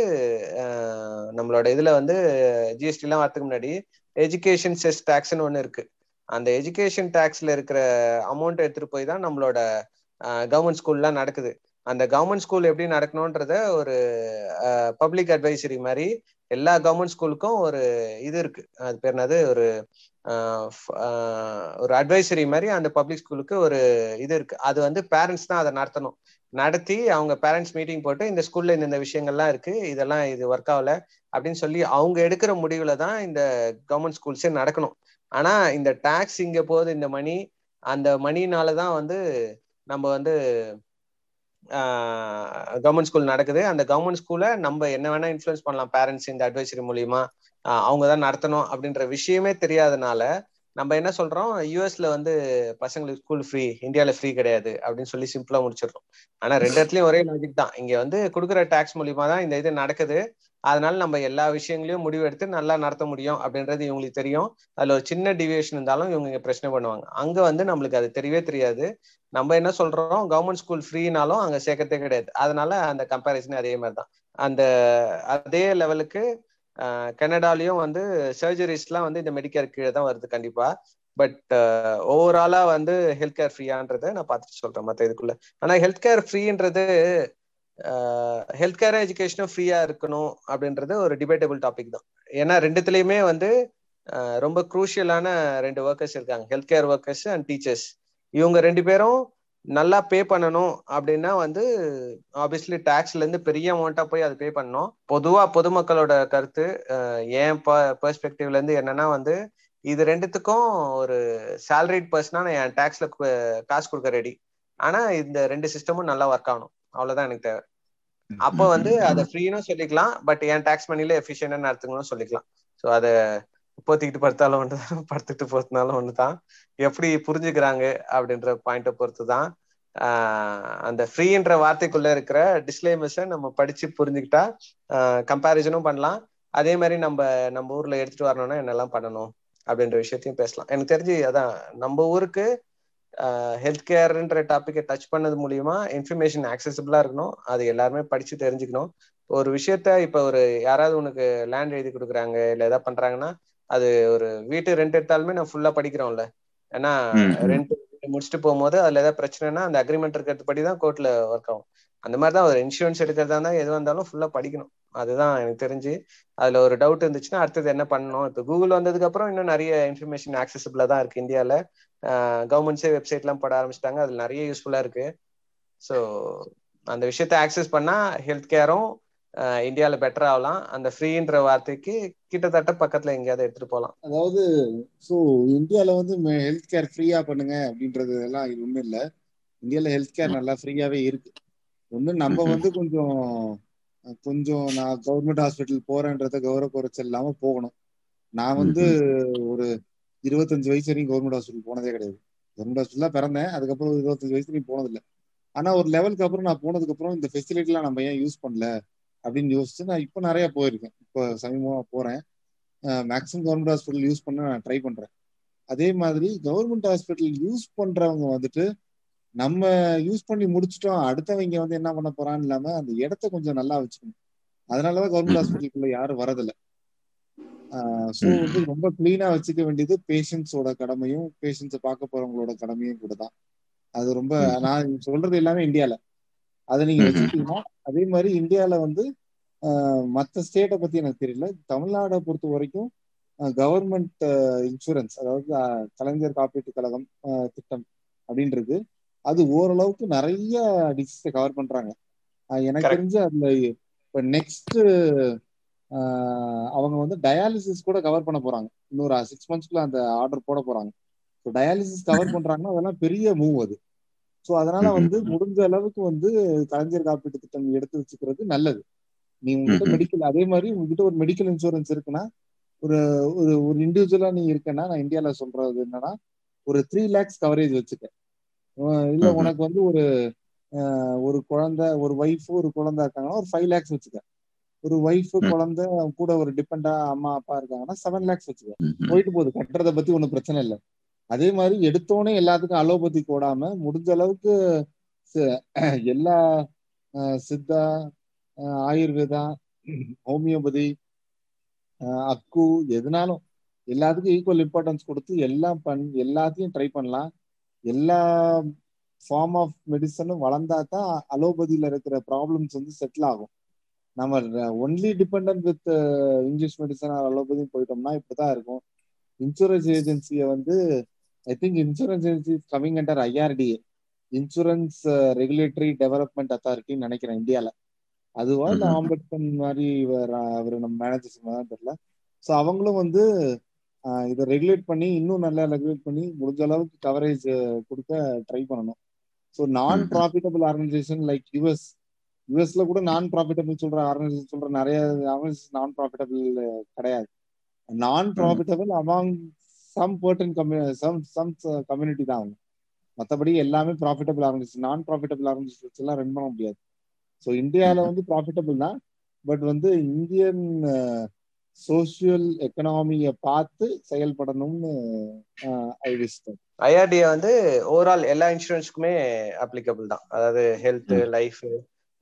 [1.38, 2.16] நம்மளோட இதில் வந்து
[2.82, 3.72] ஜிஎஸ்டிலாம் வரதுக்கு முன்னாடி
[4.16, 5.90] எஜுகேஷன் செஸ் டேக்ஸ்னு ஒன்று இருக்குது
[6.30, 7.80] அந்த எஜுகேஷன் டேக்ஸில் இருக்கிற
[8.34, 9.60] அமௌண்ட் எடுத்துகிட்டு போய் தான் நம்மளோட
[10.52, 11.52] கவர்மெண்ட் ஸ்கூல்லாம் நடக்குது.
[11.88, 13.96] அந்த கவர்மெண்ட் ஸ்கூல் எப்படி நடக்கணுன்றத ஒரு
[15.02, 16.08] பப்ளிக் அட்வைசரி மாதிரி
[16.52, 17.82] எல்லா கவர்மெண்ட் ஸ்கூலுக்கும் ஒரு
[18.28, 18.64] இது இருக்கு.
[18.88, 19.38] அது பேர் என்னது?
[19.52, 19.66] ஒரு
[21.84, 23.80] ஒரு அட்வைசரி மாதிரி அந்த பப்ளிக் ஸ்கூலுக்கு ஒரு
[24.24, 24.56] இது இருக்கு.
[24.70, 26.16] அது வந்து பேரண்ட்ஸ் தான் அதை நடத்தணும்.
[26.54, 30.94] நடத்தி அவங்க பேரண்ட்ஸ் மீட்டிங் போட்டு இந்த ஸ்கூல்ல இந்த விஷயங்கள்லாம் இருக்கு இதெல்லாம் இது ஒர்க் ஆகல
[31.34, 33.42] அப்படின்னு சொல்லி அவங்க எடுக்கிற முடிவுல தான் இந்த
[33.90, 34.96] கவர்மெண்ட் ஸ்கூல்ஸே நடக்கணும்.
[35.32, 37.36] ஆனா இந்த டாக்ஸ் இங்க போகுது இந்த மணி
[37.84, 39.18] அந்த மணினால தான் வந்து
[39.88, 40.34] நம்ம வந்து
[42.84, 43.62] கவர்மெண்ட் ஸ்கூல் நடக்குது.
[43.72, 45.92] அந்த கவர்மெண்ட் ஸ்கூலை நம்ம என்ன வேணா இன்ஃபுளுன்ஸ் பண்ணலாம்.
[45.98, 47.22] பேரண்ட்ஸ் இந்த அட்வைசரி மூலியமா
[47.90, 50.22] அவங்க தான் நடத்தணும் அப்படின்ற விஷயமே தெரியாதனால
[50.76, 51.52] நம்ம என்ன சொல்றோம்?
[51.74, 52.34] யூஎஸ்ல வந்து
[52.84, 56.06] பசங்களுக்கு ஸ்கூல் ஃப்ரீ இந்தியாவில ஃப்ரீ கிடையாது அப்படின்னு சொல்லி சிம்பிளா முடிச்சிடுறோம்.
[56.42, 57.74] ஆனா ரெண்டு இடத்துலயும் ஒரே லாஜிக் தான்.
[57.82, 60.20] இங்க வந்து கொடுக்குற டாக்ஸ் மூலியமா தான் இந்த இது நடக்குது.
[60.64, 64.48] அதனால நம்ம எல்லா விஷயங்களையும் முடிவு எடுத்து நல்லா நடத்த முடியும் அப்படின்றது இவங்களுக்கு தெரியும்.
[64.78, 67.06] அதுல ஒரு சின்ன டிவியேஷன் இருந்தாலும் இவங்க இங்க பிரச்சனை பண்ணுவாங்க.
[67.22, 68.86] அங்க வந்து நம்மளுக்கு அது தெரியவே தெரியாது.
[69.34, 70.24] நம்ம என்ன சொல்றோம்?
[70.34, 72.30] கவர்மெண்ட் ஸ்கூல் ஃப்ரீனாலும் அங்க சேர்க்கறதே கிடையாது.
[72.44, 74.10] அதனால அந்த கம்பேரிசன் அதே மாதிரி தான்
[74.40, 74.62] அந்த
[75.36, 76.24] அதே லெவலுக்கு
[77.22, 78.02] கனடாலையும் வந்து
[78.42, 80.68] சர்ஜரிஸ்லாம் வந்து இந்த மெடிக்கேர் கீழே தான் வருது கண்டிப்பா.
[81.18, 81.54] பட்
[82.14, 85.34] ஓவராலா வந்து ஹெல்த் கேர் ஃப்ரீயான்றத நான் பார்த்துட்டு சொல்றேன் மற்ற இதுக்குள்ள.
[85.64, 86.84] ஆனா ஹெல்த் கேர் ஃப்ரீன்றது
[88.62, 92.06] ஹெல்த் கேர் எஜுகேஷனும் ஃப்ரீயா இருக்கணும் அப்படின்றது ஒரு டிபேட்டபிள் டாபிக் தான்.
[92.42, 93.50] ஏன்னா ரெண்டுத்துலயுமே வந்து
[94.46, 95.28] ரொம்ப குரூஷியலான
[95.66, 96.46] ரெண்டு ஒர்க்கர்ஸ் இருக்காங்க.
[96.54, 97.86] Health care workers and teachers
[98.34, 99.20] இவங்க ரெண்டு பேரும்
[99.66, 101.64] நல்லா பே பண்ணணும் அப்படின்னா வந்து
[102.44, 104.90] ஆப்வியஸ்லி டேக்ஸ்ல இருந்து பெரிய அமௌண்ட்டா போய் அது பே பண்ணணும்.
[105.14, 106.66] பொதுவா பொதுமக்களோட கருத்து
[107.42, 107.60] ஏன்
[108.04, 109.36] பெர்ஸ்பெக்டிவ்ல இருந்து என்னன்னா வந்து
[109.86, 110.66] இது ரெண்டுத்துக்கும்
[111.02, 111.18] ஒரு
[111.68, 113.08] சேலரிட் பர்சனா நான் என் டேக்ஸ்ல
[113.72, 114.34] காசு கொடுக்க ரெடி
[114.80, 116.74] ஆனா இந்த ரெண்டு சிஸ்டமும் நல்லா ஒர்க் ஆகணும்.
[116.98, 117.62] அவ்வளவுதான் எனக்கு தேவை.
[118.30, 122.46] அப்போ வந்து அதை ஃப்ரீனும் சொல்லிக்கலாம் பட் என் டேக்ஸ் மணில எஃபிஷியன்டா நடத்துக்கணும்னு சொல்லிக்கலாம்.
[122.84, 123.12] ஸோ அதை
[123.88, 126.36] போத்திக்கிட்டு படுத்தாலும் ஒன்று தான் படுத்துட்டு போத்தினாலும் ஒன்று தான்
[126.80, 127.84] எப்படி புரிஞ்சுக்கிறாங்க
[128.16, 129.48] அப்படின்ற பாயிண்ட்டை பொறுத்து தான்
[130.90, 134.44] அந்த ஃப்ரீன்ற வார்த்தைக்குள்ள இருக்கிற டிஸ்லேமஸை நம்ம படிச்சு புரிஞ்சுக்கிட்டா
[135.32, 136.20] கம்பேரிசனும் பண்ணலாம்.
[136.54, 137.20] அதே மாதிரி நம்ம
[137.56, 139.30] நம்ம ஊர்ல எடுத்துட்டு வரணும்னா என்னெல்லாம் பண்ணணும்
[139.68, 140.70] அப்படின்ற விஷயத்தையும் பேசலாம்.
[140.70, 141.52] எனக்கு தெரிஞ்சு அதான்
[141.84, 142.46] நம்ம ஊருக்கு
[143.64, 147.34] ஹெல்த் கேர்ன்ற டாப்பிக்கை டச் பண்ணது மூலியமா இன்ஃபர்மேஷன் ஆக்சசிபிளா இருக்கணும்.
[147.52, 148.90] அது எல்லாருமே படிச்சு தெரிஞ்சுக்கணும்.
[149.30, 153.30] ஒரு விஷயத்த இப்ப ஒரு யாராவது உனக்கு லேண்ட் எழுதி கொடுக்குறாங்க இல்ல ஏதாவது பண்றாங்கன்னா
[153.72, 156.24] அது ஒரு வீட்டு ரெண்ட் எடுத்தாலுமே நான் ஃபுல்லா படிக்கிறோம்ல.
[156.72, 156.92] ஏன்னா
[157.52, 157.72] ரெண்ட்
[158.14, 161.66] முடிச்சுட்டு போகும்போது அதுல ஏதாவது பிரச்சனைனா அந்த அக்ரிமெண்ட் இருக்கிறது படி தான் கோர்ட்ல ஒர்க் ஆகும்.
[162.04, 164.72] அந்த மாதிரி தான் ஒரு இன்சூரன்ஸ் எடுக்கிறதா இருந்தா எது வந்தாலும் ஃபுல்லா படிக்கணும்.
[164.96, 165.94] அதுதான் எனக்கு தெரிஞ்சு.
[166.38, 168.26] அதுல ஒரு டவுட் இருந்துச்சுன்னா அடுத்தது என்ன பண்ணணும்?
[168.30, 171.56] இப்போ கூகுள் வந்ததுக்கு அப்புறம் இன்னும் நிறைய இன்ஃபர்மேஷன் ஆக்சசிபிளா தான் இருக்கு இந்தியால.
[172.52, 174.00] கவர்மெண்ட்ஸே வெப்சைட் எல்லாம் போட ஆரம்பிச்சிட்டாங்க.
[174.06, 175.06] அதுல நிறைய யூஸ்ஃபுல்லா இருக்கு.
[175.82, 175.96] ஸோ
[176.88, 177.96] அந்த விஷயத்த ஆக்சஸ் பண்ணா
[178.28, 178.88] ஹெல்த் கேரும்
[179.68, 180.60] இந்தியால பெட்டர் ஆகலாம்.
[180.76, 181.96] அந்த ஃப்ரீன்ற வார்த்தைக்கு
[182.28, 183.96] கிட்டத்தட்ட பக்கத்துல எங்கேயாவது எடுத்துட்டு போகலாம்.
[184.06, 184.42] அதாவது
[185.08, 185.16] ஸோ
[185.56, 189.04] இந்தியால வந்து ஹெல்த் கேர் ஃப்ரீயா பண்ணுங்க அப்படின்றது எல்லாம் இது ஒன்றும் இல்லை.
[189.64, 191.32] இந்தியால ஹெல்த் கேர் நல்லா ஃப்ரீயாவே இருக்கு.
[191.92, 193.16] ஒன்று நம்ம வந்து கொஞ்சம்
[194.22, 197.76] கொஞ்சம் நான் கவர்மெண்ட் ஹாஸ்பிட்டல் போறேன்றத கௌரவ குறைச்சல் இல்லாம போகணும்.
[198.34, 198.84] நான் வந்து
[199.52, 199.66] ஒரு
[200.24, 202.18] இருபத்தஞ்சு வயசு வரைக்கும் கவர்மெண்ட் ஹாஸ்பிட்டல் போனதே கிடையாது.
[202.58, 203.52] கவர்மெண்ட் ஹாஸ்பிட்டல் பிறந்தேன்.
[203.58, 205.02] அதுக்கப்புறம் இருபத்தஞ்சு வயசு வரைக்கும் போனதில்லை.
[205.56, 208.68] ஆனா ஒரு லெவலுக்கு அப்புறம் நான் போனதுக்கு அப்புறம் இந்த ஃபெசிலிட்டிலாம் நம்ம ஏன் யூஸ் பண்ணல?
[209.24, 210.94] அப்படின்னு யோசிச்சு நான் இப்போ நிறைய போயிருக்கேன்.
[211.04, 212.22] இப்போ சமீபமாக போறேன்.
[213.12, 215.12] மேக்ஸிமம் கவர்மெண்ட் ஹாஸ்பிட்டல் யூஸ் பண்ண நான் ட்ரை பண்றேன்.
[215.70, 218.66] அதே மாதிரி கவர்மெண்ட் ஹாஸ்பிட்டல் யூஸ் பண்றவங்க வந்துட்டு
[219.36, 219.68] நம்ம
[220.08, 221.02] யூஸ் பண்ணி முடிச்சிட்டோம்.
[221.10, 224.18] அடுத்தவங்க வந்து என்ன பண்ண போறான்னு இல்லாம அந்த இடத்த கொஞ்சம் நல்லா வச்சுக்கணும்.
[224.70, 226.56] அதனாலதான் கவர்மெண்ட் ஹாஸ்பிட்டலுக்குள்ள யாரும் வரதில்லை.
[228.18, 233.34] ஸோ வந்து ரொம்ப கிளீனா வச்சுக்க வேண்டியது பேஷண்ட்ஸோட கடமையும் பேஷண்ட்ஸை பார்க்க போறவங்களோட கடமையும் கூட தான்
[233.96, 234.34] அது ரொம்ப
[234.66, 235.94] நான் சொல்றது எல்லாமே இந்தியால.
[236.72, 237.60] அதை நீங்க வச்சுக்கிட்டீங்கன்னா
[237.90, 239.04] அதே மாதிரி இந்தியால வந்து
[240.16, 241.48] மற்ற ஸ்டேட்டை பத்தி எனக்கு தெரியல.
[241.74, 242.90] தமிழ்நாடை பொறுத்த வரைக்கும்
[243.40, 244.24] கவர்மெண்ட்
[244.70, 245.46] இன்சூரன்ஸ் அதாவது
[246.00, 247.06] கலைஞர் காப்பீட்டு கழகம்
[247.56, 247.86] திட்டம்
[248.30, 248.76] அப்படின்றது
[249.26, 250.58] அது ஓரளவுக்கு நிறைய
[250.98, 251.92] டிசீஸை கவர் பண்றாங்க.
[252.50, 254.78] எனக்கு தெரிஞ்சு அதுல இப்ப நெக்ஸ்ட்
[256.78, 258.68] அவங்க வந்து டயாலிசிஸ் கூட கவர் பண்ண போறாங்க.
[258.92, 260.92] இன்னொரு சிக்ஸ் மந்த்ஸ்க்குள்ள அந்த ஆர்டர் போட போறாங்க.
[261.46, 263.76] ஸோ டயாலிசிஸ் கவர் பண்றாங்கன்னா அதெல்லாம் பெரிய மூவ் அது.
[264.50, 266.30] ஸோ அதனால வந்து முடிஞ்ச அளவுக்கு வந்து
[266.72, 268.82] கலைஞர் காப்பீட்டு திட்டம் எடுத்து வச்சுக்கிறது நல்லது.
[269.44, 272.24] நீ உங்ககிட்ட மெடிக்கல் அதே மாதிரி உங்ககிட்ட ஒரு மெடிக்கல் இன்சூரன்ஸ் இருக்குன்னா
[272.84, 272.98] ஒரு
[273.34, 276.12] ஒரு ஒரு இண்டிவிஜுவலா நீ இருக்கன்னா நான் இந்தியால சொல்றது என்னன்னா
[276.68, 278.06] ஒரு த்ரீ லேக்ஸ் கவரேஜ் வச்சுக்க.
[279.16, 280.04] இல்ல உனக்கு வந்து ஒரு
[281.28, 284.20] ஒரு குழந்தை ஒரு ஒய்ஃப் ஒரு குழந்தை இருக்காங்கன்னா ஒரு ஃபைவ் லேக்ஸ் வச்சுக்க.
[284.84, 285.84] ஒரு ஒய்ஃப் குழந்தை
[286.18, 288.74] கூட ஒரு டிபெண்டா அம்மா அப்பா இருக்காங்கன்னா செவன் லேக்ஸ் வச்சுக்க.
[289.10, 289.52] போயிட்டு போகுது.
[289.58, 290.78] கட்டுறதை பத்தி ஒன்றும் பிரச்சனை இல்லை.
[291.32, 294.54] அதே மாதிரி எடுத்தோடனே எல்லாத்துக்கும் அலோபதி போடாம முடிஞ்ச அளவுக்கு
[296.14, 296.38] எல்லா
[297.46, 297.82] சித்தா
[298.88, 299.44] ஆயுர்வேதா
[300.30, 300.86] ஹோமியோபதி
[302.32, 302.66] அக்கு
[302.98, 303.42] எதுனாலும்
[303.88, 307.30] எல்லாத்துக்கும் ஈக்குவல் இம்பார்ட்டன்ஸ் கொடுத்து எல்லாம் பண் எல்லாத்தையும் ட்ரை பண்ணலாம்.
[307.84, 308.20] எல்லா
[309.24, 313.52] ஃபார்ம் ஆஃப் மெடிசனும் வளர்ந்தா தான் அலோபதியில் இருக்கிற ப்ராப்ளம்ஸ் வந்து செட்டில் ஆகும்.
[314.18, 314.40] நம்ம
[314.86, 315.90] only depend with
[316.50, 318.82] English medicine allopathy போயிட்டோம்னா இப்படிதான் இருக்கும்.
[319.40, 320.76] இன்சூரன்ஸ் ஏஜென்சியை வந்து
[321.48, 323.78] I think insurance agency coming under IRDA
[324.32, 325.00] insurance
[325.42, 327.70] regulatory development அத்தாரிட்டின்னு நினைக்கிறேன் இந்தியால.
[328.36, 329.88] அதுவா இல்ல ஆம்பட்சன் மாதிரி
[330.60, 331.94] அவர் நம்ம மேனேஜர்ஸ் தான் தெரியல.
[332.44, 333.24] ஸோ அவங்களும் வந்து
[334.32, 337.48] இதை ரெகுலேட் பண்ணி இன்னும் நல்லா ரெகுலேட் பண்ணி முடிஞ்ச அளவுக்கு கவரேஜ்
[337.90, 338.14] கொடுக்க
[338.50, 339.00] ட்ரை பண்ணணும்.
[339.58, 341.86] ஸோ நான் ப்ராஃபிட்டபிள் ஆர்கனைசேஷன் லைக் யூஎஸ்
[342.50, 344.98] யூஎஸ்ல கூட நான் ப்ராஃபிட்டபிள் சொல்ற ஆர்கனைசேஷன் சொல்ற நிறைய
[345.34, 346.42] ஆர்கனைசேஷன் நான் ப்ராஃபிட்டபிள்
[346.98, 347.28] கிடையாது.
[347.90, 349.32] Non profitable among
[349.96, 351.52] some burden community some some
[351.90, 352.56] community தான் அவங்க.
[353.18, 356.78] மற்றபடி எல்லாமே profitable organisation non profitable organisations எல்லாம் ரன் பண்ண முடியாது.
[357.46, 358.98] ஸோ இந்தியாவில் வந்து ப்ராஃபிட்டபிள் தான்.
[359.46, 360.64] பட் வந்து இந்தியன்
[361.80, 364.92] சோசியல் எக்கனாமியை பார்த்து செயல்படணும்னு
[366.10, 366.38] ஐ விஷ்
[366.90, 367.52] ஐஆர்டிஏ வந்து
[367.94, 369.14] ஓவரால் எல்லா இன்சூரன்ஸ்க்குமே
[369.66, 370.24] அப்ளிகபிள் தான்.
[370.36, 371.62] அதாவது ஹெல்த் லைஃப்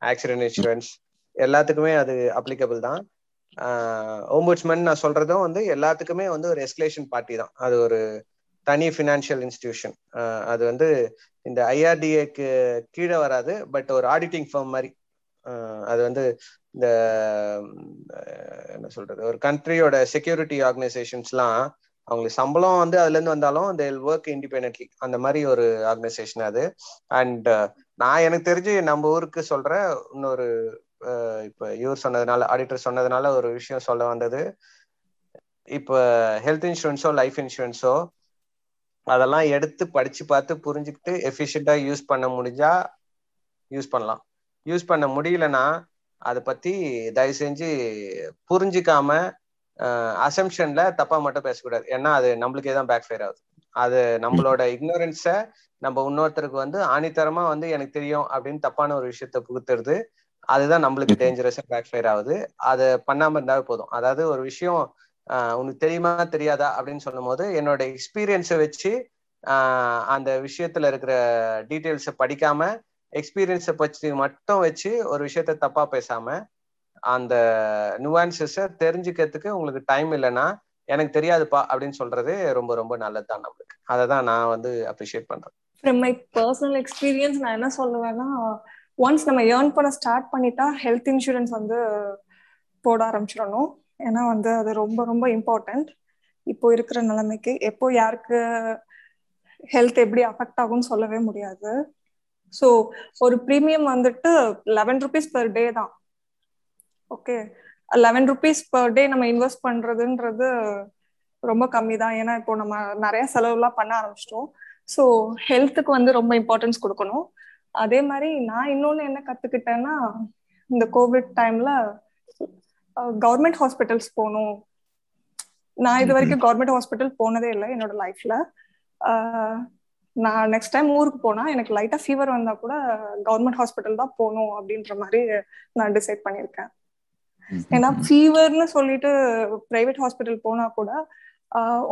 [0.02, 0.90] ஆக்சிடென்ட் இன்சூரன்ஸ்
[1.36, 3.02] எல்லாத்துக்குமே அது அப்ளிகபிள் தான்.
[4.38, 7.54] ஓம்புட்ஸ்மன் நான் சொல்றதும் வந்து எல்லாத்துக்குமே வந்து ஒரு எஸ்கலேஷன் பார்ட்டி தான்.
[7.66, 8.00] அது ஒரு
[8.68, 9.96] தனி ஃபினான்ஷியல் இன்ஸ்டிடியூஷன்
[10.52, 10.88] அது வந்து
[11.46, 12.48] இந்த ஐஆர்டிஏக்கு
[12.92, 14.90] கீழே வராது பட் ஒரு ஆடிட்டிங் ஃபார்ம் மாதிரி.
[15.92, 16.24] அது வந்து
[16.76, 16.88] இந்த
[18.76, 21.60] என்ன சொல்றது ஒரு கண்ட்ரியோட செக்யூரிட்டி ஆர்கனைசேஷன்ஸ்லாம்
[22.08, 26.64] அவங்களுக்கு சம்பளம் வந்து அதுல இருந்து வந்தாலும் அந்த ஒர்க் இண்டிபெண்ட்லி அந்த மாதிரி ஒரு ஆர்கனைசேஷன் அது.
[27.20, 27.50] அண்ட்
[27.96, 29.74] நான் எனக்கு தெரிஞ்சு நம்ம ஊருக்கு சொல்ற
[30.14, 30.48] இன்னொரு
[31.48, 34.42] இப்ப இவர் சொன்னதுனால ஆடிட்டர் சொன்னதுனால ஒரு விஷயம் சொல்ல வந்தது.
[35.68, 35.94] இப்ப
[36.46, 37.94] ஹெல்த் இன்சூரன்ஸோ லைஃப் இன்சூரன்ஸோ
[39.08, 42.72] அதெல்லாம் எடுத்து படிச்சு பார்த்து புரிஞ்சுக்கிட்டு எஃபிஷியண்டா யூஸ் பண்ண முடிஞ்சா
[43.72, 44.22] யூஸ் பண்ணலாம்.
[44.66, 45.64] யூஸ் பண்ண முடியலன்னா
[46.22, 46.72] அதை பத்தி
[47.14, 47.68] தயவு செஞ்சு
[48.52, 49.10] புரிஞ்சுக்காம
[50.28, 51.86] அசம்ஷன்ல தப்பா மட்டும் பேசக்கூடாது.
[51.88, 53.40] ஏன்னா அது நம்மளுக்கே தான் பேக் ஃபயர் ஆகுது.
[53.76, 55.36] அது நம்மளோட இக்னோரன்ஸை
[55.82, 59.96] நம்ம இன்னொருத்தருக்கு வந்து ஆணித்தரமா வந்து எனக்கு தெரியும் அப்படின்னு தப்பான ஒரு விஷயத்த புகுத்துறது
[60.54, 62.36] அதுதான் நம்மளுக்கு டேஞ்சரஸா பேக் ஃபயர் ஆகுது.
[62.70, 63.92] அதை பண்ணாம இருந்தாவே போதும்.
[63.98, 64.84] அதாவது ஒரு விஷயம்
[65.60, 68.92] உனக்கு தெரியுமா தெரியாதா அப்படின்னு சொல்லும் போது என்னோட எக்ஸ்பீரியன்ஸை வச்சு
[70.16, 71.14] அந்த விஷயத்துல இருக்கிற
[71.70, 72.70] டீட்டெயில்ஸை படிக்காம
[73.14, 76.40] எக்ஸ்பீரியன்ஸை பற்றி மட்டும் வச்சு ஒரு விஷயத்த தப்பா பேசாம
[77.04, 77.36] அந்த
[78.06, 80.48] நுவான்சஸ தெரிஞ்சுக்கிறதுக்கு உங்களுக்கு டைம் இல்லைன்னா
[80.90, 83.76] எனக்கு தெரியாதுப்பா அப்படின்னு சொல்றது ரொம்ப ரொம்ப நல்லதுதான் நம்மளுக்கு.
[83.94, 85.56] அதை தான் நான் வந்து அப்ரிஷியேட் பண்றேன்.
[85.84, 88.28] ஃப்ரம் மை பர்சனல் எக்ஸ்பீரியன்ஸ் நான் என்ன சொல்லுவேன்னா
[89.06, 91.78] ஒன்ஸ் நம்ம ஏர்ன் பண்ண ஸ்டார்ட் பண்ணிட்டா ஹெல்த் இன்சூரன்ஸ் வந்து
[92.86, 93.70] போட ஆரம்பிச்சிடணும்.
[94.08, 95.90] ஏன்னா வந்து அது ரொம்ப ரொம்ப இம்பார்ட்டன்ட்
[96.48, 98.38] இப்போ இருக்கிற நிலைமைக்கு எப்போ யாருக்கு
[99.74, 101.72] ஹெல்த் எப்படி அஃபெக்ட் ஆகும்னு சொல்லவே முடியாது.
[102.60, 102.68] ஸோ
[103.26, 104.32] ஒரு ப்ரீமியம் வந்துட்டு
[104.78, 105.92] லெவன் ருபீஸ் பர் டே தான்.
[107.16, 107.36] Okay
[108.06, 110.48] eleven rupees per day நம்ம இன்வெஸ்ட் பண்றதுன்றது
[111.44, 112.16] ரொம்ப கம்மி தான்.
[112.22, 112.76] ஏன்னா இப்போ நம்ம
[113.06, 114.48] நிறைய செலவுலாம் பண்ண ஆரம்பிச்சிட்டோம்.
[114.94, 115.04] ஸோ
[115.50, 117.26] ஹெல்த்துக்கு வந்து ரொம்ப இம்பார்ட்டன்ஸ் கொடுக்கணும்.
[117.76, 119.96] அதே மாதிரி நான் இன்னொன்று என்ன கத்துக்கிட்டேன்னா
[120.70, 121.72] இந்த கோவிட் டைம்ல
[123.26, 124.56] கவர்மெண்ட் ஹாஸ்பிட்டல்ஸ் போகணும்.
[125.78, 128.34] நான் இது வரைக்கும் கவர்மெண்ட் ஹாஸ்பிட்டல் போனதே இல்லை என்னோட லைஃப்ல
[130.16, 132.74] நான் நெக்ஸ்ட் டைம் ஊருக்கு போனா எனக்கு லைட்டா ஃபீவர் வந்தா கூட
[133.28, 135.22] கவர்மெண்ட் ஹாஸ்பிட்டல் தான் போகணும் அப்படின்ற மாதிரி
[135.80, 136.70] நான் டிசைட் பண்ணியிருக்கேன்.
[137.76, 139.12] ஏன்னா ஃபீவர்னு சொல்லிட்டு
[139.72, 140.92] பிரைவேட் ஹாஸ்பிட்டல் போனா கூட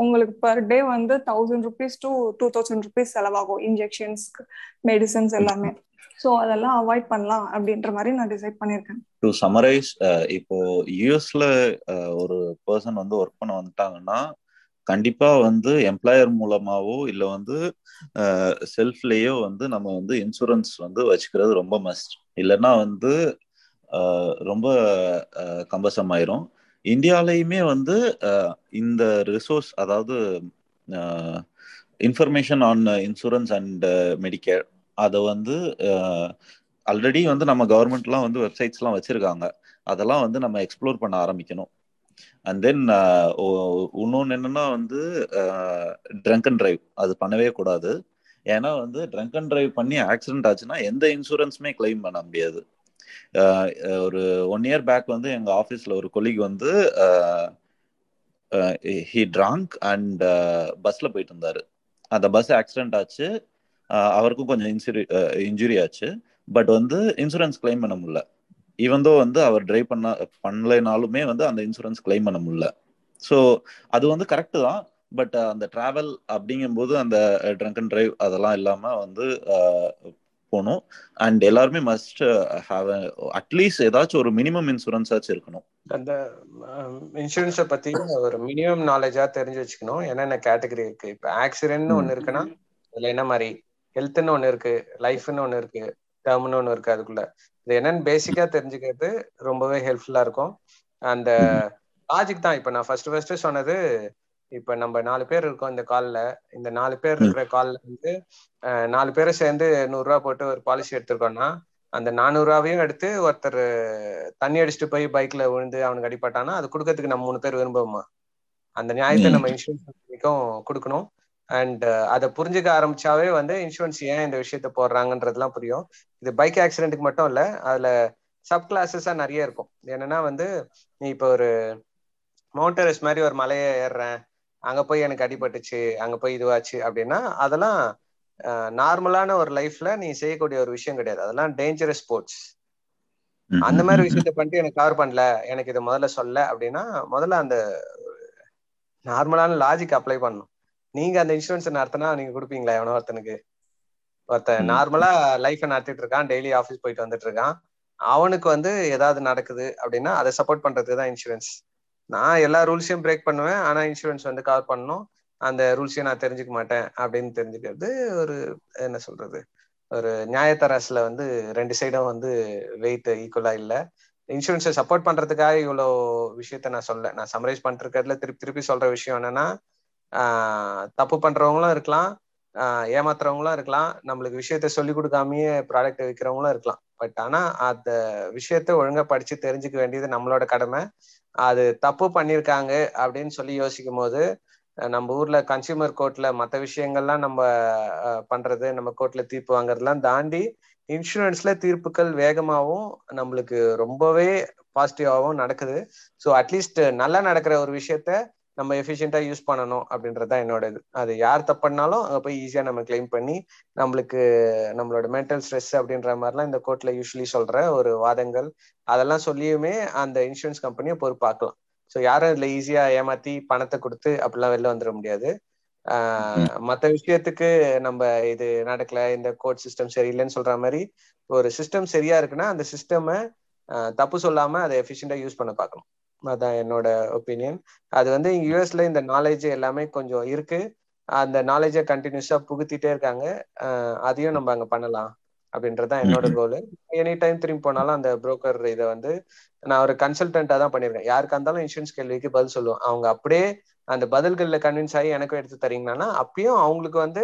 [0.01, 4.25] உங்களுக்கு பர் டே வந்து thousand rupees to two thousand rupees செலவாகும் இன்ஜெக்ஷன்ஸ்
[4.89, 5.71] மெடிசன்ஸ் எல்லாமே.
[6.23, 8.99] ஸோ அதெல்லாம் அவாய்ட் பண்ணலாம் அப்படின்ற மாதிரி நான் டிசைட் பண்ணியிருக்கேன்.
[9.23, 9.89] டு சமரைஸ்
[10.37, 10.57] இப்போ
[10.99, 11.45] யூஎஸ்ல
[12.21, 12.37] ஒரு
[12.69, 14.19] பர்சன் வந்து ஒர்க் பண்ண வந்துட்டாங்கன்னா
[14.87, 17.57] கண்டிப்பா வந்து எம்ப்ளாயர் மூலமாவோ இல்ல வந்து
[18.75, 23.11] செல்ஃப்லயோ வந்து நம்ம வந்து இன்சூரன்ஸ் வந்து வச்சுக்கிறது ரொம்ப மஸ்ட் இல்லைன்னா வந்து
[24.51, 24.67] ரொம்ப
[25.73, 26.45] கம்பசம் ஆயிரும்
[26.93, 27.95] இந்தியாலையுமே வந்து
[28.81, 30.17] இந்த ரிசோர்ஸ் அதாவது
[32.07, 33.85] information on insurance and
[34.25, 34.65] Medicare
[34.97, 35.55] அதை வந்து
[36.87, 39.45] ஆல்ரெடி வந்து நம்ம கவர்மெண்ட்லாம் வந்து வெப்சைட்ஸ்லாம் வச்சுருக்காங்க.
[39.87, 41.69] அதெல்லாம் வந்து நம்ம எக்ஸ்ப்ளோர் பண்ண ஆரம்பிக்கணும்.
[42.45, 42.83] அண்ட் தென்
[44.03, 44.99] இன்னொன்று என்னன்னா வந்து
[46.25, 47.91] ட்ரங்க் அண்ட் ட்ரைவ் அது பண்ணவே கூடாது.
[48.45, 52.61] ஏன்னா வந்து ட்ரங்க் அண்ட் ட்ரைவ் பண்ணி ஆக்சிடென்ட் ஆச்சுன்னா எந்த இன்சூரன்ஸுமே கிளைம் பண்ண முடியாது.
[54.05, 54.21] ஒரு
[54.55, 56.71] ஒன் இயர் பேக் வந்து எங்க ஆஃபீஸில் ஒரு கொலிக் வந்து
[59.11, 60.23] ஹி ட்ராங்க் அண்ட்
[60.85, 61.61] பஸ்ல போயிட்டு இருந்தாரு.
[62.11, 63.27] அந்த பஸ் ஆக்சிடென்ட் ஆச்சு.
[64.19, 65.03] அவருக்கும் கொஞ்சம் இன்சுரி
[65.49, 66.09] இன்ஜுரி ஆச்சு.
[66.47, 68.21] பட் வந்து இன்சூரன்ஸ் கிளைம் பண்ண முடியல.
[68.79, 70.07] ஈவந்தோ வந்து அவர் டிரைவ் பண்ண
[70.45, 72.67] பண்ணலைனாலுமே வந்து அந்த இன்சூரன்ஸ் கிளைம் பண்ண முடியல.
[73.23, 73.37] ஸோ
[73.89, 74.81] அது வந்து கரெக்டு தான்.
[75.15, 77.17] பட் அந்த டிராவல் அப்படிங்கும்போது அந்த
[77.59, 79.25] ட்ரங்க் அண்ட் டிரைவ் அதெல்லாம் இல்லாமல் வந்து
[80.49, 80.81] போகணும்.
[81.25, 82.21] அண்ட் எல்லாருமே மஸ்ட்
[82.69, 82.89] ஹாவ்
[83.39, 85.65] அட்லீஸ்ட் ஏதாச்சும் ஒரு மினிமம் இன்சூரன்ஸ் ஆச்சு இருக்கணும்.
[85.97, 86.11] அந்த
[87.23, 87.91] இன்சூரன்ஸை பத்தி
[88.27, 90.03] ஒரு மினிமம் நாலேஜா தெரிஞ்சு வச்சுக்கணும்.
[90.11, 91.09] என்னென்ன கேட்டகரி இருக்கு?
[91.15, 92.43] இப்ப ஆக்சிடென்ட்னு ஒண்ணு இருக்குன்னா
[92.93, 93.49] இதுல என்ன மாதிரி?
[93.95, 94.73] ஹெல்த்னு ஒண்ணு இருக்கு
[95.05, 95.83] லைஃப்னு ஒண்ணு இருக்கு
[96.25, 97.21] டேர்ம்னு ஒண்ணு இருக்கு அதுக்குள்ள.
[97.67, 99.09] இது என்னன்னு பேசிக்கா தெரிஞ்சுக்கிறது
[99.47, 100.51] ரொம்பவே ஹெல்ப்ஃபுல்லா இருக்கும்.
[101.01, 101.31] அந்த
[102.09, 102.57] லாஜிக் தான்.
[102.59, 103.75] இப்ப நான் ஃபர்ஸ்ட் ஃபர்ஸ்ட் சொன்னது
[104.51, 106.17] இப்ப நம்ம நாலு பேர் இருக்கோம் இந்த கால்ல
[106.51, 108.11] இந்த நாலு பேர் இருக்கிற கால்ல வந்து
[108.95, 111.47] நாலு பேரை சேர்ந்து நூறு ரூபா போட்டு ஒரு பாலிசி எடுத்திருக்கோம்னா
[111.93, 113.61] அந்த நானூறு ரூபாவையும் எடுத்து ஒருத்தர்
[114.37, 118.01] தண்ணி அடிச்சுட்டு போய் பைக்ல விழுந்து அவனுக்கு அடிப்பட்டானா அது கொடுக்கறதுக்கு நம்ம மூணு பேர் விரும்புவோமா?
[118.77, 121.05] அந்த நியாயத்தை நம்ம இன்சூரன்ஸ் கம்பெனிக்கும் கொடுக்கணும்.
[121.49, 121.83] அண்ட்
[122.15, 125.85] அதை புரிஞ்சுக்க ஆரம்பிச்சாவே வந்து இன்சூரன்ஸ் ஏன் இந்த விஷயத்த போடுறாங்கன்றதுலாம் புரியும்.
[126.23, 127.89] இது பைக் ஆக்சிடென்ட்டுக்கு மட்டும் இல்ல அதுல
[128.45, 129.69] சப் கிளாஸஸா நிறைய இருக்கும்.
[129.93, 130.47] என்னன்னா வந்து
[131.01, 131.49] நீ இப்போ ஒரு
[132.55, 134.19] மவுண்டரஸ் மாதிரி ஒரு மலையை ஏறுறேன்.
[134.63, 137.79] அங்க போய் எனக்கு அடிபட்டுச்சு அங்க போய் இதுவாச்சு அப்படின்னா அதெல்லாம்
[138.79, 141.21] நார்மலான ஒரு லைஃப்ல நீ செய்யக்கூடிய ஒரு விஷயம் கிடையாது.
[141.25, 142.39] அதெல்லாம் டேஞ்சரஸ் ஸ்போர்ட்ஸ்
[143.51, 146.83] அந்த மாதிரி விஷயத்த பண்ணிட்டு எனக்கு கவர் பண்ணல எனக்கு இதை முதல்ல சொல்ல அப்படின்னா
[147.13, 147.57] முதல்ல அந்த
[149.05, 150.49] நார்மலான லாஜிக் அப்ளை பண்ணணும்.
[150.95, 153.35] நீங்க அந்த இன்சூரன்ஸ் நடத்தினா நீங்க கொடுப்பீங்களா எவனோ ஒருத்தனுக்கு?
[154.29, 155.11] ஒருத்தன் நார்மலா
[155.45, 157.53] லைஃப நடத்திட்டு இருக்கான் டெய்லி ஆஃபீஸ் போயிட்டு வந்துட்டு இருக்கான்.
[157.99, 161.49] அவனுக்கு வந்து ஏதாவது நடக்குது அப்படின்னா அதை சப்போர்ட் பண்றதுக்கு தான் இன்சூரன்ஸ்
[162.09, 163.59] நான் எல்லா ரூல்ஸையும் பிரேக் பண்ணுவேன்.
[163.67, 165.03] ஆனா இன்சூரன்ஸ் வந்து கவர் பண்ணணும்.
[165.41, 167.89] அந்த ரூல்ஸையும் நான் தெரிஞ்சுக்க மாட்டேன் அப்படின்னு தெரிஞ்சுக்கிறது
[168.21, 168.35] ஒரு
[168.85, 169.39] என்ன சொல்றது
[169.91, 171.25] ஒரு நியாயத்தராசுல வந்து
[171.57, 172.29] ரெண்டு சைடும் வந்து
[172.85, 173.73] வெயிட் ஈக்குவலா இல்ல.
[174.29, 175.85] இன்சூரன்ஸை சப்போர்ட் பண்றதுக்காக இவ்வளோ
[176.41, 179.45] விஷயத்த நான் சொல்ல நான் சமரைஸ் பண்ணிட்டு திருப்பி திருப்பி சொல்ற விஷயம் என்னன்னா
[180.99, 182.09] தப்பு பண்றவங்களும் இருக்கலாம்
[182.97, 183.89] ஏமாத்துறவங்களும் இருக்கலாம்.
[184.09, 186.81] நம்மளுக்கு விஷயத்த சொல்லி கொடுக்காமயே ப்ராடக்ட் விற்கிறவங்களும் இருக்கலாம்.
[187.01, 187.89] பட் ஆனா அந்த
[188.37, 190.81] விஷயத்த ஒழுங்கா படிச்சு தெரிஞ்சுக்க வேண்டியது நம்மளோட கடமை.
[191.37, 194.21] அது தப்பு பண்ணியிருக்காங்க அப்படின்னு சொல்லி யோசிக்கும் போது
[194.77, 197.41] நம்ம ஊர்ல கன்சியூமர் கோர்ட்ல மற்ற விஷயங்கள்லாம் நம்ம
[198.29, 200.41] பண்றது நம்ம கோர்ட்ல தீர்ப்பு வாங்குறதுலாம் தாண்டி
[200.89, 204.29] இன்சூரன்ஸ்ல தீர்ப்புகள் வேகமாகவும் நம்மளுக்கு ரொம்பவே
[204.79, 205.77] பாசிட்டிவாகவும் நடக்குது.
[206.21, 208.11] ஸோ அட்லீஸ்ட் நல்லா நடக்கிற ஒரு விஷயத்த
[208.57, 212.81] நம்ம எஃபிஷியண்டா யூஸ் பண்ணணும் அப்படின்றது தான் என்னோட இது அது யார் தப்புனாலும் அங்கே போய் ஈஸியா நம்ம
[212.89, 213.35] கிளைம் பண்ணி
[213.77, 214.21] நம்மளுக்கு
[214.79, 218.47] நம்மளோட மென்டல் ஸ்ட்ரெஸ் அப்படின்ற மாதிரிலாம் இந்த கோர்ட்ல யூஸ்வலி சொல்ற ஒரு வாதங்கள்
[218.87, 221.57] அதெல்லாம் சொல்லியுமே அந்த இன்சூரன்ஸ் கம்பெனியை பொறுப்பாக்கலாம்.
[221.95, 225.29] ஸோ யாரும் இதுல ஈஸியா ஏமாத்தி பணத்தை கொடுத்து அப்படிலாம் வெளில வந்துட முடியாது.
[226.69, 227.47] மற்ற விஷயத்துக்கு
[227.85, 228.01] நம்ம
[228.31, 230.81] இது நடக்கல இந்த கோர்ட் சிஸ்டம் சரியில்லைன்னு சொல்ற மாதிரி
[231.29, 233.17] ஒரு சிஸ்டம் சரியா இருக்குன்னா அந்த சிஸ்டமை
[234.01, 235.87] தப்பு சொல்லாம அதை எஃபிஷியண்டா யூஸ் பண்ண பார்க்கணும்
[236.23, 236.87] அதான் என்னோட
[237.17, 237.57] ஒப்பீனியன்
[237.93, 240.59] அது வந்து யூஎஸ்ல இந்த நாலேஜ் எல்லாமே கொஞ்சம் இருக்கு.
[241.09, 243.25] அந்த நாலேஜை கண்டினியூஸா புகுத்திட்டே இருக்காங்க.
[244.07, 245.11] அதையும் நம்ம அங்க பண்ணலாம்
[245.53, 246.55] அப்படின்றதுதான் என்னோட கோல்
[246.97, 249.11] எனி டைம் திரும்பி போனாலும் அந்த புரோக்கர் இதை வந்து
[249.63, 251.07] நான் ஒரு கன்சல்டன்டா தான் பண்ணிருக்கேன்.
[251.09, 253.45] யாருக்கா இருந்தாலும் இன்சூரன்ஸ் கேள்விக்கு பதில் சொல்லுவோம் அவங்க அப்படியே
[253.87, 257.23] அந்த பதில்கள்ல கன்வின்ஸ் ஆகி எனக்கும் எடுத்து தரீங்கன்னா அப்பயும் அவங்களுக்கு வந்து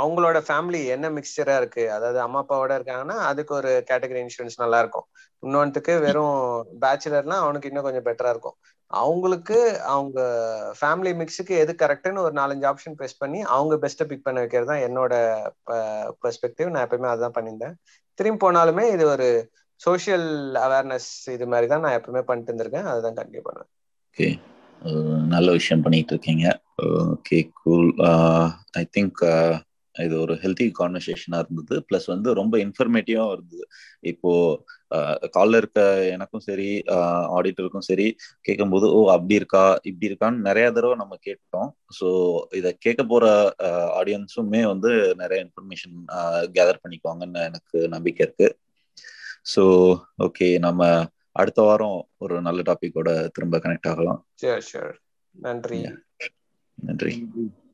[0.00, 1.84] அவங்களோட ஃபேமிலி என்ன மிக்சரா இருக்கு?
[1.96, 5.06] அதாவது அம்மா அப்பாவோட இருக்காங்கன்னா அதுக்கு ஒரு கேட்டகரி இன்சூரன்ஸ் நல்லா இருக்கும்.
[5.42, 6.38] இன்னொன்றுக்கு வெறும்
[6.84, 8.56] பேச்சுலர்னா அவனுக்கு இன்னும் கொஞ்சம் பெட்டரா இருக்கும்.
[8.90, 9.58] அவங்களுக்கு
[9.94, 10.18] அவங்க
[10.78, 14.84] ஃபேமிலி மிக்ஸுக்கு எது கரெக்டுன்னு ஒரு நாலஞ்சு ஆப்ஷன் ப்ரெஸ் பண்ணி அவங்க பெஸ்ட்டை பிக் பண்ண வைக்கிறது தான்
[14.88, 15.14] என்னோட
[16.24, 17.76] பெர்ஸ்பெக்டிவ் நான் எப்பயுமே அதுதான் பண்ணியிருந்தேன்.
[18.18, 19.28] திரும்பி போனாலுமே இது ஒரு
[19.80, 20.28] சோஷியல்
[20.64, 22.88] அவேர்னஸ் இது மாதிரி தான் நான் எப்பவுமே பண்ணிட்டு இருந்திருக்கேன்.
[22.92, 23.70] அதுதான் கண்டினியூ பண்ணுவேன்.
[24.08, 24.28] ஓகே
[25.34, 26.46] நல்ல விஷயம் பண்ணிட்டு இருக்கீங்க.
[27.14, 27.90] ஓகே கூல்
[28.80, 29.22] ஐ திங்க்
[29.94, 31.76] இது ஒரு ஹெல்த்தி கான்வர்சேஷனா இருந்தது.
[31.88, 33.64] பிளஸ் வந்து ரொம்ப இன்ஃபர்மேட்டிவா இருந்தது.
[34.12, 34.30] இப்போ
[35.36, 35.80] கால்ல இருக்க
[36.14, 36.68] எனக்கும் சரி
[37.36, 38.06] ஆடிட்டருக்கும் சரி
[38.40, 39.64] கேட்கும்போது ஓ அப்படி இருக்கா?
[39.90, 41.70] இப்படி இருக்கான்னு நிறைய தடவை நம்ம கேட்டோம்.
[41.98, 42.08] ஸோ
[42.60, 43.26] இதை கேட்க போற
[44.00, 45.96] ஆடியன்ஸுமே வந்து நிறைய இன்ஃபர்மேஷன்
[46.56, 48.50] கேதர் பண்ணிக்குவாங்கன்னு எனக்கு நம்பிக்கை இருக்கு.
[49.54, 49.64] ஸோ
[50.26, 50.82] ஓகே நம்ம
[51.40, 54.20] அடுத்த வாரம் ஒரு நல்ல டாபிக்கோட திரும்ப கனெக்ட் ஆகலாம்.
[54.42, 54.94] ஷூர் ஷூர்
[55.34, 55.80] நன்றி.
[56.78, 57.14] நன்றி.